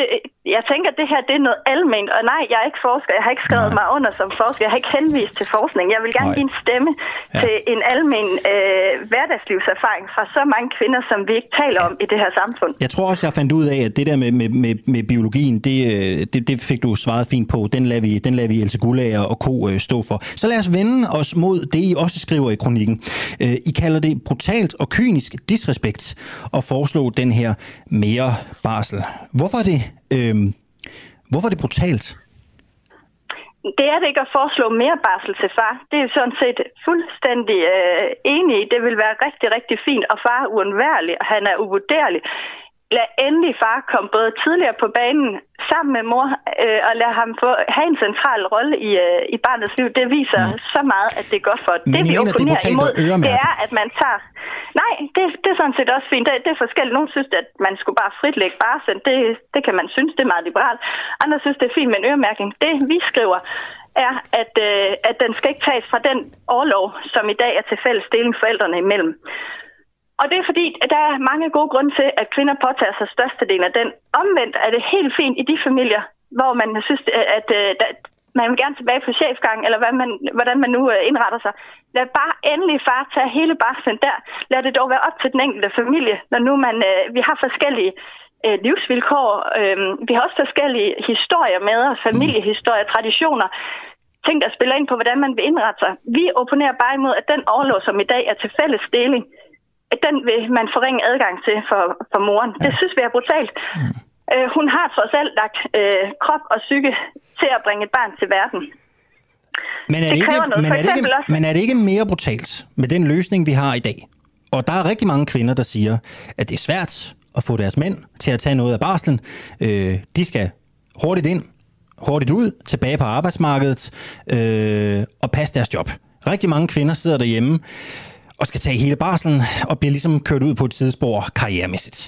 [0.56, 3.12] jeg tænker, at det her det er noget alment, og nej, jeg er ikke forsker,
[3.18, 3.78] jeg har ikke skrevet nej.
[3.78, 5.86] mig under som forsker, jeg har ikke henvist til forskning.
[5.94, 6.36] Jeg vil gerne nej.
[6.38, 7.40] give en stemme ja.
[7.42, 11.86] til en almen øh, hverdagslivserfaring fra så mange kvinder, som vi ikke taler ja.
[11.88, 12.72] om i det her samfund.
[12.84, 15.54] Jeg tror også, jeg fandt ud af, at det der med, med, med, med biologien,
[15.66, 17.58] det, øh, det, det fik du svaret fint på.
[17.76, 20.16] Den lader vi, den lader vi Else Gullager og Ko øh, stå for.
[20.42, 22.96] Så lad os vende os mod det, I også skriver i kronikken.
[23.42, 26.02] Øh, I kalder det brutalt og kynisk disrespekt
[26.52, 27.54] og foreslå den her
[27.86, 28.30] mere
[28.72, 29.00] barsel.
[29.38, 29.80] Hvorfor er det,
[30.16, 30.36] øh,
[31.30, 32.06] hvorfor er det brutalt?
[33.78, 35.74] Det er det ikke at foreslå mere barsel til far.
[35.90, 38.70] Det er sådan set fuldstændig øh, enig i.
[38.72, 42.22] Det vil være rigtig, rigtig fint, og far er uundværlig, og han er uvurderlig
[42.96, 45.30] lad endelig far komme både tidligere på banen
[45.70, 46.26] sammen med mor,
[46.64, 49.86] øh, og lad ham få, have en central rolle i, øh, i barnets liv.
[49.98, 50.58] Det viser ja.
[50.74, 51.74] så meget, at det er godt for.
[51.76, 52.92] Men det vi opponerer imod,
[53.28, 54.20] det er, at man tager...
[54.82, 56.24] Nej, det, det er sådan set også fint.
[56.26, 56.96] Det, det er forskelligt.
[56.98, 58.96] Nogle synes, at man skulle bare fritlægge barsel.
[59.08, 59.16] Det,
[59.54, 60.80] det kan man synes, det er meget liberalt.
[61.22, 62.48] Andre synes, det er fint med en øremærkning.
[62.64, 63.38] Det vi skriver,
[64.06, 66.18] er, at, øh, at den skal ikke tages fra den
[66.58, 69.12] årlov, som i dag er til fælles deling forældrene imellem.
[70.20, 73.08] Og det er fordi, at der er mange gode grunde til, at kvinder påtager sig
[73.16, 73.88] størstedelen af den.
[74.20, 76.02] Omvendt er det helt fint i de familier,
[76.38, 77.98] hvor man synes, øh, at, øh, at
[78.38, 81.52] man vil gerne tilbage på chefgang, eller hvad man, hvordan man nu øh, indretter sig.
[81.96, 84.16] Lad bare endelig far tage hele barslen der.
[84.52, 86.76] Lad det dog være op til den enkelte familie, når nu man,
[87.16, 87.92] vi har forskellige
[88.46, 89.28] øh, livsvilkår.
[89.60, 89.76] Øh,
[90.08, 93.48] vi har også forskellige historier med os, familiehistorier, traditioner,
[94.26, 95.92] ting, der spiller ind på, hvordan man vil indrette sig.
[96.18, 99.24] Vi opponerer bare imod, at den overlov, som i dag er til fælles deling,
[100.06, 101.82] den vil man forringe adgang til for,
[102.12, 102.50] for moren.
[102.54, 102.60] Ja.
[102.64, 103.50] Det synes vi er brutalt.
[103.56, 103.94] Mm.
[104.34, 106.90] Øh, hun har trods alt lagt øh, krop og psyke
[107.40, 108.60] til at bringe et barn til verden.
[109.92, 110.32] Men er det, det, ikke,
[110.64, 111.32] men, er det ikke, også...
[111.34, 113.98] men er det ikke mere brutalt med den løsning, vi har i dag?
[114.52, 115.98] Og der er rigtig mange kvinder, der siger,
[116.38, 119.20] at det er svært at få deres mænd til at tage noget af barslen.
[119.60, 120.50] Øh, de skal
[121.02, 121.42] hurtigt ind,
[121.98, 123.82] hurtigt ud, tilbage på arbejdsmarkedet
[124.32, 125.90] øh, og passe deres job.
[126.26, 127.58] Rigtig mange kvinder sidder derhjemme
[128.42, 129.36] og skal tage hele barslen
[129.70, 131.98] og bliver ligesom kørt ud på et sidespor karrieremæssigt.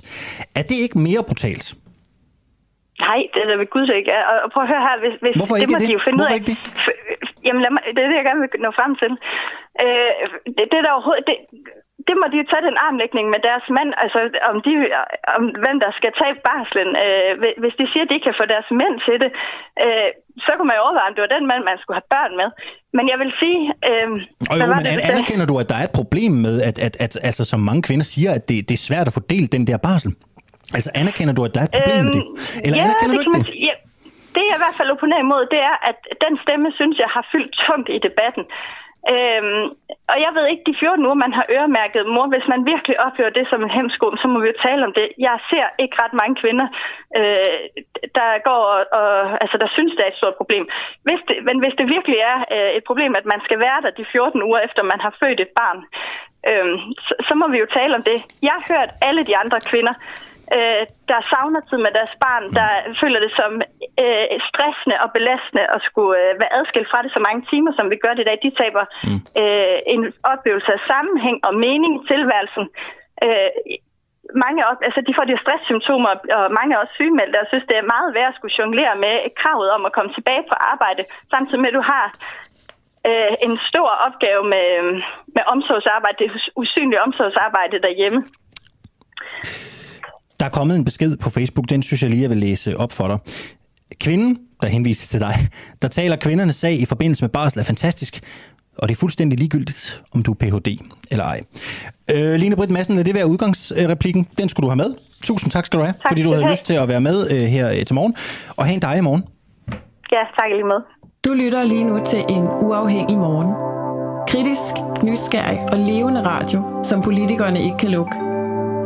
[0.58, 1.66] Er det ikke mere brutalt?
[3.08, 4.10] Nej, det er ved Gud ikke.
[4.44, 5.88] Og prøv at høre her, hvis, hvis Hvorfor det må det?
[5.88, 6.40] de jo finde Hvorfor ud af.
[6.40, 6.58] ikke det?
[7.46, 9.12] Jamen, lad mig, det er det, jeg gerne vil nå frem til.
[9.84, 10.10] Øh,
[10.56, 11.24] det, det er der overhovedet...
[11.28, 11.36] Det,
[12.08, 14.18] det må de jo tage den armlægning med deres mand, altså
[14.50, 14.72] om, de,
[15.36, 16.90] om hvem der skal tage barslen.
[17.04, 17.32] Øh,
[17.62, 19.30] hvis de siger, at de kan få deres mænd til det,
[19.84, 20.08] øh,
[20.46, 22.48] så kunne man jo overveje, om det var den mand, man skulle have børn med.
[22.96, 23.60] Men jeg vil sige...
[23.90, 24.08] Øh,
[24.50, 27.12] og jo, men det, anerkender du, at der er et problem med, at, at, at
[27.28, 30.10] altså, som mange kvinder siger, at det, det er svært at fordele den der barsel?
[30.76, 32.24] Altså anerkender du, at der er et problem øh, med det?
[32.64, 33.66] Eller ja, anerkender det du ikke det?
[33.68, 33.74] Ja,
[34.34, 37.24] det jeg i hvert fald opponerer imod, det er, at den stemme, synes jeg, har
[37.32, 38.44] fyldt tungt i debatten.
[39.12, 39.64] Øhm,
[40.12, 43.30] og jeg ved ikke, de 14 uger, man har øremærket mor, hvis man virkelig oplever
[43.38, 45.06] det som en hemsko, så må vi jo tale om det.
[45.26, 46.66] Jeg ser ikke ret mange kvinder,
[47.18, 47.62] øh,
[48.18, 49.10] der går og, og,
[49.42, 50.64] altså der synes, det er et stort problem.
[51.06, 53.90] Hvis det, men hvis det virkelig er øh, et problem, at man skal være der
[53.98, 55.78] de 14 uger, efter man har født et barn,
[56.50, 56.66] øh,
[57.06, 58.18] så, så må vi jo tale om det.
[58.46, 59.94] Jeg har hørt alle de andre kvinder,
[60.56, 63.52] øh, der savner tid med deres barn, der føler det som
[64.02, 67.86] øh, stressende og belastende at skulle øh, være adskilt fra det så mange timer, som
[67.92, 68.38] vi gør det i dag.
[68.46, 69.20] De taber mm.
[69.40, 70.02] øh, en
[70.32, 72.64] oplevelse af sammenhæng og mening i tilværelsen.
[73.24, 73.50] Øh,
[74.44, 77.76] mange op, altså de får de stresssymptomer, og mange er også sygemeldte, og synes, det
[77.78, 81.02] er meget værd at skulle jonglere med kravet om at komme tilbage på arbejde,
[81.32, 82.06] samtidig med, at du har
[83.08, 84.68] øh, en stor opgave med,
[85.36, 86.30] med omsorgsarbejde, det
[86.62, 88.20] usynlige omsorgsarbejde derhjemme.
[90.44, 92.92] Der er kommet en besked på Facebook, den synes jeg lige, jeg vil læse op
[92.92, 93.18] for dig.
[94.00, 95.34] Kvinden, der henvises til dig,
[95.82, 98.20] der taler kvindernes sag i forbindelse med barsel, er fantastisk.
[98.78, 100.78] Og det er fuldstændig ligegyldigt, om du er Ph.D.
[101.10, 101.40] eller ej.
[102.10, 104.28] Øh, Line Britt Madsen, lad det være udgangsreplikken.
[104.38, 104.94] Den skulle du have med.
[105.22, 107.42] Tusind tak skal du have, tak, fordi du havde lyst til at være med øh,
[107.42, 108.14] her øh, til morgen.
[108.56, 109.24] Og have en dejlig morgen.
[110.12, 110.80] Ja, tak lige med.
[111.24, 113.50] Du lytter lige nu til en uafhængig morgen.
[114.28, 118.33] Kritisk, nysgerrig og levende radio, som politikerne ikke kan lukke.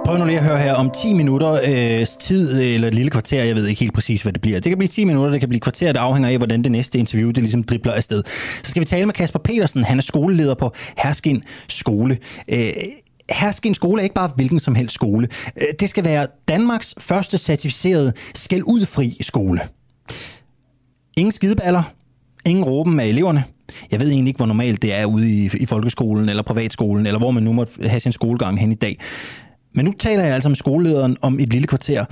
[0.00, 3.44] Prøv nu lige at høre her om 10 minutter øh, tid, eller et lille kvarter,
[3.44, 4.60] jeg ved ikke helt præcis, hvad det bliver.
[4.60, 6.98] Det kan blive 10 minutter, det kan blive kvarter, det afhænger af, hvordan det næste
[6.98, 8.22] interview, det ligesom dribler afsted.
[8.62, 12.18] Så skal vi tale med Kasper Petersen, han er skoleleder på Herskin Skole.
[12.48, 12.72] Øh,
[13.30, 15.28] Herskin Skole er ikke bare hvilken som helst skole.
[15.60, 19.60] Øh, det skal være Danmarks første certificerede skældudfri skole.
[21.16, 21.82] Ingen skideballer,
[22.46, 23.44] ingen råben af eleverne.
[23.90, 27.18] Jeg ved egentlig ikke, hvor normalt det er ude i, i folkeskolen eller privatskolen, eller
[27.18, 28.98] hvor man nu måtte have sin skolegang hen i dag.
[29.74, 32.04] Men nu taler jeg altså med skolelederen om et lille kvarter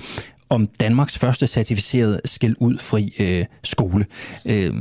[0.49, 4.07] om Danmarks første certificerede skældudfri øh, skole.
[4.47, 4.75] Øh,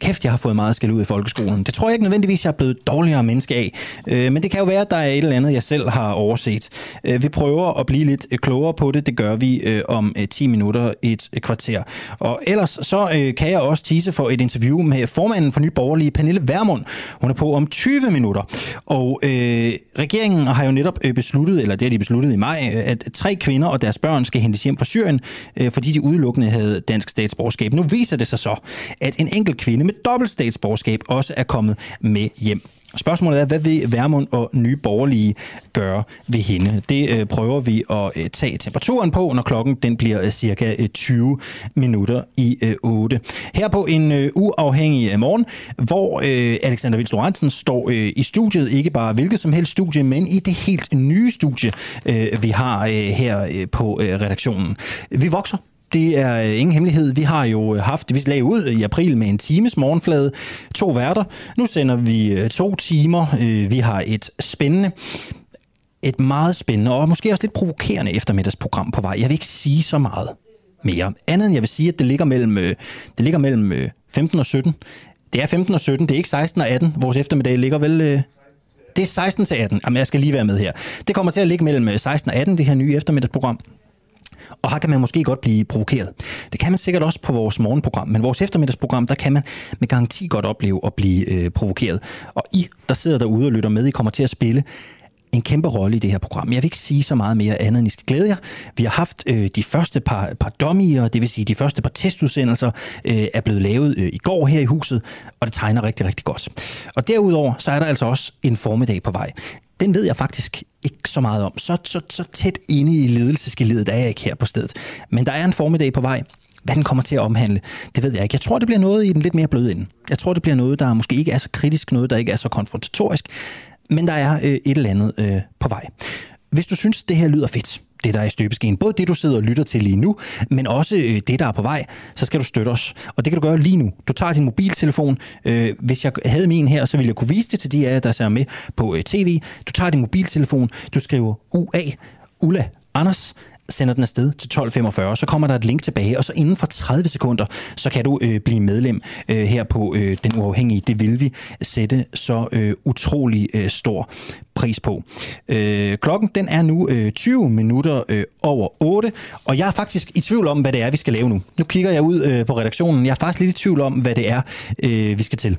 [0.00, 1.62] kæft, jeg har fået meget skæld ud i folkeskolen.
[1.62, 3.72] Det tror jeg ikke nødvendigvis, jeg er blevet dårligere menneske af.
[4.06, 6.12] Øh, men det kan jo være, at der er et eller andet, jeg selv har
[6.12, 6.68] overset.
[7.04, 9.06] Øh, vi prøver at blive lidt øh, klogere på det.
[9.06, 11.82] Det gør vi øh, om øh, 10 minutter, et øh, kvarter.
[12.18, 15.70] Og ellers så øh, kan jeg også tease for et interview med formanden for Nye
[15.70, 16.84] Borgerlige, Pernille Vermund.
[17.20, 18.42] Hun er på om 20 minutter.
[18.86, 23.04] Og øh, regeringen har jo netop besluttet, eller det har de besluttet i maj, at
[23.14, 25.20] tre kvinder og deres børn skal hentes hjem fra Syrien,
[25.56, 27.72] øh, fordi de udelukkende havde dansk statsborgerskab.
[27.72, 28.54] Nu viser det sig så,
[29.00, 32.62] at en enkelt kvinde med dobbelt statsborgerskab også er kommet med hjem.
[32.96, 35.34] Spørgsmålet er, hvad vil Værmund og Nye Borgerlige
[35.72, 36.82] gøre ved hende?
[36.88, 40.74] Det øh, prøver vi at øh, tage temperaturen på, når klokken den bliver øh, cirka
[40.78, 41.38] øh, 20
[41.74, 43.20] minutter i øh, 8.
[43.54, 45.46] Her på en øh, uafhængig øh, morgen,
[45.76, 50.02] hvor øh, Alexander Vils Lorentzen står øh, i studiet, ikke bare hvilket som helst studie,
[50.02, 51.70] men i det helt nye studie,
[52.06, 54.76] øh, vi har øh, her øh, på øh, redaktionen.
[55.10, 55.56] Vi vokser
[55.92, 57.12] det er øh, ingen hemmelighed.
[57.12, 60.32] Vi har jo øh, haft, vi lagde ud i april med en times morgenflade,
[60.74, 61.24] to værter.
[61.58, 63.26] Nu sender vi øh, to timer.
[63.68, 64.90] Vi har et spændende,
[66.02, 69.16] et meget spændende og måske også lidt provokerende eftermiddagsprogram på vej.
[69.18, 70.28] Jeg vil ikke sige så meget
[70.84, 71.12] mere.
[71.26, 72.76] Andet end jeg vil sige, at det ligger mellem, det
[73.18, 74.74] ligger mellem 15 og 17.
[75.32, 76.94] Det er 15 og 17, det er ikke 16 og 18.
[76.96, 78.22] Vores eftermiddag ligger vel...
[78.96, 79.80] Det er 16 til 18.
[79.84, 80.72] Jamen, jeg skal lige være med her.
[81.06, 83.58] Det kommer til at ligge mellem 16 og 18, det her nye eftermiddagsprogram.
[84.62, 86.08] Og her kan man måske godt blive provokeret.
[86.52, 89.42] Det kan man sikkert også på vores morgenprogram, men vores eftermiddagsprogram, der kan man
[89.78, 92.00] med garanti godt opleve at blive øh, provokeret.
[92.34, 94.64] Og I, der sidder derude og lytter med, I kommer til at spille
[95.32, 96.52] en kæmpe rolle i det her program.
[96.52, 98.36] Jeg vil ikke sige så meget mere andet, end I skal glæde jer.
[98.76, 101.90] Vi har haft øh, de første par, par dummier, det vil sige de første par
[101.90, 102.70] testudsendelser,
[103.04, 105.02] øh, er blevet lavet øh, i går her i huset,
[105.40, 106.48] og det tegner rigtig, rigtig godt.
[106.96, 109.32] Og derudover, så er der altså også en formiddag på vej.
[109.80, 111.58] Den ved jeg faktisk ikke så meget om.
[111.58, 114.72] Så, så, så tæt inde i ledelsesgeledet er jeg ikke her på stedet.
[115.10, 116.22] Men der er en formiddag på vej.
[116.64, 117.60] Hvad den kommer til at omhandle,
[117.94, 118.34] det ved jeg ikke.
[118.34, 119.86] Jeg tror, det bliver noget i den lidt mere bløde ende.
[120.10, 122.36] Jeg tror, det bliver noget, der måske ikke er så kritisk, noget, der ikke er
[122.36, 123.28] så konfrontatorisk,
[123.90, 125.86] men der er øh, et eller andet øh, på vej.
[126.50, 128.76] Hvis du synes, det her lyder fedt, det, der er i støbeskeen.
[128.76, 130.16] Både det, du sidder og lytter til lige nu,
[130.50, 132.94] men også øh, det, der er på vej, så skal du støtte os.
[133.16, 133.92] Og det kan du gøre lige nu.
[134.08, 135.18] Du tager din mobiltelefon.
[135.44, 137.92] Øh, hvis jeg havde min her, så ville jeg kunne vise det til de af
[137.92, 138.44] jer, der ser med
[138.76, 139.40] på øh, tv.
[139.66, 141.82] Du tager din mobiltelefon, du skriver UA,
[142.40, 143.34] Ulla Anders,
[143.68, 146.66] sender den afsted til 12.45, så kommer der et link tilbage, og så inden for
[146.66, 150.80] 30 sekunder, så kan du øh, blive medlem øh, her på øh, Den Uafhængige.
[150.86, 151.32] Det vil vi
[151.62, 154.10] sætte så øh, utrolig øh, stor
[154.54, 155.02] pris på.
[155.48, 159.12] Øh, klokken den er nu øh, 20 minutter øh, over 8,
[159.44, 161.42] og jeg er faktisk i tvivl om, hvad det er, vi skal lave nu.
[161.58, 163.06] Nu kigger jeg ud øh, på redaktionen.
[163.06, 164.42] Jeg er faktisk lidt i tvivl om, hvad det er,
[164.84, 165.58] øh, vi skal til.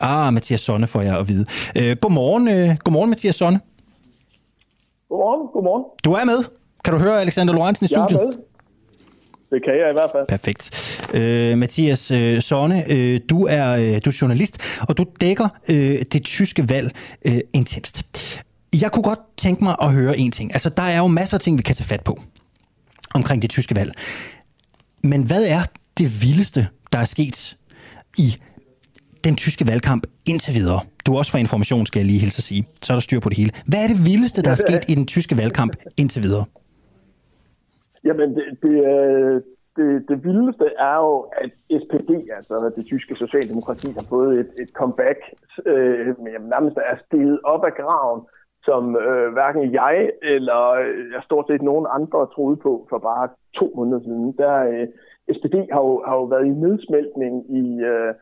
[0.00, 1.44] Ah, Mathias Sonne får jeg at vide.
[1.76, 3.60] Øh, godmorgen, øh, godmorgen, Mathias Sonne.
[5.08, 5.84] Godmorgen, godmorgen.
[6.04, 6.44] Du er med.
[6.84, 8.10] Kan du høre Alexander Lorentzen i studiet?
[8.10, 8.32] Jeg er med.
[9.50, 10.26] Det kan jeg i hvert fald.
[10.28, 10.70] Perfekt.
[11.14, 16.02] Øh, Mathias øh, Sonne, øh, du, er, øh, du er journalist, og du dækker øh,
[16.12, 16.90] det tyske valg
[17.24, 18.06] øh, intenst.
[18.80, 20.52] Jeg kunne godt tænke mig at høre en ting.
[20.52, 22.18] Altså, der er jo masser af ting, vi kan tage fat på
[23.14, 23.92] omkring det tyske valg.
[25.02, 25.62] Men hvad er
[25.98, 27.56] det vildeste, der er sket
[28.18, 28.36] i
[29.24, 30.80] den tyske valgkamp indtil videre?
[31.06, 32.62] Du er også fra Information, skal jeg lige hilse at sige.
[32.82, 33.52] Så er der styr på det hele.
[33.70, 36.44] Hvad er det vildeste, der er sket i den tyske valgkamp indtil videre?
[38.04, 38.74] Jamen, det, det,
[39.76, 41.50] det, det vildeste er jo, at
[41.82, 45.18] SPD, altså det tyske socialdemokrati, har fået et, et comeback,
[45.66, 48.20] øh, men nærmest er steget op af graven,
[48.68, 53.28] som øh, hverken jeg eller øh, jeg stort set nogen andre troede på for bare
[53.58, 54.32] to måneder siden.
[54.42, 54.86] Der, øh,
[55.36, 57.64] SPD har jo, har jo været i nedsmeltning i...
[57.92, 58.14] Øh,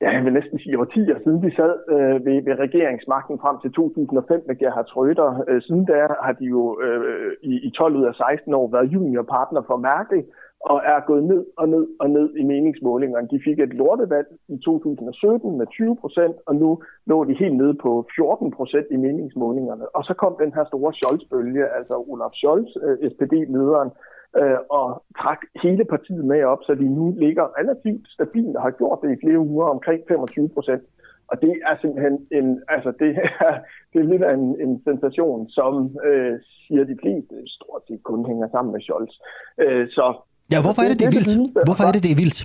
[0.00, 3.72] ja, jeg vil næsten sige årtier siden vi sad øh, ved, ved regeringsmagten frem til
[3.72, 5.30] 2005 med Gerhard Schröder.
[5.48, 8.92] Øh, siden da har de jo øh, i, i 12 ud af 16 år været
[8.92, 10.24] juniorpartner for Merkel
[10.60, 13.28] og er gået ned og ned og ned i meningsmålingerne.
[13.28, 17.74] De fik et lortevalg i 2017 med 20 procent, og nu lå de helt nede
[17.74, 19.96] på 14 procent i meningsmålingerne.
[19.96, 24.15] Og så kom den her store Scholz-bølge, altså Olaf Scholz, øh, SPD-lederen, øh,
[24.70, 28.98] og trak hele partiet med op, så de nu ligger relativt stabilt og har gjort
[29.02, 30.82] det i flere uger omkring 25 procent.
[31.30, 33.52] Og det er simpelthen en, altså det er,
[33.92, 38.26] det er lidt af en, en sensation, som øh, siger de fleste stort set kun
[38.26, 39.14] hænger sammen med Scholz.
[39.64, 40.04] Øh, så,
[40.52, 41.32] ja, hvorfor er det, det er vildt?
[41.68, 42.40] Hvorfor er det, det er vildt?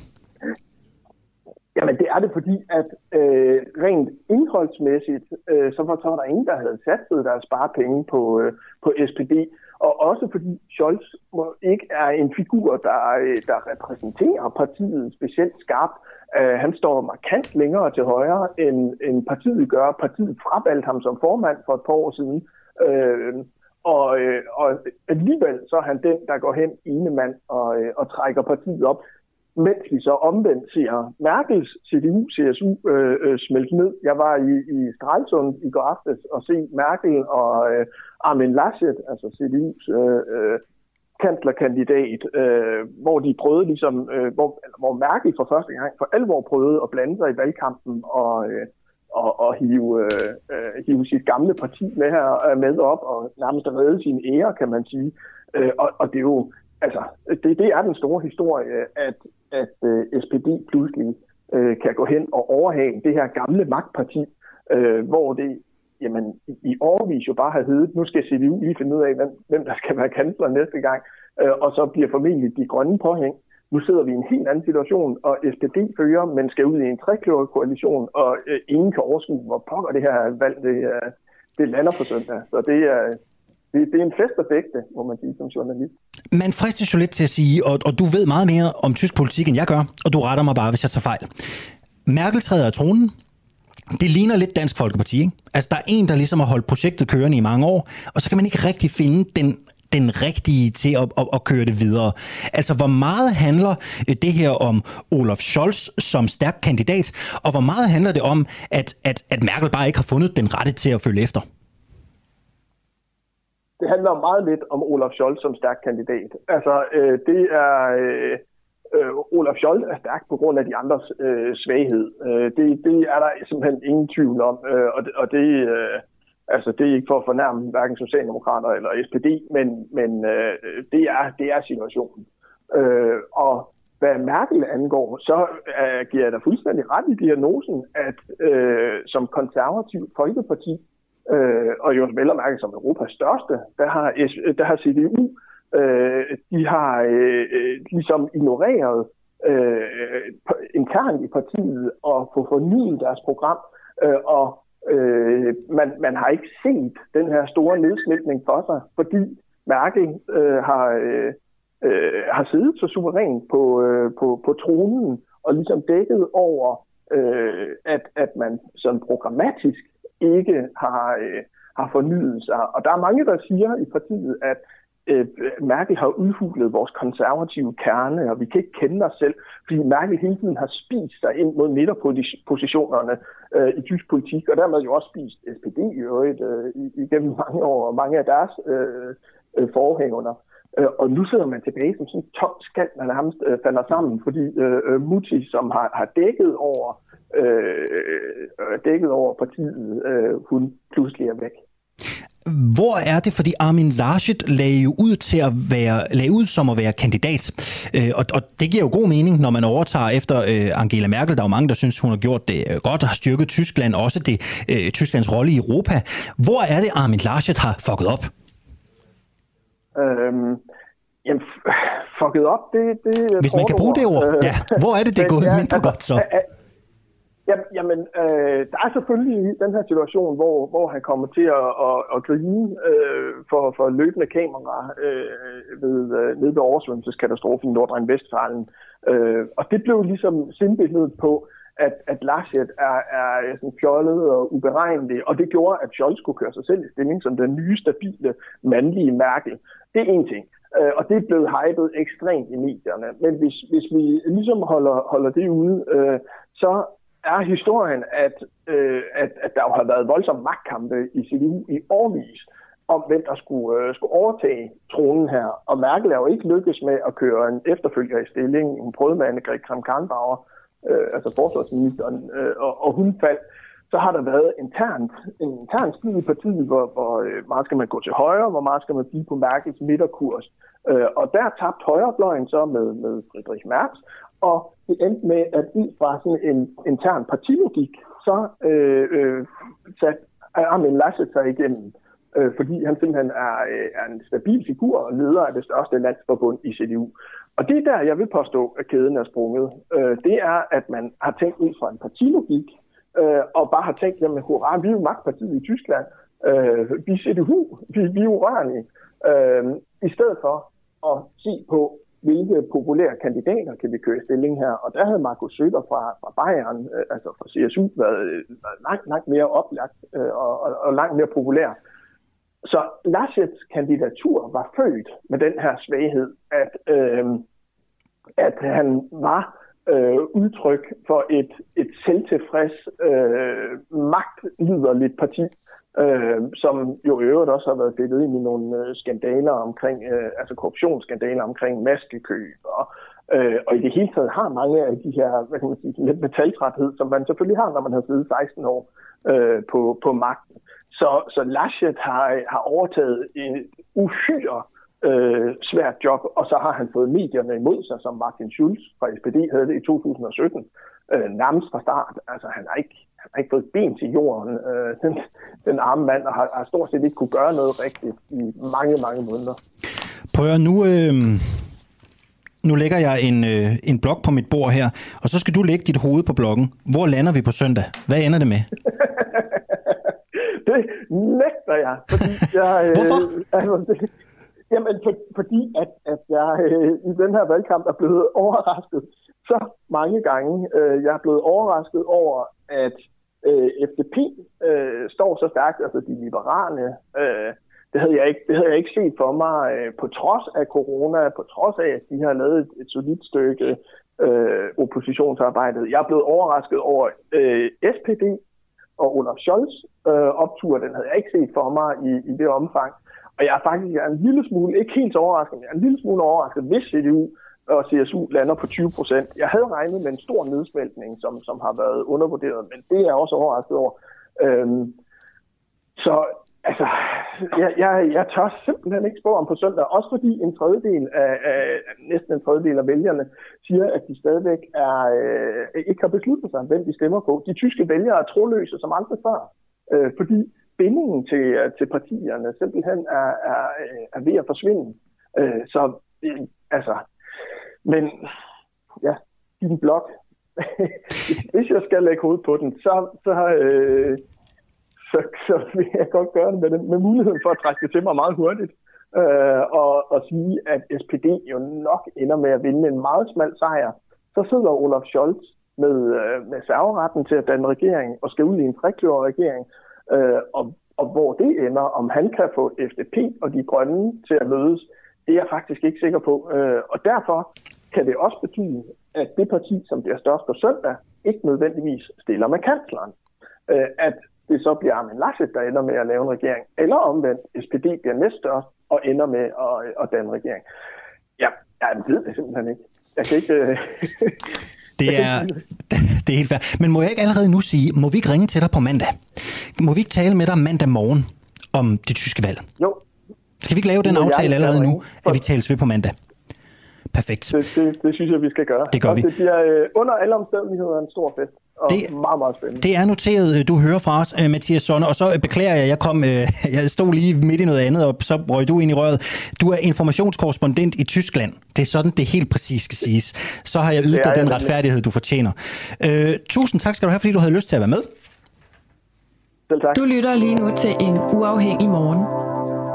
[1.78, 2.90] Jamen det er det, fordi at
[3.20, 8.00] øh, rent indholdsmæssigt, øh, så, var, så var der ingen, der havde sat deres sparepenge
[8.14, 8.52] på, øh,
[8.84, 9.34] på SPD.
[9.86, 11.06] Og også fordi Scholz
[11.62, 15.98] ikke er en figur, der, øh, der repræsenterer partiet specielt skarpt.
[16.40, 19.92] Uh, han står markant længere til højre, end, end partiet gør.
[19.92, 22.48] Partiet fravalgte ham som formand for et par år siden.
[22.86, 23.46] Uh,
[23.84, 24.08] og,
[24.62, 24.68] og
[25.08, 27.68] alligevel så er han den, der går hen ene mand og,
[27.98, 29.02] og trækker partiet op
[29.56, 33.92] mens vi så omvendt ser Merkels CDU-CSU øh, øh, smelte ned.
[34.04, 37.86] Jeg var i, i Stralsund i går aftes og se Merkel og øh,
[38.24, 40.60] Armin Laschet, altså CDU's øh, øh,
[41.24, 44.50] kanslerkandidat, øh, hvor de prøvede ligesom, øh, hvor,
[44.80, 48.68] hvor Merkel for første gang for alvor prøvede at blande sig i valgkampen og, øh,
[49.14, 53.34] og, og hive, øh, øh hive sit gamle parti med her øh, med op og
[53.38, 55.12] nærmest redde sin ære, kan man sige.
[55.56, 56.52] Øh, og, og det er jo
[56.82, 57.04] altså,
[57.44, 59.16] det, det er den store historie, at,
[59.52, 61.16] at øh, SPD pludselig
[61.54, 64.26] øh, kan gå hen og overhale det her gamle magtparti,
[64.72, 65.60] øh, hvor det
[66.02, 66.40] jamen,
[66.72, 69.66] i overvis jo bare har heddet, nu skal CDU lige finde ud af, hvem, hvem
[69.66, 71.02] der skal være kansler næste gang,
[71.42, 73.36] øh, og så bliver formentlig de grønne påhæng.
[73.72, 76.90] Nu sidder vi i en helt anden situation, og SPD fører, men skal ud i
[76.90, 77.00] en
[77.56, 81.10] koalition, og øh, ingen kan overskue, hvor pokker det her valg det, øh,
[81.58, 82.42] det lander på søndag.
[82.52, 83.02] Så det er,
[83.74, 85.94] det, det er en fest at dække må man sige som journalist.
[86.32, 89.16] Man fristes jo lidt til at sige, og, og du ved meget mere om tysk
[89.16, 91.20] politik, end jeg gør, og du retter mig bare, hvis jeg tager fejl.
[92.06, 93.12] Merkel træder af tronen.
[94.02, 95.32] Det ligner lidt Dansk Folkeparti, ikke?
[95.54, 98.30] Altså, der er en, der ligesom har holdt projektet kørende i mange år, og så
[98.30, 99.58] kan man ikke rigtig finde den
[99.94, 102.12] den rigtige til at, at, at køre det videre.
[102.54, 103.76] Altså, hvor meget handler
[104.08, 108.48] øh, det her om Olaf Scholz som stærk kandidat, og hvor meget handler det om,
[108.72, 111.42] at, at, at Merkel bare ikke har fundet den rette til at følge efter?
[113.82, 116.32] Det handler meget lidt om Olaf Scholz som stærk kandidat.
[116.48, 117.74] Altså, øh, det er...
[118.00, 118.38] Øh,
[118.96, 122.06] øh, Olaf Scholz er stærk på grund af de andres øh, svaghed.
[122.26, 126.00] Øh, det, det er der simpelthen ingen tvivl om, øh, og det, og det øh,
[126.56, 129.68] Altså, det er ikke for at fornærme hverken Socialdemokrater eller SPD, men,
[129.98, 130.54] men øh,
[130.92, 132.26] det, er, det er situationen.
[132.76, 135.38] Øh, og hvad Merkel angår, så
[135.82, 140.74] øh, giver jeg da fuldstændig ret i diagnosen, at øh, som konservativ folkeparti,
[141.32, 145.24] øh, og jo vel og mærke som Europas største, der har, øh, der har CDU,
[145.80, 149.08] øh, de har øh, øh ligesom ignoreret
[149.46, 150.22] øh,
[150.74, 153.58] internt i partiet og få fornyet deres program,
[154.04, 159.42] øh, og Øh, man, man har ikke set den her store nedsmeltning for sig, fordi
[159.66, 161.34] Merkel øh, har, øh,
[161.84, 167.68] øh, har siddet så suverænt på, øh, på, på tronen og ligesom dækket over, øh,
[167.86, 169.80] at, at man sådan programmatisk
[170.22, 171.44] ikke har, øh,
[171.78, 172.76] har fornyet sig.
[172.76, 174.58] Og der er mange, der siger i partiet, at
[175.08, 175.28] øh,
[175.62, 179.36] Merkel har udhulet vores konservative kerne, og vi kan ikke kende os selv,
[179.68, 183.18] fordi Merkel hele tiden har spist sig ind mod midterpositionerne
[183.56, 186.66] øh, i tysk politik, og dermed jo også spist SPD i øvrigt øh,
[187.04, 189.16] igennem mange år, og mange af deres øh,
[189.58, 190.36] øh forhængere.
[190.78, 193.84] Øh, og nu sidder man tilbage som sådan en tom skal, man nærmest øh, falder
[193.88, 197.02] sammen, fordi øh, øh Mutti, som har, har dækket over
[197.36, 201.56] øh, dækket over partiet, øh, hun pludselig er væk.
[202.76, 206.70] Hvor er det, fordi Armin Laschet lagde jo ud til at være, lagde ud som
[206.70, 207.42] at være kandidat,
[207.98, 211.38] øh, og, og det giver jo god mening, når man overtager efter øh, Angela Merkel.
[211.38, 213.48] Der er jo mange, der synes, hun har gjort det øh, godt og har styrket
[213.48, 215.96] Tyskland, også det øh, Tysklands rolle i Europa.
[216.46, 218.24] Hvor er det, Armin Laschet har fucket op?
[220.02, 220.52] Øhm,
[221.26, 221.44] jamen,
[222.20, 224.56] fucket op, det, det Hvis man kan bruge det ord, ja.
[224.80, 226.16] Hvor er det, det er gået mindre godt så?
[227.52, 231.70] Jamen, jamen øh, der er selvfølgelig den her situation, hvor, hvor han kommer til at,
[231.88, 237.74] at, at grine øh, for, for løbende kamera øh, ved, øh, nede ved oversvømmelseskatastrofen i
[237.74, 238.64] Nordrhein-Westfalen.
[239.12, 241.48] Øh, og det blev ligesom sindbilledet på,
[241.78, 246.42] at, at Laschet er, er sådan fjollet og uberegnelig, og det gjorde, at Scholz kunne
[246.42, 248.34] køre sig selv i stilling som den nye, stabile,
[248.64, 249.58] mandlige Merkel.
[249.94, 250.46] Det er en ting.
[250.78, 253.08] Øh, og det er blevet hypet ekstremt i medierne.
[253.24, 254.04] Men hvis, hvis vi
[254.38, 256.20] ligesom holder, holder det ude, øh,
[256.54, 256.72] så
[257.24, 258.36] er historien, at,
[258.68, 262.42] øh, at, at der jo har været voldsomme magtkampe i CDU i årvis
[262.88, 265.48] om, hvem der skulle, øh, skulle overtage tronen her.
[265.66, 268.82] Og Merkel er jo ikke lykkes med at køre en efterfølger i stilling.
[268.84, 270.38] Hun prøvede med Annegret Kramp-Karrenbauer,
[270.90, 273.42] øh, altså forsvarsministeren, øh, og, og hun faldt.
[273.92, 277.78] Så har der været internt, en intern strid i partiet, hvor, hvor øh, meget skal
[277.78, 280.52] man gå til højre, hvor meget skal man blive på Merkels midterkurs.
[280.90, 283.98] Øh, og der tabte højrefløjen så med, med Friedrich Merz,
[284.42, 287.92] og det endte med, at ud fra sådan en intern partilogik,
[288.26, 289.46] så øh, øh,
[290.00, 290.22] satte
[290.54, 291.94] Armin Laschet sig igennem,
[292.38, 296.00] øh, fordi han simpelthen er, øh, er en stabil figur og leder af det største
[296.00, 297.08] landsforbund i CDU.
[297.56, 299.74] Og det er der, jeg vil påstå, at kæden er sprunget.
[299.94, 302.68] Øh, det er, at man har tænkt ud fra en partilogik,
[303.18, 306.06] øh, og bare har tænkt, jamen hurra, vi er jo magtpartiet i Tyskland,
[306.46, 308.86] øh, vi er CDU, vi, vi er urørlige,
[309.30, 309.64] øh,
[310.02, 310.56] i stedet for
[311.12, 314.72] at se på, hvilke populære kandidater kan vi køre i stilling her.
[314.72, 318.80] Og der havde Markus Søder fra, fra Bayern, øh, altså fra CSU, været, øh, været
[318.88, 321.70] langt, langt mere oplagt øh, og, og, og langt mere populær.
[322.66, 327.26] Så Laschets kandidatur var født med den her svaghed, at, øh,
[328.38, 329.44] at han var
[329.90, 335.42] øh, udtryk for et, et selvtilfreds, øh, magtliderligt parti,
[336.00, 340.04] øh, som jo i øvrigt også har været billedet ind i nogle øh, skandaler omkring,
[340.04, 342.86] øh, altså korruptionsskandaler omkring maskekøb, og,
[343.34, 346.06] øh, og i det hele taget har mange af de her, hvad kan man sige,
[346.06, 348.82] lidt metaltræthed, som man selvfølgelig har, når man har siddet 16 år
[349.32, 350.56] øh, på, på magten.
[350.92, 353.66] Så, så Laschet har, har overtaget en
[353.96, 354.62] uhyre
[355.10, 359.08] øh, svært job, og så har han fået medierne imod sig, som Martin Schulz fra
[359.18, 360.66] SPD havde det i 2017,
[361.14, 362.16] øh, nærmest fra start.
[362.28, 365.14] Altså, han har ikke, han har ikke fået ben til jorden, øh, den,
[365.68, 368.42] den arme mand, og har, har stort set ikke kunne gøre noget rigtigt i
[368.76, 369.56] mange, mange måneder.
[370.36, 370.74] Prøv at nu...
[370.86, 371.14] Øh...
[372.70, 374.88] Nu lægger jeg en, øh, en blok på mit bord her,
[375.24, 376.74] og så skal du lægge dit hoved på blokken.
[376.94, 377.84] Hvor lander vi på søndag?
[378.08, 378.62] Hvad ender det med?
[380.68, 380.80] det
[381.42, 381.96] nægter jeg.
[382.12, 383.20] Fordi jeg Hvorfor?
[383.22, 384.10] Øh, altså, det,
[384.74, 389.02] Jamen, for, fordi at, at jeg øh, i den her valgkamp er blevet overrasket
[389.50, 389.58] så
[389.90, 390.54] mange gange.
[390.78, 392.38] Øh, jeg er blevet overrasket over,
[392.70, 392.98] at
[393.48, 394.16] øh, FDP
[394.70, 396.86] øh, står så stærkt, altså de liberale.
[397.22, 397.52] Øh,
[397.94, 400.66] det, havde jeg ikke, det havde jeg ikke set for mig øh, på trods af
[400.66, 403.78] corona, på trods af, at de har lavet et, et solidt stykke
[404.22, 405.92] øh, oppositionsarbejdet.
[405.92, 408.24] Jeg er blevet overrasket over øh, SPD
[408.98, 409.74] og Olaf Scholz
[410.08, 410.78] øh, optur.
[410.78, 412.92] Den havde jeg ikke set for mig i, i det omfang.
[413.38, 415.72] Og jeg er faktisk jeg er en lille smule, ikke helt så overrasket, men jeg
[415.72, 417.28] er en lille smule overrasket, hvis CDU
[417.76, 419.28] og CSU lander på 20 procent.
[419.38, 423.08] Jeg havde regnet med en stor nedsmeltning, som, som har været undervurderet, men det er
[423.10, 423.92] jeg også overrasket over.
[424.42, 424.94] Øhm,
[425.98, 426.14] så
[426.64, 426.88] altså,
[427.62, 431.34] jeg, jeg, jeg tør simpelthen ikke spå om på søndag, også fordi en tredjedel af,
[431.54, 431.62] af
[432.12, 433.26] næsten en tredjedel af vælgerne
[433.68, 437.44] siger, at de stadigvæk er, øh, ikke har besluttet sig, hvem de stemmer på.
[437.48, 439.40] De tyske vælgere er troløse som andre før,
[439.94, 440.40] øh, fordi
[440.78, 444.94] bindingen til, øh, til partierne simpelthen er, er, øh, er ved at forsvinde.
[445.40, 445.82] Øh, så
[446.24, 446.42] øh,
[446.72, 446.96] altså,
[447.84, 448.12] men
[449.04, 449.16] ja,
[449.62, 450.10] din blog,
[451.54, 454.18] hvis jeg skal lægge hovedet på den, så, så, øh,
[455.12, 458.04] så, så vil jeg godt gøre det med, med muligheden for at trække det til
[458.04, 458.72] mig meget hurtigt.
[459.18, 463.54] Øh, og, og sige, at SPD jo nok ender med at vinde en meget smal
[463.60, 463.92] sejr.
[464.36, 465.44] Så sidder Olaf Scholz
[465.78, 469.66] med, øh, med serveretten til at danne regering og skal ud i en regering.
[470.12, 474.38] Øh, og, og hvor det ender, om han kan få FDP og de grønne til
[474.42, 474.82] at mødes,
[475.26, 476.52] det er jeg faktisk ikke sikker på.
[476.54, 477.40] Øh, og derfor
[477.94, 478.84] kan det også betyde,
[479.22, 480.96] at det parti, som bliver størst på søndag,
[481.30, 483.12] ikke nødvendigvis stiller med kansleren.
[483.72, 484.16] Øh, at
[484.50, 487.88] det så bliver Armin Laschet, der ender med at lave en regering, eller omvendt, SPD
[488.02, 490.64] bliver næststørst og ender med at, at danne regering.
[491.44, 491.50] Ja,
[491.82, 492.84] jeg ved det simpelthen ikke.
[493.18, 493.54] Jeg kan ikke...
[493.54, 493.78] Øh,
[495.02, 495.36] det er,
[496.26, 496.64] det er helt fair.
[496.82, 499.12] Men må jeg ikke allerede nu sige, må vi ikke ringe til dig på mandag?
[499.82, 501.22] Må vi ikke tale med dig mandag morgen
[501.74, 502.60] om det tyske valg?
[502.84, 502.90] Jo.
[503.64, 506.12] Skal vi ikke lave den aftale allerede nu, at vi tales ved på mandag?
[507.14, 507.52] Perfekt.
[507.56, 508.86] Det, det, det synes jeg, vi skal gøre.
[508.94, 509.22] Det gør og vi.
[509.22, 511.54] Det bliver øh, under alle omstændigheder en stor fest.
[511.82, 512.82] Og det, meget, meget spændende.
[512.82, 516.24] Det er noteret, du hører fra os, Mathias Sonne, og så beklager jeg, jeg kom,
[516.78, 519.52] jeg stod lige midt i noget andet, og så røg du ind i røret.
[519.62, 521.54] Du er informationskorrespondent i Tyskland.
[521.76, 523.28] Det er sådan, det helt præcis skal siges.
[523.66, 525.52] Så har jeg ydet dig den retfærdighed, du fortjener.
[526.06, 526.12] Uh,
[526.50, 528.02] tusind tak skal du have, fordi du havde lyst til at være med.
[529.68, 529.96] Selv tak.
[529.96, 532.51] Du lytter lige nu til en uafhængig morgen.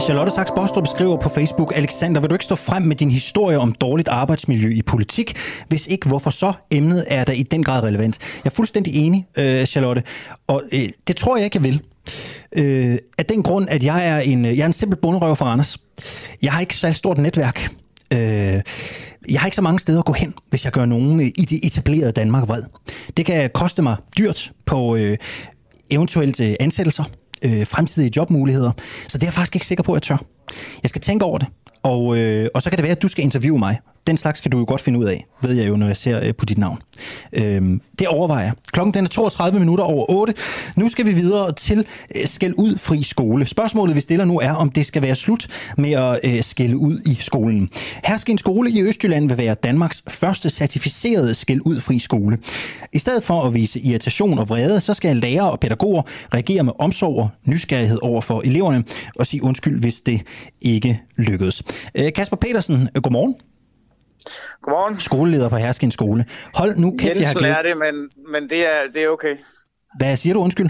[0.00, 3.58] Charlotte Sachs Bostrup skriver på Facebook, Alexander, vil du ikke stå frem med din historie
[3.58, 5.36] om dårligt arbejdsmiljø i politik?
[5.68, 6.52] Hvis ikke, hvorfor så?
[6.70, 8.18] Emnet er da i den grad relevant.
[8.44, 10.02] Jeg er fuldstændig enig, øh, Charlotte,
[10.46, 11.80] og øh, det tror jeg ikke, jeg vil.
[12.56, 15.52] Øh, af den grund, at jeg er en, øh, jeg er en simpel bunderøver fra
[15.52, 15.78] Anders.
[16.42, 17.74] Jeg har ikke så stort netværk.
[18.12, 18.18] Øh,
[19.30, 21.66] jeg har ikke så mange steder at gå hen, hvis jeg gør nogen i det
[21.66, 22.62] etablerede Danmark vred.
[23.16, 25.16] Det kan koste mig dyrt på øh,
[25.90, 27.04] eventuelt øh, ansættelser,
[27.42, 28.72] øh, fremtidige jobmuligheder.
[29.08, 30.24] Så det er jeg faktisk ikke sikker på, at jeg tør.
[30.82, 31.48] Jeg skal tænke over det,
[31.82, 33.78] og, øh, og så kan det være, at du skal interviewe mig.
[34.10, 36.20] Den slags kan du jo godt finde ud af, ved jeg jo, når jeg ser
[36.24, 36.78] øh, på dit navn.
[37.32, 38.52] Øhm, det overvejer jeg.
[38.72, 40.34] Klokken den er 32 minutter over 8.
[40.76, 43.46] Nu skal vi videre til øh, skæld ud fri skole.
[43.46, 45.46] Spørgsmålet, vi stiller nu, er, om det skal være slut
[45.76, 47.70] med at øh, skælde ud i skolen.
[48.04, 52.38] Hersken skole i Østjylland vil være Danmarks første certificerede skæld ud fri skole.
[52.92, 56.02] I stedet for at vise irritation og vrede, så skal lærere og pædagoger
[56.34, 58.84] reagere med omsorg og nysgerrighed over for eleverne
[59.16, 60.22] og sige undskyld, hvis det
[60.60, 61.62] ikke lykkedes.
[61.94, 63.34] Øh, Kasper Petersen, øh, godmorgen.
[64.62, 65.00] Godmorgen.
[65.00, 66.24] Skoleleder på Herskin Skole.
[66.54, 67.58] Hold nu kæft, Jensen jeg har glædet...
[67.58, 67.94] er det, men,
[68.32, 69.36] men det, er, det er okay.
[69.98, 70.68] Hvad siger du, undskyld?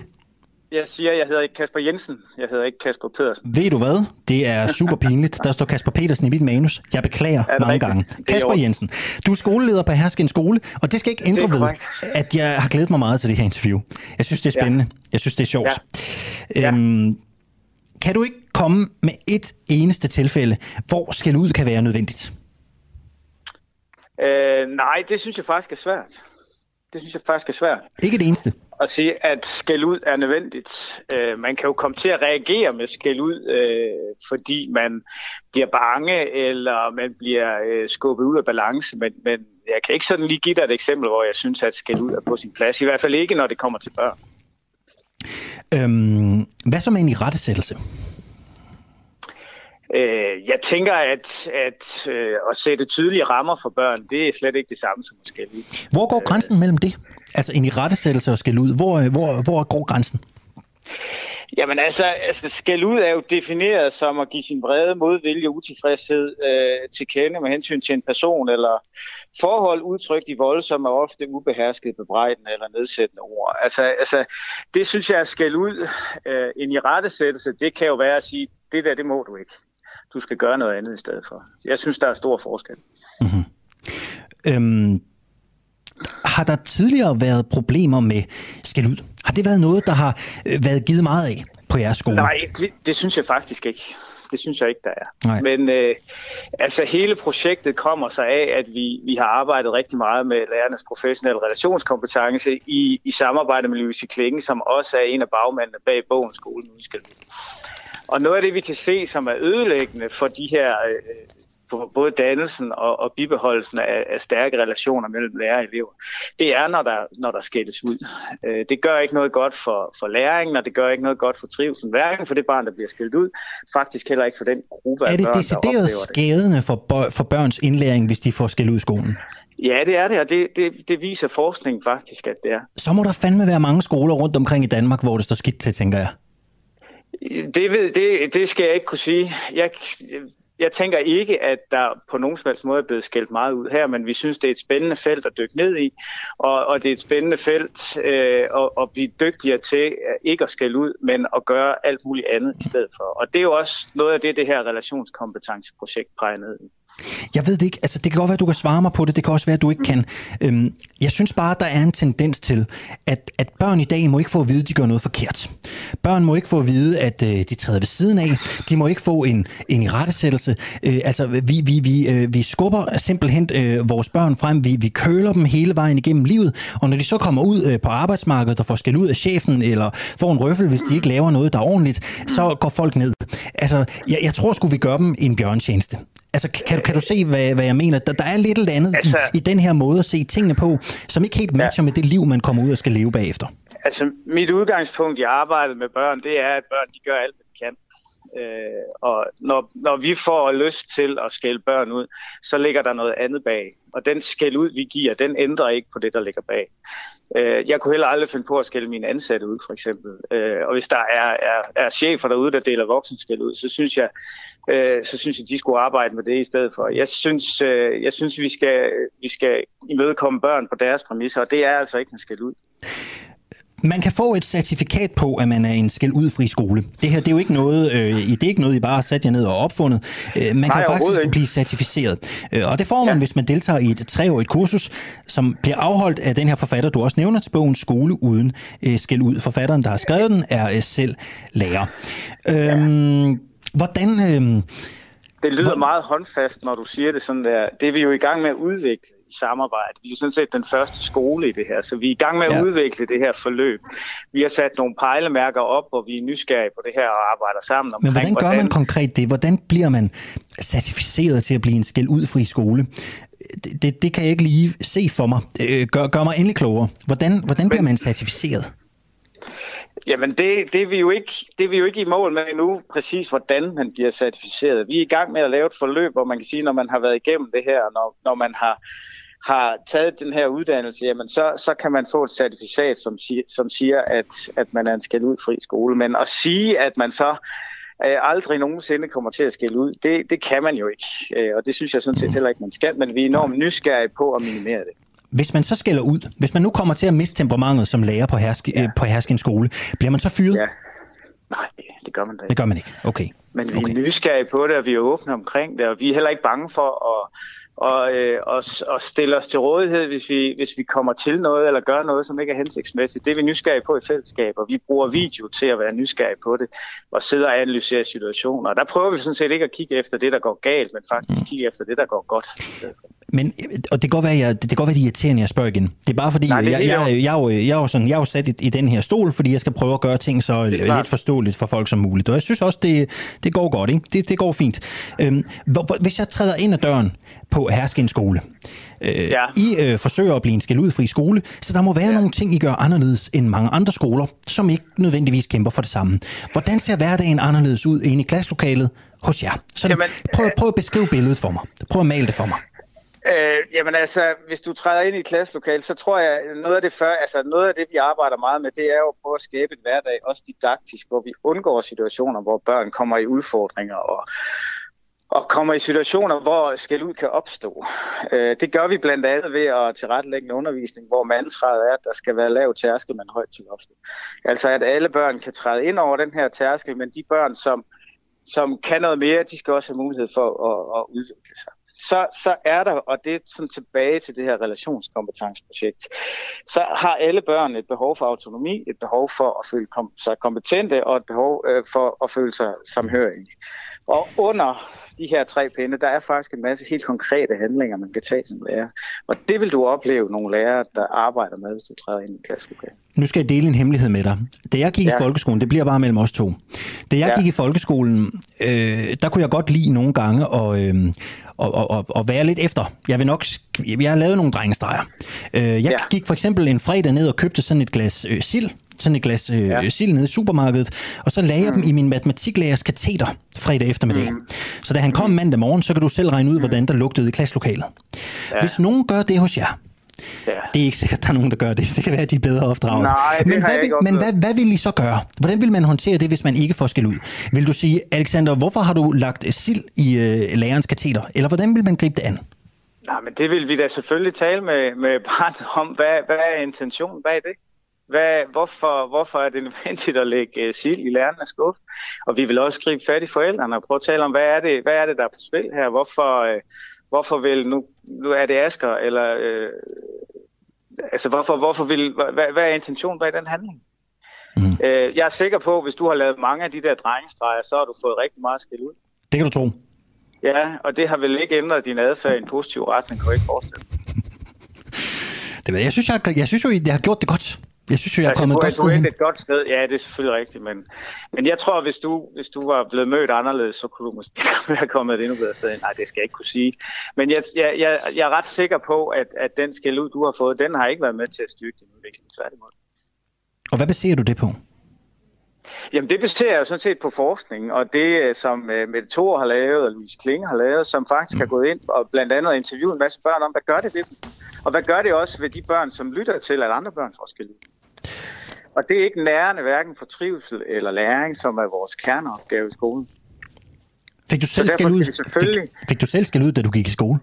[0.72, 2.16] Jeg siger, jeg hedder ikke Kasper Jensen.
[2.38, 3.56] Jeg hedder ikke Kasper Pedersen.
[3.56, 4.04] Ved du hvad?
[4.28, 5.38] Det er super pinligt.
[5.44, 6.82] Der står Kasper Petersen i mit manus.
[6.94, 7.88] Jeg beklager mange rigtigt?
[7.88, 8.04] gange.
[8.18, 8.54] Er Kasper.
[8.54, 8.90] Jensen,
[9.26, 11.68] du er skoleleder på Herskin Skole, og det skal ikke ændre ved,
[12.02, 13.80] at jeg har glædet mig meget til det her interview.
[14.18, 14.86] Jeg synes, det er spændende.
[15.12, 15.78] Jeg synes, det er sjovt.
[16.56, 16.68] Ja.
[16.68, 17.16] Øhm,
[18.02, 20.56] kan du ikke komme med et eneste tilfælde,
[20.86, 22.32] hvor skæld ud kan være nødvendigt?
[24.22, 26.24] Øh, nej, det synes jeg faktisk er svært.
[26.92, 27.80] Det synes jeg faktisk er svært.
[28.02, 28.52] Ikke det eneste.
[28.80, 31.02] At sige, at skæld ud er nødvendigt.
[31.12, 35.02] Øh, man kan jo komme til at reagere med skæld ud, øh, fordi man
[35.52, 38.96] bliver bange, eller man bliver øh, skubbet ud af balance.
[38.96, 41.74] Men, men jeg kan ikke sådan lige give dig et eksempel, hvor jeg synes, at
[41.74, 42.80] skæld ud er på sin plads.
[42.80, 44.18] I hvert fald ikke, når det kommer til børn.
[45.74, 47.76] Øhm, hvad så med en i rettesættelse?
[49.94, 54.56] Øh, jeg tænker, at, at øh, at sætte tydelige rammer for børn, det er slet
[54.56, 55.88] ikke det samme som at skælde ud.
[55.92, 56.96] Hvor går grænsen mellem det?
[57.34, 58.76] Altså en i rettesættelse og ud.
[58.76, 60.20] Hvor, øh, hvor, hvor går grænsen?
[61.56, 65.54] Jamen altså, altså skæld ud er jo defineret som at give sin brede modvilje og
[65.54, 68.84] utilfredshed øh, til kende med hensyn til en person eller
[69.40, 73.56] forhold udtrykt i voldsomme og ofte ubeherskede bebrejdende eller nedsættende ord.
[73.62, 74.24] Altså, altså
[74.74, 75.88] det synes jeg er skæld ud.
[76.26, 79.36] Øh, en i rettesættelse, det kan jo være at sige, det der, det må du
[79.36, 79.52] ikke.
[80.14, 81.42] Du skal gøre noget andet i stedet for.
[81.64, 82.76] Jeg synes, der er stor forskel.
[83.20, 83.44] Mm-hmm.
[84.46, 85.02] Øhm,
[86.24, 88.22] har der tidligere været problemer med
[88.64, 89.04] skæld ud?
[89.24, 92.16] Har det været noget, der har øh, været givet meget af på jeres skole?
[92.16, 93.94] Nej, det, det synes jeg faktisk ikke.
[94.30, 95.26] Det synes jeg ikke, der er.
[95.26, 95.40] Nej.
[95.40, 95.94] Men øh,
[96.58, 100.84] altså hele projektet kommer sig af, at vi, vi har arbejdet rigtig meget med lærernes
[100.88, 106.02] professionelle relationskompetence i, i samarbejde med Louise Klinge, som også er en af bagmændene bag
[106.10, 107.02] bogen Skolen Udskæld.
[108.12, 112.10] Og noget af det, vi kan se, som er ødelæggende for de her øh, både
[112.10, 115.88] dannelsen og, og bibeholdelsen af, af stærke relationer mellem lærer og elever,
[116.38, 118.06] det er, når der, når der skældes ud.
[118.46, 121.38] Øh, det gør ikke noget godt for, for læringen, og det gør ikke noget godt
[121.40, 123.28] for trivselen, hverken for det barn, der bliver skældt ud,
[123.72, 125.90] faktisk heller ikke for den gruppe af Er det børn, der decideret det.
[126.08, 129.16] skadende for, bør- for børns indlæring, hvis de får skæld ud i skolen?
[129.62, 132.60] Ja, det er det, og det, det, det viser forskningen faktisk, at det er.
[132.76, 135.58] Så må der fandme være mange skoler rundt omkring i Danmark, hvor det står skidt
[135.60, 136.08] til, tænker jeg.
[137.28, 139.32] Det, ved, det, det skal jeg ikke kunne sige.
[139.52, 139.70] Jeg,
[140.58, 143.68] jeg tænker ikke, at der på nogen som helst måde er blevet skældt meget ud
[143.70, 145.92] her, men vi synes, det er et spændende felt at dykke ned i,
[146.38, 150.50] og, og det er et spændende felt øh, at, at blive dygtigere til ikke at
[150.50, 153.04] skælde ud, men at gøre alt muligt andet i stedet for.
[153.04, 156.79] Og det er jo også noget af det, det her relationskompetenceprojekt peger ned i.
[157.34, 157.78] Jeg ved det ikke.
[157.82, 159.16] Altså, det kan godt være, at du kan svare mig på det.
[159.16, 160.04] Det kan også være, at du ikke kan.
[160.40, 162.66] Øhm, jeg synes bare, der er en tendens til,
[163.06, 165.50] at, at børn i dag må ikke få at vide, at de gør noget forkert.
[166.02, 168.30] Børn må ikke få at vide, at øh, de træder ved siden af.
[168.68, 170.56] De må ikke få en, en irettesættelse.
[170.82, 174.64] Øh, altså, vi, vi, vi, øh, vi skubber simpelthen øh, vores børn frem.
[174.64, 176.54] Vi, vi køler dem hele vejen igennem livet.
[176.80, 179.62] Og når de så kommer ud øh, på arbejdsmarkedet og får skæld ud af chefen,
[179.62, 182.96] eller får en røffel, hvis de ikke laver noget, der er ordentligt, så går folk
[182.96, 183.12] ned.
[183.54, 185.96] Altså, jeg, jeg tror sgu, vi gør dem en bjørntjeneste.
[186.32, 187.98] Altså, kan, du, kan du se, hvad, hvad jeg mener?
[187.98, 190.54] Der, der er lidt eller andet altså, i, i den her måde at se tingene
[190.54, 190.78] på,
[191.08, 191.84] som ikke helt matcher ja.
[191.84, 193.46] med det liv, man kommer ud og skal leve bagefter.
[193.84, 197.44] Altså, mit udgangspunkt i arbejdet med børn, det er, at børn de gør alt, hvad
[197.52, 197.76] de kan.
[198.38, 202.06] Øh, og når, når vi får lyst til at skælde børn ud,
[202.42, 203.76] så ligger der noget andet bag.
[203.92, 206.66] Og den skæld ud, vi giver, den ændrer ikke på det, der ligger bag.
[207.36, 210.12] Øh, jeg kunne heller aldrig finde på at skælde mine ansatte ud, for eksempel.
[210.30, 213.96] Øh, og hvis der er, er, er chefer derude, der deler voksenskæld ud, så synes
[213.96, 214.08] jeg,
[214.68, 216.88] øh, så synes jeg, de skulle arbejde med det i stedet for.
[216.88, 218.90] Jeg synes, øh, jeg synes vi, skal,
[219.22, 222.54] vi skal imødekomme børn på deres præmisser, og det er altså ikke en skæld ud.
[223.82, 226.84] Man kan få et certifikat på, at man er en skæld udfri skole.
[227.00, 229.02] Det her det er jo ikke noget, øh, det er ikke noget, I bare har
[229.02, 230.04] sat jer ned og opfundet.
[230.36, 231.30] Øh, man Nej, kan faktisk ikke.
[231.30, 232.46] blive certificeret.
[232.52, 233.18] Øh, og det får man, ja.
[233.18, 234.90] hvis man deltager i et treårigt kursus,
[235.26, 238.98] som bliver afholdt af den her forfatter, du også nævner til bogen Skole uden øh,
[238.98, 239.40] skæld ud.
[239.40, 241.14] Forfatteren, der har skrevet den, er øh, selv
[241.52, 241.86] lærer.
[242.48, 243.36] Øh,
[243.72, 244.08] hvordan...
[244.10, 244.62] Øh,
[245.42, 247.68] Det lyder meget håndfast, når du siger det sådan der.
[247.80, 249.94] Det er vi jo i gang med at udvikle i samarbejde.
[250.02, 252.14] Vi er jo sådan set den første skole i det her, så vi er i
[252.24, 252.62] gang med at Ja.
[252.62, 253.80] udvikle det her forløb.
[254.32, 257.60] Vi har sat nogle pejlemærker op, og vi er nysgerrige på det her og arbejder
[257.66, 259.26] sammen omkring, Men hvordan gør man konkret det?
[259.26, 260.10] Hvordan bliver man
[260.62, 262.86] certificeret til at blive en skæld udfri skole?
[263.64, 265.40] Det, det, det kan jeg ikke lige se for mig.
[265.60, 266.88] Øh, Gør, gør mig endelig klogere.
[267.06, 268.72] Hvordan, hvordan bliver man certificeret?
[270.06, 272.42] Jamen, det, det, er vi jo ikke, det er vi jo ikke i mål med
[272.50, 274.88] endnu, præcis hvordan man bliver certificeret.
[274.88, 276.88] Vi er i gang med at lave et forløb, hvor man kan sige, når man
[276.88, 278.82] har været igennem det her, når, når man har,
[279.46, 283.42] har taget den her uddannelse, jamen så, så kan man få et certifikat, som siger,
[283.48, 285.96] som siger at, at man er en skæld ud fri skole.
[285.96, 287.30] Men at sige, at man så
[288.06, 291.06] øh, aldrig nogensinde kommer til at skille ud, det, det kan man jo ikke.
[291.36, 293.58] Øh, og det synes jeg sådan set heller ikke, man skal, men vi er enormt
[293.58, 294.94] nysgerrige på at minimere det.
[295.30, 298.26] Hvis man så skælder ud, hvis man nu kommer til at miste temperamentet som lærer
[298.26, 298.90] på, herske, ja.
[298.96, 300.56] på Hersken skole, bliver man så fyret?
[300.56, 300.66] Ja.
[301.50, 301.66] Nej,
[302.04, 302.48] det gør man da ikke.
[302.48, 302.94] Det gør man ikke.
[303.04, 303.28] Okay.
[303.52, 303.94] Men vi okay.
[303.94, 306.42] er nysgerrige på det, og vi er åbne omkring det, og vi er heller ikke
[306.42, 307.20] bange for at,
[307.80, 311.66] og, øh, og, og stille os til rådighed, hvis vi, hvis vi kommer til noget
[311.66, 313.24] eller gør noget, som ikke er hensigtsmæssigt.
[313.24, 316.36] Det er vi nysgerrige på i fællesskab, og vi bruger video til at være nysgerrige
[316.44, 316.66] på det,
[317.12, 318.70] og sidde og analysere situationer.
[318.70, 321.02] Og der prøver vi sådan set ikke at kigge efter det, der går galt, men
[321.12, 322.46] faktisk kigge efter det, der går godt.
[323.32, 323.52] Men,
[323.92, 325.68] og det kan godt være, jeg, det kan godt være, det er irriterende, jeg spørger
[325.68, 325.94] igen.
[326.06, 327.86] Det er bare fordi, Nej, er jeg, jeg, jeg, jeg, er jo- jeg, er jo
[327.88, 330.00] sådan, jeg er jo sat i, i den her stol, fordi jeg skal prøve at
[330.00, 332.28] gøre ting så lidt forståeligt for folk som muligt.
[332.28, 333.10] Og jeg synes også, det,
[333.44, 333.90] det går godt.
[333.90, 334.02] Ikke?
[334.12, 334.80] Det, det går fint.
[335.20, 337.12] Øhm, hvor, hvor- hvis jeg træder ind ad døren
[337.50, 338.40] på Hersken skole,
[339.00, 339.42] øh, Ja.
[339.56, 342.12] I øh, forsøger at blive en skældudfri skole, så der må være ja.
[342.12, 345.90] nogle ting, I gør anderledes end mange andre skoler, som ikke nødvendigvis kæmper for det
[345.90, 346.20] samme.
[346.52, 348.90] Hvordan ser hverdagen anderledes ud inde i klasselokalet
[349.22, 349.52] hos jer?
[349.76, 351.62] Så Jamen, prøv, prøv at beskrive billedet for mig.
[351.90, 352.58] Prøv at male det for mig.
[353.26, 356.82] Øh, jamen altså, hvis du træder ind i et klasselokale, så tror jeg, noget af
[356.82, 359.34] det før, altså noget af det, vi arbejder meget med, det er jo at prøve
[359.34, 363.96] at skabe en hverdag, også didaktisk, hvor vi undgår situationer, hvor børn kommer i udfordringer
[363.96, 364.26] og,
[365.30, 367.84] og kommer i situationer, hvor skæld ud kan opstå.
[368.32, 372.04] Øh, det gør vi blandt andet ved at tilrettelægge en undervisning, hvor mantraet er, at
[372.04, 373.96] der skal være lav tærskel, men højt til loftet.
[374.44, 377.84] Altså at alle børn kan træde ind over den her tærskel, men de børn, som,
[378.46, 381.72] som kan noget mere, de skal også have mulighed for at, at udvikle sig
[382.08, 386.08] så, så er der, og det er sådan tilbage til det her relationskompetenceprojekt,
[386.68, 390.38] så har alle børn et behov for autonomi, et behov for at føle kom, sig
[390.38, 393.46] kompetente og et behov øh, for at føle sig samhørige.
[394.06, 394.90] Og under
[395.20, 398.42] de her tre pinde, der er faktisk en masse helt konkrete handlinger, man kan tage
[398.46, 398.88] som lærer.
[399.26, 402.42] Og det vil du opleve nogle lærere, der arbejder med, hvis du træder ind i
[402.46, 402.96] klasselokalet.
[403.14, 404.38] Nu skal jeg dele en hemmelighed med dig.
[404.72, 405.16] Da jeg gik ja.
[405.16, 406.52] i folkeskolen, det bliver bare mellem os to.
[407.10, 407.40] Da jeg ja.
[407.40, 408.30] Gik i folkeskolen,
[408.60, 411.12] øh, der kunne jeg godt lide nogle gange at, øh,
[411.62, 412.92] at, at, at, at være lidt efter.
[413.08, 413.44] Jeg vil nok,
[414.00, 415.02] jeg har lavet nogle drengestreger.
[415.54, 415.82] Øh, jeg.
[415.82, 415.96] Ja.
[416.10, 418.70] gik for eksempel en fredag ned og købte sådan et glas øh, sild,
[419.02, 419.88] sådan et glas øh, ja.
[419.88, 423.26] Sild nede i supermarkedet, og så lagde jeg dem i min matematiklærers kateter
[423.58, 424.32] fredag eftermiddag.
[424.32, 424.40] Mm.
[424.82, 427.28] Så da han kom mandag morgen, så kan du selv regne ud, hvordan der lugtede
[427.28, 427.84] i klasselokalet.
[428.54, 428.60] Ja.
[428.60, 429.78] Hvis nogen gør det hos jer,
[430.46, 430.52] Ja.
[430.74, 431.92] det er ikke sikkert, at der er nogen, der gør det.
[431.96, 433.02] Det kan være, at de er bedre opdraget.
[433.02, 435.20] Nej, men hvad, vil, men hvad, hvad vil I så gøre?
[435.40, 437.14] Hvordan vil man håndtere det, hvis man ikke får skæld ud?
[437.52, 441.22] Vil du sige, Alexander, hvorfor har du lagt sild i øh, lærerens kateter?
[441.34, 442.38] Eller hvordan vil man gribe det an?
[443.06, 445.86] Nej, men det vil vi da selvfølgelig tale med, med barnet om.
[445.86, 447.52] Hvad, hvad er intentionen bag det?
[448.10, 451.80] Hvad, hvorfor, hvorfor er det nødvendigt at lægge uh, sild i lærernes skuffe?
[452.26, 454.60] Og vi vil også gribe fat i forældrene og prøve at tale om, hvad er
[454.60, 455.88] det, hvad er det der er på spil her?
[455.88, 456.60] Hvorfor, uh,
[457.08, 457.84] hvorfor vil, nu,
[458.22, 459.72] nu er det Asger, eller uh,
[461.12, 463.82] altså hvorfor, hvorfor vil, hvad, hvad er intentionen bag den handling?
[464.56, 464.72] Mm.
[464.72, 467.62] Uh, jeg er sikker på, at hvis du har lavet mange af de der drengestreger,
[467.62, 468.94] så har du fået rigtig meget skæld ud.
[469.32, 469.70] Det kan du tro.
[470.42, 473.32] Ja, og det har vel ikke ændret din adfærd i en positiv retning, kan du
[473.32, 473.98] ikke forestille dig.
[475.66, 475.84] Det ved jeg.
[475.84, 477.58] Jeg synes, jeg, jeg synes jo, jeg har gjort det godt.
[477.90, 479.06] Jeg synes jo, jeg er Altså, kommet du et godt sted hen.
[479.06, 479.66] et godt sted.
[479.66, 480.86] Ja, det er selvfølgelig rigtigt, men,
[481.32, 484.32] men jeg tror, hvis du, hvis du var blevet mødt anderledes, så kunne du måske
[484.68, 485.80] være kommet et endnu bedre sted.
[485.80, 486.72] Nej, det skal jeg ikke kunne sige.
[487.16, 490.24] Men jeg, jeg, jeg, jeg er ret sikker på, at, at den skæld ud, du
[490.24, 492.26] har fået, den har ikke været med til at styrke din udvikling.
[492.36, 492.70] Tværtimod.
[493.72, 494.46] Og hvad baserer du det på?
[495.92, 499.08] Jamen det baserer jeg jo sådan set på forskning, og det øh, som uh, Mette
[499.10, 502.32] Thor har lavet, og Louise Klinge har lavet, som faktisk har gået ind og blandt
[502.32, 504.16] andet interviewet en masse børn om, hvad gør det ved dem?
[504.64, 507.26] Og hvad gør det også ved de børn, som lytter til, at andre børn får
[507.26, 507.54] skæld ud?
[508.76, 512.72] Og det er ikke nærende hverken for trivsel eller læring, som er vores kerneopgave i
[512.72, 513.08] skolen.
[514.30, 516.70] Fik du selv ud, skal vi selvfølgelig- fik, fik du selv skæld ud, da du
[516.70, 517.18] gik i skole?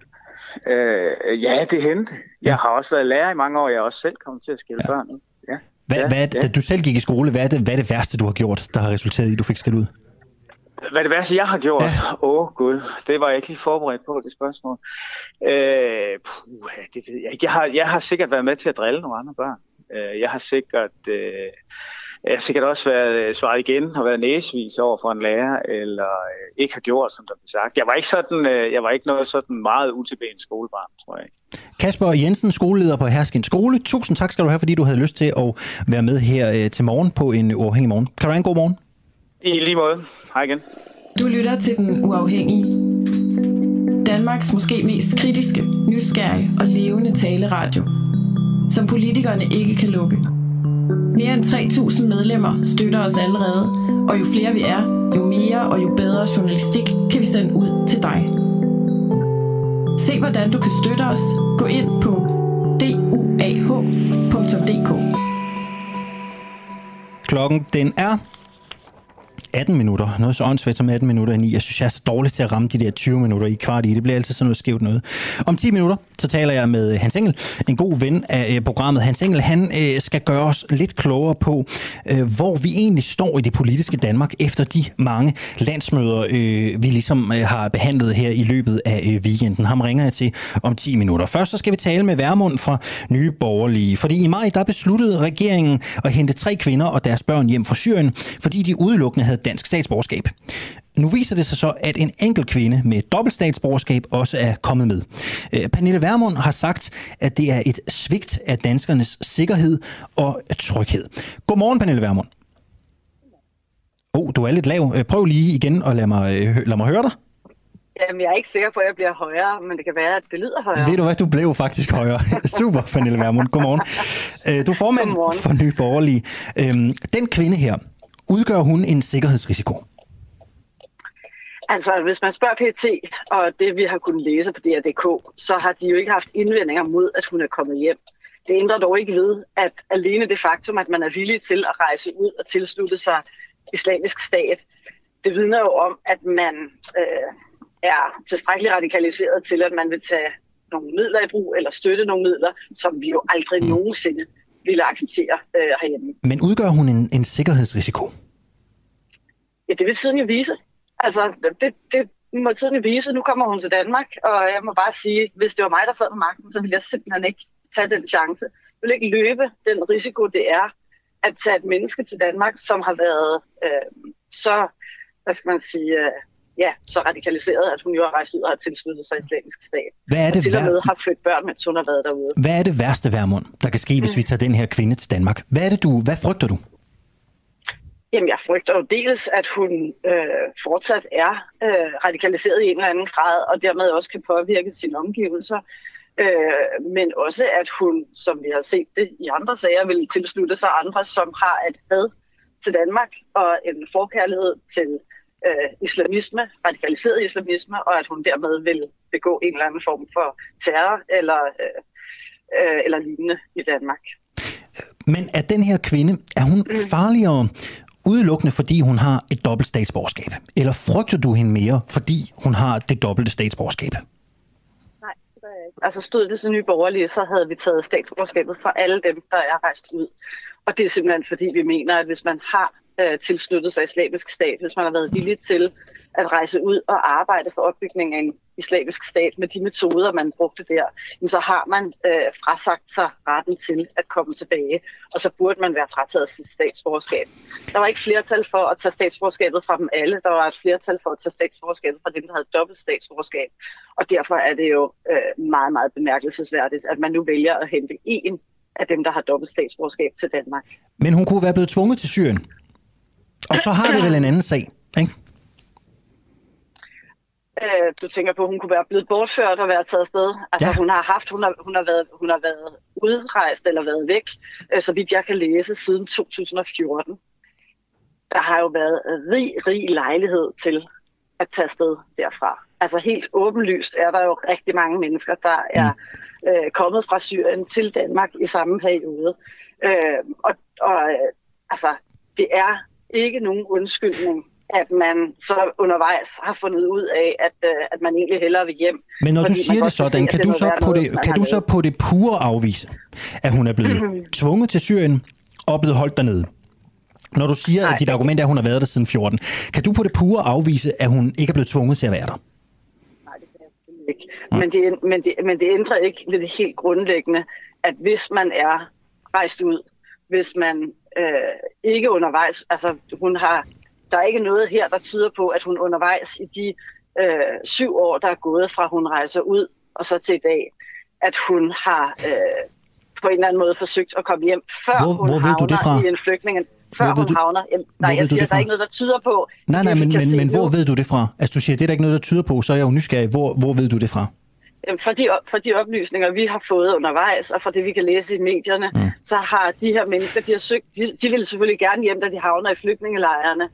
[0.67, 2.17] Øh, ja, det hentede.
[2.17, 2.47] Ja.
[2.49, 4.59] Jeg har også været lærer i mange år, jeg er også selv kommet til at
[4.59, 4.87] skille ja.
[4.93, 5.19] børn ud.
[5.49, 5.57] Ja.
[5.85, 6.41] Hvad, ja, hvad, det- ja.
[6.41, 8.33] Da du selv gik i skole, hvad er, det, hvad er det værste, du har
[8.33, 9.85] gjort, der har resulteret i, at du fik skæld ud?
[10.91, 11.81] Hvad det værste, jeg har gjort?
[11.83, 12.07] Åh, Ja.
[12.09, 12.13] ja.
[12.21, 12.81] oh, gud.
[13.07, 14.77] Det var jeg ikke lige forberedt på, det spørgsmål.
[15.47, 17.45] Øh, puh, det ved jeg ikke.
[17.45, 19.57] Jeg har, jeg har sikkert været med til at drille nogle andre børn.
[19.95, 20.91] Øh, jeg har sikkert...
[21.09, 21.51] Øh,
[22.23, 25.59] jeg har sikkert også været øh, svaret igen og været næsvis over for en lærer,
[25.69, 27.77] eller øh, ikke har gjort, som der blev sagt.
[27.77, 31.27] Jeg var ikke sådan, jeg var ikke noget sådan meget utilbenet skolebarn, tror jeg.
[31.79, 33.79] Kasper Jensen, skoleleder på Hersken Skole.
[33.79, 35.47] Tusind tak skal du have, fordi du havde lyst til at
[35.87, 38.05] være med her til morgen på en uafhængig morgen.
[38.05, 38.75] Kan du have en god morgen?
[39.41, 40.03] I lige måde.
[40.33, 40.61] Hej igen.
[41.19, 42.65] Du lytter til Den Uafhængige.
[44.05, 48.06] Danmarks måske mest kritiske, nysgerrige og levende taleradio.
[48.69, 50.17] Som politikerne ikke kan lukke.
[51.15, 53.69] Mere end 3.000 medlemmer støtter os allerede,
[54.09, 54.81] og jo flere vi er,
[55.15, 58.25] jo mere og jo bedre journalistik kan vi sende ud til dig.
[59.99, 61.19] Se hvordan du kan støtte os.
[61.57, 62.27] Gå ind på
[62.79, 64.91] duah.dk.
[67.27, 68.17] Klokken den er
[69.53, 70.09] 18 minutter.
[70.19, 72.51] Noget så åndssvagt som 18 minutter i Jeg synes, jeg er så dårlig til at
[72.51, 73.93] ramme de der 20 minutter i kvart i.
[73.93, 75.01] Det bliver altid sådan noget skævt noget.
[75.45, 77.35] Om 10 minutter, så taler jeg med Hans Engel,
[77.67, 79.03] en god ven af øh, programmet.
[79.03, 81.65] Hans Engel, han øh, skal gøre os lidt klogere på,
[82.05, 86.87] øh, hvor vi egentlig står i det politiske Danmark efter de mange landsmøder, øh, vi
[86.87, 89.65] ligesom øh, har behandlet her i løbet af øh, weekenden.
[89.65, 90.33] Ham ringer jeg til
[90.63, 91.25] om 10 minutter.
[91.25, 92.77] Først så skal vi tale med Værmund fra
[93.09, 97.49] Nye Borgerlige, fordi i maj der besluttede regeringen at hente tre kvinder og deres børn
[97.49, 100.23] hjem fra Syrien, fordi de udelukkende havde havde dansk statsborgerskab.
[100.97, 104.87] Nu viser det sig så, at en enkelt kvinde med dobbelt statsborgerskab også er kommet
[104.87, 105.01] med.
[105.53, 106.89] Øh, Pernille Vermund har sagt,
[107.19, 109.79] at det er et svigt af danskernes sikkerhed
[110.15, 111.05] og tryghed.
[111.47, 112.27] Godmorgen, Pernille Vermund.
[114.13, 114.93] Oh, du er lidt lav.
[114.95, 117.11] Øh, prøv lige igen og lad mig, øh, lad mig høre dig.
[118.01, 120.23] Jamen, jeg er ikke sikker på, at jeg bliver højere, men det kan være, at
[120.31, 120.89] det lyder højere.
[120.89, 122.19] Ved du hvad, du blev faktisk højere.
[122.57, 123.47] Super, Pernille Vermund.
[123.47, 123.81] Godmorgen.
[124.65, 125.39] Du er formand Godmorgen.
[125.39, 126.23] for Nye Borgerlige.
[126.59, 127.75] Øhm, den kvinde her,
[128.29, 129.83] udgør hun en sikkerhedsrisiko?
[131.69, 132.85] Altså, hvis man spørger PT,
[133.31, 135.03] og det vi har kunnet læse på DR.dk,
[135.37, 137.97] så har de jo ikke haft indvendinger mod, at hun er kommet hjem.
[138.47, 141.79] Det ændrer dog ikke ved, at alene det faktum, at man er villig til at
[141.79, 143.21] rejse ud og tilslutte sig
[143.73, 144.65] islamisk stat,
[145.23, 146.55] det vidner jo om, at man
[146.99, 147.29] øh,
[147.83, 150.31] er tilstrækkeligt radikaliseret til, at man vil tage
[150.71, 153.69] nogle midler i brug, eller støtte nogle midler, som vi jo aldrig mm.
[153.69, 154.25] nogensinde
[154.69, 156.13] ville acceptere øh, herhjemme.
[156.23, 158.11] Men udgør hun en, en sikkerhedsrisiko?
[159.69, 160.55] Ja, det vil tiden jo vise.
[160.99, 161.21] Altså,
[161.61, 163.13] det, det må tiden jo vise.
[163.13, 165.93] Nu kommer hun til Danmark, og jeg må bare sige, hvis det var mig, der
[165.93, 167.43] sad med magten, så ville jeg simpelthen ikke
[167.75, 168.45] tage den chance.
[168.69, 170.67] Jeg vil ikke løbe den risiko, det er
[171.23, 174.67] at tage et menneske til Danmark, som har været øh, så,
[175.23, 176.21] hvad skal man sige, øh,
[176.57, 179.91] ja, så radikaliseret, at hun jo har rejst ud og har tilsluttet sig islamisk stat.
[180.11, 182.31] Hvad er det og til og med har født børn, mens hun har været derude.
[182.43, 185.11] Hvad er det værste, Værmund, der kan ske, hvis vi tager den her kvinde til
[185.11, 185.37] Danmark?
[185.53, 186.57] Hvad er det, du, hvad frygter du?
[188.13, 189.71] Jamen, jeg frygter jo dels, at hun
[190.11, 191.33] øh, fortsat er
[191.65, 195.59] øh, radikaliseret i en eller anden grad, og dermed også kan påvirke sine omgivelser.
[196.23, 200.55] Øh, men også, at hun, som vi har set det i andre sager, vil tilslutte
[200.55, 202.09] sig andre, som har et had
[202.63, 205.16] til Danmark og en forkærlighed til øh,
[205.81, 211.01] islamisme, radikaliseret islamisme, og at hun dermed vil begå en eller anden form for terror
[211.09, 211.81] eller, øh,
[212.59, 213.99] øh, eller lignende i Danmark.
[215.07, 216.75] Men er den her kvinde, er hun mm.
[216.89, 217.49] farligere
[218.05, 220.31] udelukkende fordi hun har et dobbelt statsborgerskab?
[220.55, 223.91] Eller frygter du hende mere, fordi hun har det dobbelte statsborgerskab?
[225.01, 225.79] Nej, det gør jeg ikke.
[225.81, 229.37] Altså stod det til nye borgerlige, så havde vi taget statsborgerskabet fra alle dem, der
[229.37, 230.07] er rejst ud.
[230.65, 234.29] Og det er simpelthen fordi, vi mener, at hvis man har øh, tilsluttet sig islamisk
[234.29, 235.71] stat, hvis man har været villig til
[236.13, 240.31] at rejse ud og arbejde for opbygningen af en islamisk stat med de metoder, man
[240.37, 240.85] brugte der,
[241.27, 244.81] så har man øh, frasagt sig retten til at komme tilbage,
[245.13, 247.27] og så burde man være frataget sit statsborgerskab.
[247.71, 250.99] Der var ikke flertal for at tage statsborgerskabet fra dem alle, der var et flertal
[251.03, 253.49] for at tage statsborgerskabet fra dem, der havde dobbelt statsborgerskab,
[253.97, 257.97] og derfor er det jo øh, meget, meget bemærkelsesværdigt, at man nu vælger at hente
[258.05, 258.39] en
[258.75, 260.65] af dem, der har dobbelt statsborgerskab til Danmark.
[260.97, 262.39] Men hun kunne være blevet tvunget til Syrien.
[263.49, 265.11] Og så har vi vel en anden sag, ikke?
[267.63, 270.35] Øh, du tænker på, at hun kunne være blevet bortført og være taget afsted.
[270.51, 270.75] Altså, ja.
[270.75, 274.29] hun har haft, hun har, hun har været, hun har været udrejst eller været væk,
[274.73, 277.19] øh, så vidt jeg kan læse, siden 2014.
[278.31, 279.01] Der har jo været
[279.31, 280.87] rig, rig lejlighed til
[281.39, 282.63] at tage afsted derfra.
[282.79, 286.49] Altså helt åbenlyst er der jo rigtig mange mennesker, der er mm.
[286.49, 289.35] øh, kommet fra Syrien til Danmark i samme periode.
[289.83, 291.31] Øh, og og øh,
[291.69, 291.95] altså,
[292.37, 292.77] det er
[293.13, 298.15] ikke nogen undskyldning, at man så undervejs har fundet ud af, at, øh, at man
[298.15, 299.03] egentlig hellere vil hjem.
[299.21, 301.81] Men når du siger det sådan, kan, du så, på det, kan du så på
[301.81, 302.89] det pure afvise,
[303.43, 304.25] at hun er blevet mm-hmm.
[304.39, 305.25] tvunget til Syrien
[305.67, 306.45] og blevet holdt dernede?
[307.31, 309.39] Når du siger, Nej, at dit argument er, at hun har været der siden 14,
[309.73, 312.25] kan du på det pure afvise, at hun ikke er blevet tvunget til at være
[312.25, 312.39] der?
[313.25, 314.27] Nej, det kan jeg ikke.
[314.51, 314.57] Mm.
[314.57, 317.43] Men, det, men, det, men det ændrer ikke ved det helt grundlæggende,
[317.83, 318.89] at hvis man er
[319.33, 319.81] rejst ud,
[320.27, 321.53] hvis man øh,
[321.83, 322.65] ikke undervejs.
[322.69, 323.67] Altså, hun har,
[324.11, 326.73] der er ikke noget her, der tyder på, at hun undervejs i de
[327.21, 330.71] øh, syv år, der er gået fra hun rejser ud og så til i dag,
[331.21, 332.63] at hun har øh,
[333.21, 335.65] på en eller anden måde forsøgt at komme hjem, før hvor, hun hvor havner du
[335.65, 336.01] det fra?
[336.03, 336.57] i en flygtning.
[336.97, 337.63] Før hvor hun du, havner.
[337.71, 339.47] Jamen, nej, jeg siger, der er ikke noget, der tyder på.
[339.67, 341.27] Nej, nej, men, men, men hvor ved du det fra?
[341.39, 342.91] Altså, du siger, det er der ikke noget, der tyder på, så er jeg jo
[342.91, 343.29] nysgerrig.
[343.29, 344.25] Hvor, hvor ved du det fra?
[344.99, 348.35] Fra de, fra de oplysninger, vi har fået undervejs, og fra det, vi kan læse
[348.35, 349.11] i medierne, mm.
[349.23, 352.29] så har de her mennesker, de har søgt, de, de vil selvfølgelig gerne hjem, da
[352.29, 353.69] de havner i flygtningelejrene.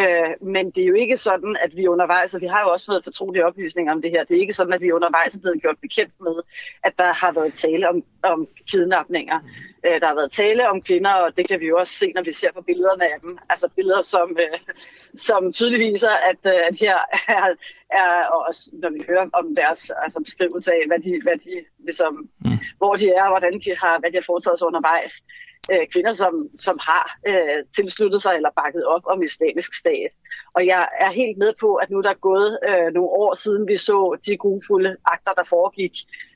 [0.00, 2.86] Øh, men det er jo ikke sådan, at vi undervejs, og vi har jo også
[2.86, 5.62] fået fortrolige oplysninger om det her, det er ikke sådan, at vi undervejs er blevet
[5.62, 6.36] gjort bekendt med,
[6.84, 9.38] at der har været tale om, om kidnapninger.
[9.86, 12.22] Øh, der har været tale om kvinder, og det kan vi jo også se, når
[12.22, 13.38] vi ser på billederne af dem.
[13.50, 14.58] Altså billeder, som, øh,
[15.14, 16.96] som tydeligt viser, at, øh, at her
[17.28, 17.46] er,
[17.90, 21.54] er også, når vi hører om deres altså, beskrivelse af, hvad de, hvad de,
[21.84, 22.58] ligesom, mm.
[22.78, 25.12] hvor de er, og hvordan de har, hvad de har foretaget sig undervejs,
[25.72, 30.12] øh, kvinder, som, som har øh, tilsluttet sig eller bakket op om islamisk stat.
[30.56, 33.62] Og jeg er helt med på, at nu der er gået øh, nogle år siden,
[33.68, 35.94] vi så de grufulde akter, der foregik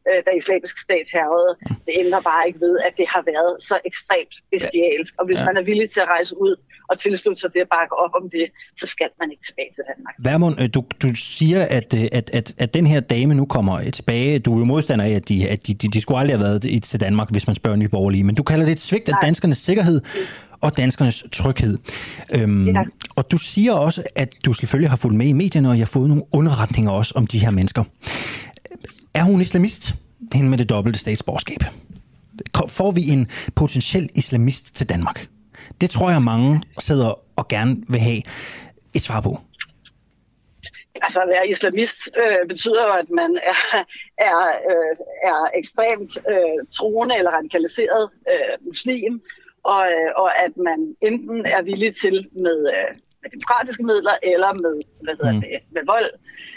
[0.09, 1.51] øh, da islamisk stat herrede.
[1.87, 5.13] Det ændrer bare ikke ved, at det har været så ekstremt bestialsk.
[5.19, 5.45] Og hvis Ja.
[5.49, 6.55] man er villig til at rejse ud
[6.91, 8.47] og tilslutte sig det og bakke op om det,
[8.81, 10.15] så skal man ikke tilbage til Danmark.
[10.19, 13.75] Værmund, øh, du, du siger, at, øh, at, at, at den her dame nu kommer
[13.85, 14.39] øh, tilbage.
[14.39, 16.65] Du er jo modstander af, at de, at de, de, de skulle aldrig have været
[16.65, 18.25] i- til Danmark, hvis man spørger Nye Borgerlige.
[18.25, 20.01] Men du kalder det et svigt af danskernes sikkerhed
[20.61, 21.79] og danskernes tryghed.
[22.35, 22.85] Øhm, Ja.
[23.17, 25.87] Og du siger også, at du selvfølgelig har fulgt med i medierne, og jeg har
[25.87, 27.85] fået nogle underretninger også om de her mennesker.
[29.15, 29.95] Er hun islamist?
[30.35, 31.59] Hende med det dobbelte statsborgerskab.
[32.69, 35.27] Får vi en potentiel islamist til Danmark?
[35.81, 38.23] Det tror jeg, mange sidder og gerne vil have
[38.95, 39.41] et svar på.
[41.03, 43.59] Altså at være islamist øh, betyder jo, at man er,
[44.31, 44.97] er, øh,
[45.31, 49.21] er ekstremt øh, troende eller radikaliseret øh, muslim,
[49.65, 52.89] og, øh, og at man enten er villig til med, øh,
[53.23, 55.41] med demokratiske midler eller med, hvad hedder Mm.
[55.41, 56.11] det, med vold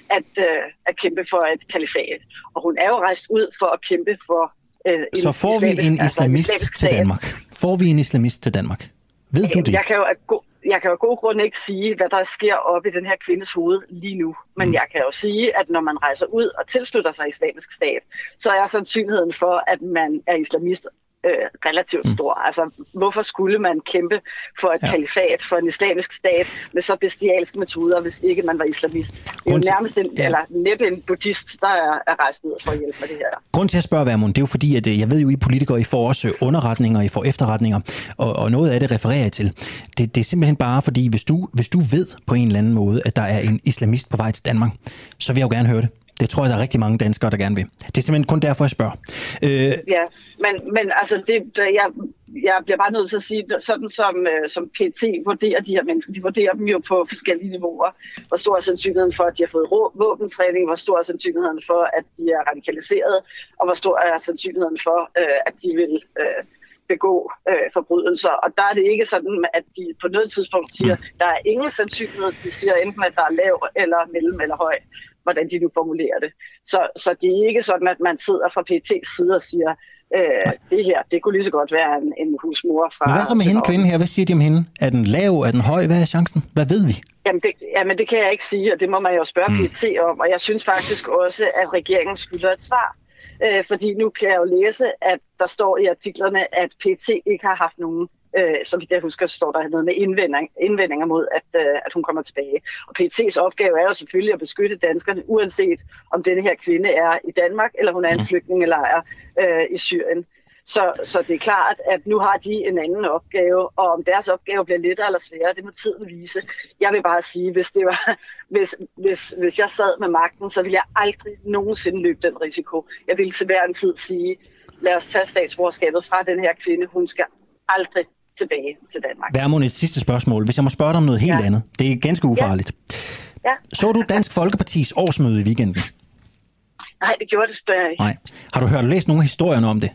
[0.09, 2.21] at, øh, at kæmpe for et kalifat.
[2.55, 4.53] Og hun er jo rejst ud for at kæmpe for
[4.85, 6.91] en Så får vi islamisk- en altså islamist islamisk til.
[6.91, 7.23] Danmark?
[7.61, 8.89] Får vi en islamist til Danmark?
[9.31, 9.73] Ved du det?
[9.73, 12.23] Jeg kan jo af go- jeg kan jo af gode grunde ikke sige, hvad der
[12.23, 14.35] sker op i den her kvindes hoved lige nu.
[14.57, 14.73] Men Mm.
[14.73, 17.99] jeg kan jo sige, at når man rejser ud og tilslutter sig islamisk stat,
[18.37, 20.87] så er sandsynligheden for, at man er islamist
[21.25, 21.31] øh,
[21.65, 22.33] relativt stor.
[22.33, 24.19] Altså, hvorfor skulle man kæmpe
[24.59, 24.91] for et Ja.
[24.91, 29.11] kalifat, for en islamisk stat, med så bestialske metoder, hvis ikke man var islamist?
[29.13, 30.25] Det er Grund nærmest en, ja.
[30.25, 33.41] eller næppe en buddhist, der er, er rejst ud for at hjælpe med det her.
[33.51, 35.35] Grunden til at spørge, Værmund, det er jo fordi, at øh, jeg ved jo, I
[35.35, 37.79] politikere, I får også øh, underretninger, I får efterretninger,
[38.17, 39.53] og, og noget af det refererer jeg til.
[39.97, 42.73] Det, det er simpelthen bare fordi, hvis du, hvis du ved på en eller anden
[42.73, 44.71] måde, at der er en islamist på vej til Danmark,
[45.17, 45.89] så vil jeg jo gerne høre det.
[46.23, 47.65] Det tror jeg, der er rigtig mange danskere, der gerne vil.
[47.93, 48.95] Det er simpelthen kun derfor, jeg spørger.
[49.45, 50.03] Øh, Ja,
[50.45, 51.37] men, men altså, det,
[51.79, 51.87] jeg,
[52.49, 55.83] jeg bliver bare nødt til at sige, sådan som, øh, som PT vurderer de her
[55.83, 57.89] mennesker, de vurderer dem jo på forskellige niveauer.
[58.27, 59.67] Hvor stor er sandsynligheden for, at de har fået
[60.03, 60.63] våbentræning?
[60.69, 63.17] Hvor stor er sandsynligheden for, at de er radikaliseret?
[63.59, 66.41] Og hvor stor er sandsynligheden for, øh, at de vil øh,
[66.87, 68.33] begå øh, forbrydelser?
[68.43, 71.71] Og der er det ikke sådan, at de på noget tidspunkt siger, der er ingen
[71.71, 72.31] sandsynlighed.
[72.43, 74.77] De siger enten, at der er lav eller mellem eller høj
[75.23, 76.31] hvordan de nu formulerer det.
[76.65, 79.71] Så, så det er ikke sådan, at man sidder fra PT's side og siger,
[80.17, 83.05] øh, det her, det kunne lige så godt være en, en husmor fra...
[83.05, 83.97] men hvad så med hende, kvinden her?
[83.97, 84.65] Hvad siger de om hende?
[84.85, 85.33] Er den lav?
[85.47, 85.85] Er den høj?
[85.87, 86.43] Hvad er chancen?
[86.53, 86.95] Hvad ved vi?
[87.25, 89.67] Jamen det, jamen det kan jeg ikke sige, og det må man jo spørge mm.
[89.67, 90.19] PT om.
[90.19, 92.97] Og jeg synes faktisk også, at regeringen skylder et svar.
[93.45, 97.45] Øh, fordi nu kan jeg jo læse, at der står i artiklerne, at PT ikke
[97.45, 98.07] har haft nogen
[98.37, 102.03] øh, som jeg husker, står der noget med indvending, indvendinger mod, at, øh, at hun
[102.03, 102.61] kommer tilbage.
[102.87, 105.81] Og PET's opgave er jo selvfølgelig at beskytte danskerne, uanset
[106.11, 109.01] om denne her kvinde er i Danmark, eller hun er en flygtningelejr
[109.39, 110.25] øh, i Syrien.
[110.65, 114.27] Så, så det er klart, at nu har de en anden opgave, og om deres
[114.27, 116.41] opgave bliver lettere eller sværere, det må tiden vise.
[116.79, 118.17] Jeg vil bare sige, hvis, det var,
[118.53, 122.85] hvis, hvis, hvis jeg sad med magten, så ville jeg aldrig nogensinde løbe den risiko.
[123.07, 124.37] Jeg ville til hver en tid sige,
[124.81, 126.87] lad os tage statsborgerskabet fra den her kvinde.
[126.87, 127.25] Hun skal
[127.69, 128.05] aldrig
[128.37, 129.35] tilbage til Danmark.
[129.35, 130.45] Værmund, et sidste spørgsmål.
[130.45, 131.45] Hvis jeg må spørge dig om noget helt Ja.
[131.45, 131.61] andet.
[131.79, 132.71] Det er ganske ufarligt.
[133.45, 133.51] Ja.
[133.73, 135.81] Så du Dansk Folkepartis årsmøde i weekenden?
[137.01, 138.03] Nej, det gjorde det desværre ikke.
[138.03, 138.15] Nej.
[138.53, 139.89] Har du hørt læst nogle historier om det?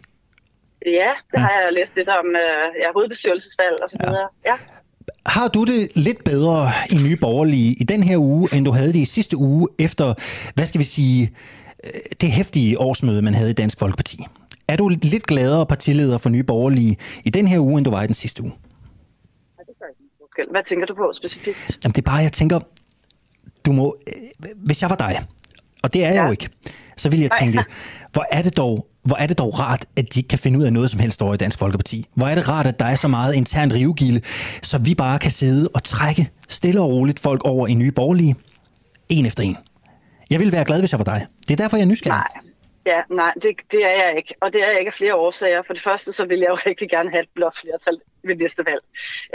[0.86, 1.38] Ja, det ja.
[1.38, 4.28] har jeg læst lidt om øh, ja, hovedbestyrelsesvalg og så videre.
[4.46, 4.54] Ja.
[5.26, 8.88] Har du det lidt bedre i Nye Borgerlige i den her uge, end du havde
[8.92, 10.14] det i sidste uge, efter,
[10.54, 11.34] hvad skal vi sige,
[11.84, 11.90] øh,
[12.20, 14.26] det hæftige årsmøde, man havde i Dansk Folkeparti?
[14.68, 18.02] Er du lidt gladere partileder for Nye Borgerlige i den her uge, end du var
[18.02, 18.52] i den sidste uge?
[20.50, 21.78] Hvad tænker du på specifikt?
[21.84, 22.60] Jamen det er bare, jeg tænker,
[23.66, 25.24] du må, øh, hvis jeg var dig,
[25.82, 26.24] og det er jeg ja.
[26.24, 26.48] jo ikke,
[26.96, 27.64] så vil jeg tænke,
[28.12, 30.64] hvor er det dog, hvor er det dog rart, at de ikke kan finde ud
[30.64, 32.06] af noget som helst over i Dansk Folkeparti.
[32.14, 34.20] Hvor er det rart, at der er så meget intern rivegilde,
[34.62, 38.36] så vi bare kan sidde og trække stille og roligt folk over i nye borgerlige,
[39.08, 39.56] en efter en.
[40.30, 41.26] Jeg ville være glad, hvis jeg var dig.
[41.48, 42.18] Det er derfor, jeg er nysgerrig.
[42.34, 42.47] Nej.
[42.88, 44.34] Ja, nej, det, det er jeg ikke.
[44.40, 45.62] Og det er jeg ikke af flere årsager.
[45.62, 48.66] For det første, så vil jeg jo rigtig gerne have et blåt flertal ved næste
[48.66, 48.82] valg.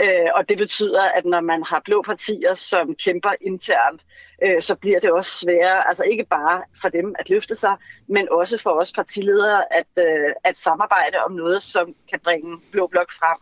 [0.00, 4.02] Øh, og det betyder, at når man har blå partier, som kæmper internt,
[4.42, 7.76] øh, så bliver det også sværere, altså ikke bare for dem at løfte sig,
[8.08, 12.86] men også for os partiledere at, øh, at samarbejde om noget, som kan bringe blå
[12.86, 13.36] blok frem.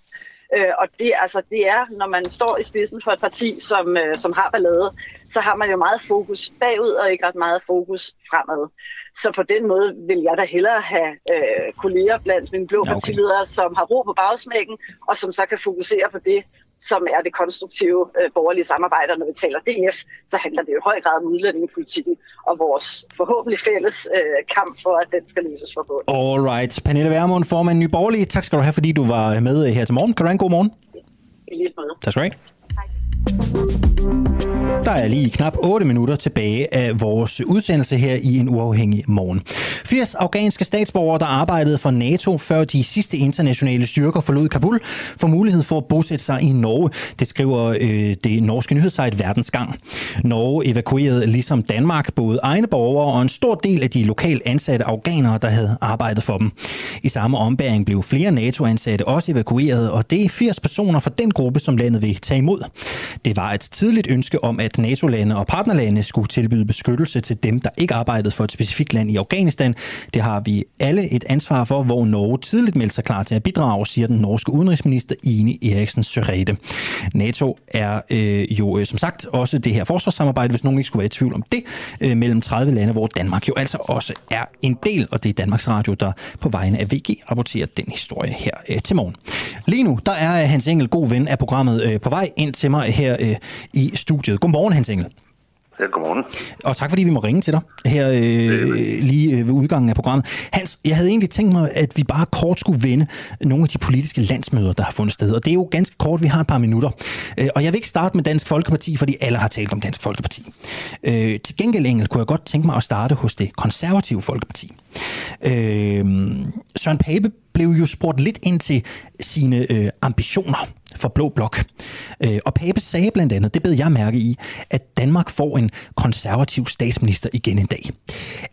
[0.56, 3.96] Øh, og det, altså, det er, når man står i spidsen for et parti, som,
[3.96, 4.92] øh, som har ballade,
[5.30, 8.68] så har man jo meget fokus bagud og ikke ret meget fokus fremad.
[9.14, 12.92] Så på den måde vil jeg da hellere have øh, kolleger blandt mine blå Okay.
[12.94, 16.44] partiledere, som har ro på bagsmækken, og som så kan fokusere på det,
[16.90, 19.10] som er det konstruktive øh, borgerlige samarbejde.
[19.14, 19.96] Og Når vi taler DF,
[20.32, 22.14] så handler det jo i høj grad om udlændingepolitikken
[22.48, 22.86] og vores
[23.20, 26.09] forhåbentlig fælles øh, kamp for, at den skal løses for bunden.
[26.20, 26.72] Alright.
[26.86, 28.24] Pernille Vermund, formand Nye Borgerlige.
[28.24, 30.12] Tak skal du have, fordi du var med her til morgen.
[30.14, 30.70] Kan du have en god morgen?
[31.52, 31.94] I lige måde.
[32.02, 32.51] Tak skal du have.
[34.84, 39.42] Der er lige knap 8 minutter tilbage af vores udsendelse her i en uafhængig morgen.
[39.46, 44.80] 80 afghanske statsborgere, der arbejdede for NATO før de sidste internationale styrker forlod Kabul,
[45.16, 46.90] får mulighed for at bosætte sig i Norge.
[47.18, 49.78] Det skriver øh, det norske nyhedssite Verdensgang.
[50.24, 54.84] Norge evakuerede ligesom Danmark både egne borgere og en stor del af de lokalt ansatte
[54.84, 56.52] afghanere, der havde arbejdet for dem.
[57.02, 61.30] I samme ombæring blev flere NATO-ansatte også evakueret, og det er 80 personer fra den
[61.30, 62.62] gruppe, som landet vil tage imod.
[63.24, 67.61] Det var et tidligt ønske om, at NATO-lande og partnerlande skulle tilbyde beskyttelse til dem,
[67.61, 69.74] der ikke arbejdede for et specifikt land i Afghanistan.
[70.15, 73.43] Det har vi alle et ansvar for, hvor Norge tidligt meldte sig klar til at
[73.43, 76.57] bidrage, siger den norske udenrigsminister Ine Eriksen Sørede.
[77.15, 81.01] NATO er øh, jo øh, som sagt også det her forsvarssamarbejde, hvis nogen ikke skulle
[81.01, 81.62] være i tvivl om det,
[82.01, 85.32] øh, mellem 30 lande, hvor Danmark jo altså også er en del, og det er
[85.32, 89.16] Danmarks Radio, der på vegne af VG rapporterer den historie her øh, til morgen.
[89.66, 92.53] Lige nu, der er øh, Hans Engel, god ven af programmet, øh, på vej ind
[92.53, 93.36] til mig her øh,
[93.74, 94.40] i studiet.
[94.40, 95.06] Godmorgen, Hans Engel.
[95.80, 96.24] Ja, godmorgen.
[96.64, 99.94] Og tak fordi vi må ringe til dig her øh, lige øh, ved udgangen af
[99.94, 100.48] programmet.
[100.52, 103.06] Hans, jeg havde egentlig tænkt mig, at vi bare kort skulle vende
[103.40, 105.32] nogle af de politiske landsmøder, der har fundet sted.
[105.32, 106.90] Og det er jo ganske kort, vi har et par minutter.
[107.39, 110.02] Øh, og jeg vil ikke starte med Dansk Folkeparti, fordi alle har talt om Dansk
[110.02, 110.47] Folkeparti.
[111.05, 114.72] Øh, til gengæld, Engel, kunne jeg godt tænke mig at starte hos det konservative Folkeparti.
[115.43, 116.05] Øh,
[116.76, 118.84] Søren Pape blev jo spurgt lidt ind til
[119.20, 121.59] sine øh, ambitioner for Blå Blok.
[122.24, 124.39] Øh, og Pape sagde blandt andet, det bed jeg mærke i,
[124.70, 127.90] at Danmark får en konservativ statsminister igen en dag.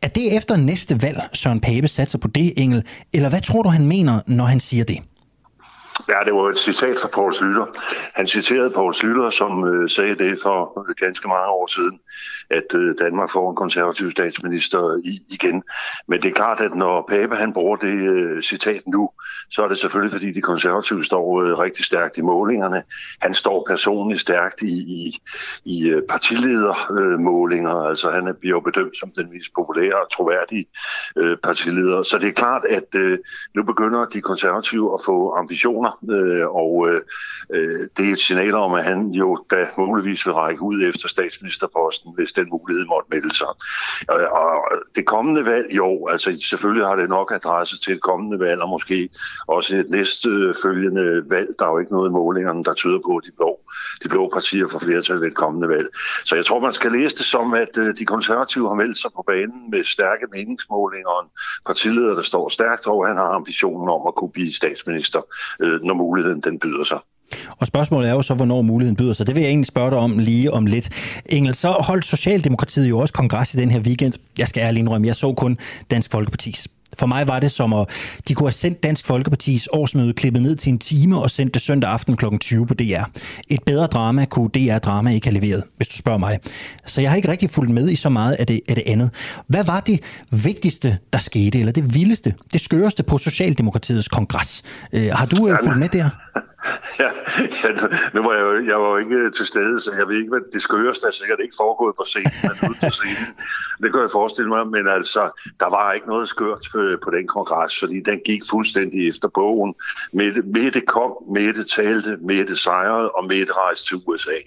[0.01, 2.83] Er det efter næste valg, Søren Pape satser på det, Engel?
[3.13, 4.99] Eller hvad tror du, han mener, når han siger det?
[6.09, 7.65] Ja, det var et citat fra Poul Slytter.
[8.13, 11.99] Han citerede Poul Slytter, som øh, sagde det for øh, ganske mange år siden,
[12.49, 15.63] at øh, Danmark får en konservativ statsminister i, igen.
[16.07, 19.09] Men det er klart, at når Pape han bruger det øh, citat nu,
[19.51, 22.83] så er det selvfølgelig, fordi de konservative står øh, rigtig stærkt i målingerne.
[23.21, 25.19] Han står personligt stærkt i, i,
[25.65, 30.65] i øh, partiledermålinger, altså han bliver jo bedømt som den mest populære og troværdige
[31.43, 32.03] partileder.
[32.03, 32.95] Så det er klart, at
[33.55, 35.91] nu begynder de konservative at få ambitioner,
[36.55, 36.89] og
[37.97, 42.13] det er et signal om, at han jo da muligvis vil række ud efter statsministerposten,
[42.15, 43.51] hvis den mulighed måtte melde sig.
[44.07, 44.53] Og, og
[44.95, 48.69] det kommende valg, jo, altså selvfølgelig har det nok adresse til et kommende valg, og
[48.69, 49.09] måske
[49.47, 51.49] også et næste øh, følgende valg.
[51.59, 53.59] Der er jo ikke noget i målingerne, der tyder på, at de blå,
[54.03, 55.87] de blå partier får flertal ved et kommende valg.
[56.25, 59.11] Så jeg tror, man skal læse det som, at øh, de konservative har meldt sig
[59.15, 61.29] på banen med stærke meningsmålinger og en
[61.65, 65.21] partileder, der står stærkt, og han har ambitionen om at kunne blive statsminister,
[65.59, 66.99] når muligheden den byder sig.
[67.57, 69.27] Og spørgsmålet er jo så, hvornår muligheden byder sig.
[69.27, 70.89] Det vil jeg egentlig spørge dig om lige om lidt.
[71.25, 74.13] Engel, så holdt Socialdemokratiet jo også kongres i den her weekend.
[74.37, 75.57] Jeg skal ærlig indrømme, jeg så kun
[75.91, 76.67] Dansk Folkepartis.
[76.97, 77.87] For mig var det som at,
[78.27, 81.61] de kunne have sendt Dansk Folkepartis årsmøde klippet ned til en time og sendt det
[81.61, 82.25] søndag aften kl.
[82.41, 83.03] 20 på DR.
[83.49, 86.39] Et bedre drama kunne DR Drama ikke have leveret, hvis du spørger mig.
[86.85, 89.09] Så jeg har ikke rigtig fulgt med i så meget af det, af det andet.
[89.47, 89.99] Hvad var det
[90.31, 94.63] vigtigste, der skete, eller det vildeste, det skøreste på Socialdemokratiets kongres?
[94.93, 96.09] Øh, har du øh, fulgt med der?
[96.99, 97.09] Ja,
[97.63, 97.69] ja,
[98.13, 100.41] nu var jeg, jo, jeg var jo ikke til stede, så jeg ved ikke, hvad
[100.53, 103.35] det skøreste er sikkert ikke foregået på scenen, men ud til scenen.
[103.81, 107.27] Det kan jeg forestille mig, men altså, der var ikke noget skørt på, på den
[107.27, 109.75] kongres, fordi den gik fuldstændig efter bogen.
[110.13, 114.37] Mette, Mette kom, Mette talte, Mette sejrede, og Mette rejste til USA.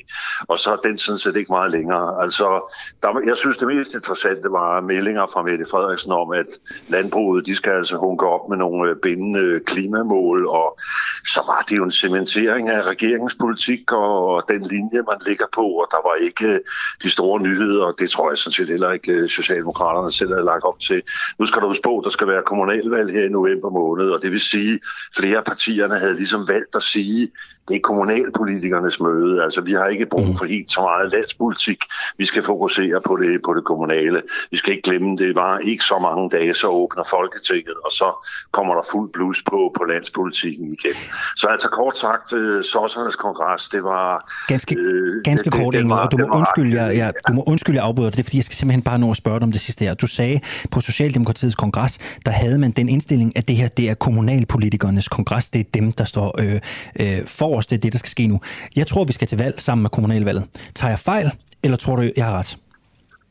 [0.48, 2.22] Og så er den sådan set ikke meget længere.
[2.22, 6.46] Altså, der, jeg synes, det mest interessante var meldinger fra Mette Frederiksen om, at
[6.88, 10.78] landbruget, de skal altså hunke op med nogle øh, bindende klimamål, og
[11.26, 15.86] så var det jo en cementering af regeringspolitik og den linje, man ligger på, og
[15.90, 16.60] der var ikke øh,
[17.02, 20.44] de store nyheder, og det tror jeg sådan set heller ikke øh, Socialdemokraterne selv havde
[20.44, 21.02] lagt op til.
[21.38, 24.30] Nu skal du huske på, der skal være kommunalvalg her i november måned, og det
[24.30, 24.80] vil sige, at
[25.16, 27.30] flere af partierne havde ligesom valgt at sige,
[27.68, 29.42] det er kommunalpolitikernes møde.
[29.44, 30.36] Altså, vi har ikke brug mm.
[30.36, 31.84] for helt så meget landspolitik.
[32.18, 34.22] Vi skal fokusere på det, på det kommunale.
[34.50, 38.26] Vi skal ikke glemme, det var ikke så mange dage, så åbner Folketinget, og så
[38.50, 40.96] kommer der fuld blus på, på landspolitikken igen.
[41.36, 44.32] Så altså kort sagt, øh, Sossernes kongres, det var...
[44.48, 47.76] Ganske, øh, ganske det, kort, Engel, og du må, undskylde, jeg, jeg, du må undskylde,
[47.78, 49.60] jeg afbryder det, er, fordi jeg skal simpelthen bare nå at spørge dig om det
[49.60, 49.94] sidste her.
[49.94, 50.40] Du sagde,
[50.70, 55.50] på Socialdemokratiets kongres, der havde man den indstilling, at det her, det er kommunalpolitikernes kongres,
[55.50, 56.60] det er dem, der står øh,
[57.00, 58.40] øh, forrest, det er det, der skal ske nu.
[58.76, 60.44] Jeg tror, vi skal til valg sammen med kommunalvalget.
[60.74, 61.30] Tager jeg fejl,
[61.62, 62.56] eller tror du, jeg har ret?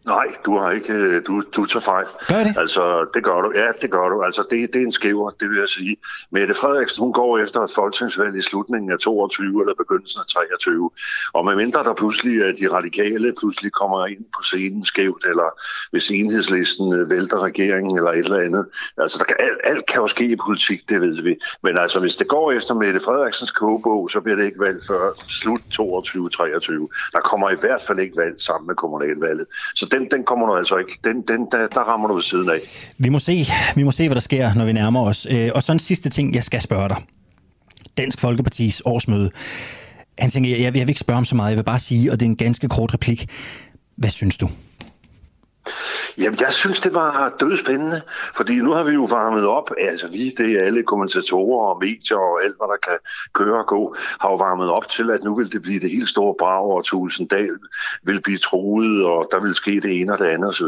[0.06, 2.06] Nej, du har ikke, øh, du, du tager fejl.
[2.28, 2.58] Gør det?
[2.58, 3.52] Altså, det gør du.
[3.56, 4.22] Ja, det gør du.
[4.22, 5.98] Altså, det, det er en skæver, det vil jeg sige.
[6.32, 10.90] Mette Frederiksen, hun går efter et folketingsvalg i slutningen af 22 eller begyndelsen af 23.
[11.34, 15.50] Og medmindre der pludselig er de radikale pludselig kommer ind på scenen skævt, eller
[15.92, 18.66] hvis enhedslisten øh, vælter regeringen eller et eller andet.
[18.98, 21.36] Altså, der kan, alt, alt kan jo ske i politik, det ved vi.
[21.64, 25.12] Men altså, hvis det går efter Mette Frederiksens kogebog, så bliver det ikke valgt før
[25.28, 27.12] slut 22-23.
[27.14, 29.46] Der kommer i hvert fald ikke valg sammen med kommunalvalget.
[29.76, 31.00] Så den, den kommer du altså ikke.
[31.04, 32.60] Den, den, der, der rammer du ved siden af.
[32.98, 33.46] Vi må se,
[33.76, 35.28] vi må se hvad der sker, når vi nærmer os.
[35.30, 36.98] Øh, og så en sidste ting, jeg skal spørge dig.
[37.98, 39.32] Dansk Folkepartis årsmøde.
[40.20, 42.20] Han tænker, jeg, jeg vil ikke spørge om så meget, jeg vil bare sige, og
[42.20, 43.30] det er en ganske kort replik.
[43.96, 44.50] Hvad synes du?
[46.18, 48.02] Jamen, jeg synes, det var dødspændende,
[48.36, 52.18] fordi nu har vi jo varmet op, altså vi, det er alle kommentatorer og medier
[52.18, 52.98] og alt, hvad der kan
[53.34, 56.10] køre og gå, har jo varmet op til, at nu vil det blive det helt
[56.10, 57.58] store brag, og Tulsendal
[58.04, 60.66] vil blive truet, og der vil ske det ene og det andet osv.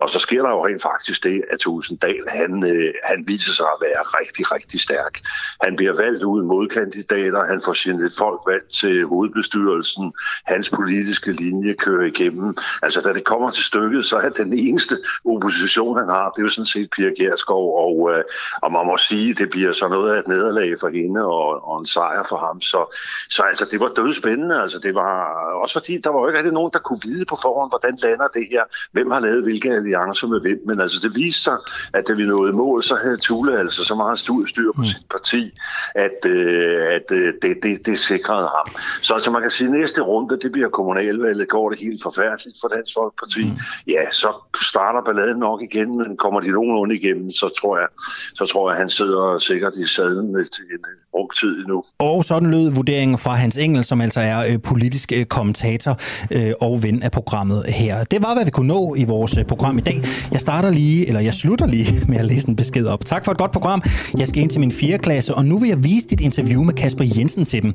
[0.00, 3.66] Og så sker der jo rent faktisk det, at Tulsendal, han, øh, han viser sig
[3.66, 5.20] at være rigtig, rigtig stærk.
[5.60, 10.12] Han bliver valgt ud modkandidater, han får sine folk valgt til hovedbestyrelsen,
[10.44, 12.56] hans politiske linje kører igennem.
[12.82, 14.85] Altså, da det kommer til stykket, så er den eneste
[15.24, 18.24] opposition, han har, det er jo sådan set Pia Gerskov, og, øh,
[18.62, 21.78] og man må sige, det bliver så noget af et nederlag for hende og, og
[21.78, 22.60] en sejr for ham.
[22.60, 22.96] Så,
[23.30, 24.62] så altså, det var dødspændende.
[24.62, 25.12] Altså, det var
[25.62, 28.28] også fordi, der var jo ikke rigtig nogen, der kunne vide på forhånd, hvordan lander
[28.28, 30.60] det her, hvem har lavet hvilke alliancer med hvem.
[30.66, 31.56] Men altså, det viste sig,
[31.92, 34.86] at da vi nåede mål, så havde Tule altså så meget styr på mm.
[34.86, 35.52] sit parti,
[35.94, 38.82] at, øh, at øh, det, det, det sikrede ham.
[39.02, 42.56] Så altså, man kan sige, at næste runde, det bliver kommunalvalget, går det helt forfærdeligt
[42.60, 43.44] for Dansk Folkeparti.
[43.44, 43.56] Mm.
[43.86, 44.28] Ja, så
[44.76, 47.88] starter balladen nok igen, men kommer de nogenlunde igennem, så tror jeg,
[48.38, 50.82] så tror jeg, han sidder sikkert i sadlen til en
[51.14, 51.84] rum tid endnu.
[51.98, 55.98] Og sådan lød vurderingen fra Hans Engel, som altså er øh, politisk øh, kommentator
[56.30, 58.04] øh, og ven af programmet her.
[58.04, 59.98] Det var, hvad vi kunne nå i vores øh, program i dag.
[60.32, 63.04] Jeg starter lige, eller jeg slutter lige med at læse en besked op.
[63.04, 63.82] Tak for et godt program.
[64.18, 64.98] Jeg skal ind til min 4.
[64.98, 67.72] klasse, og nu vil jeg vise dit interview med Kasper Jensen til dem.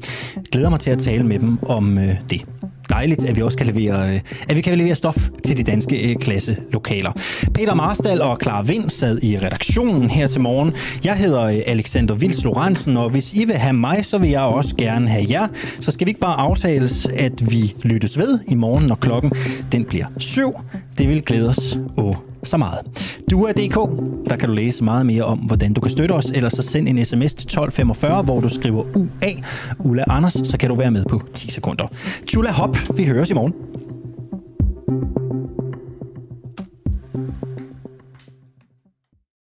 [0.52, 2.45] Glæder mig til at tale med dem om øh, det
[2.91, 4.19] dejligt, at vi også kan levere, øh,
[4.49, 7.11] at vi kan levere stof til de danske klasse klasselokaler.
[7.53, 10.73] Peter Marstal og Clara Vind sad i redaktionen her til morgen.
[11.03, 14.41] Jeg hedder øh, Alexander Vils Lorentzen, og hvis I vil have mig, så vil jeg
[14.41, 15.47] også gerne have jer.
[15.80, 19.31] Så skal vi ikke bare aftales, at vi lyttes ved i morgen, når klokken
[19.72, 20.53] den bliver syv.
[20.97, 22.80] Det vil glæde os og så meget.
[23.31, 23.76] Du er DK,
[24.30, 26.88] der kan du læse meget mere om, hvordan du kan støtte os, eller så send
[26.89, 29.31] en sms til 1245, hvor du skriver UA,
[29.80, 31.88] Ulla Anders, så kan du være med på 10 sekunder.
[32.27, 33.53] Tjula Hop, vi høres i morgen.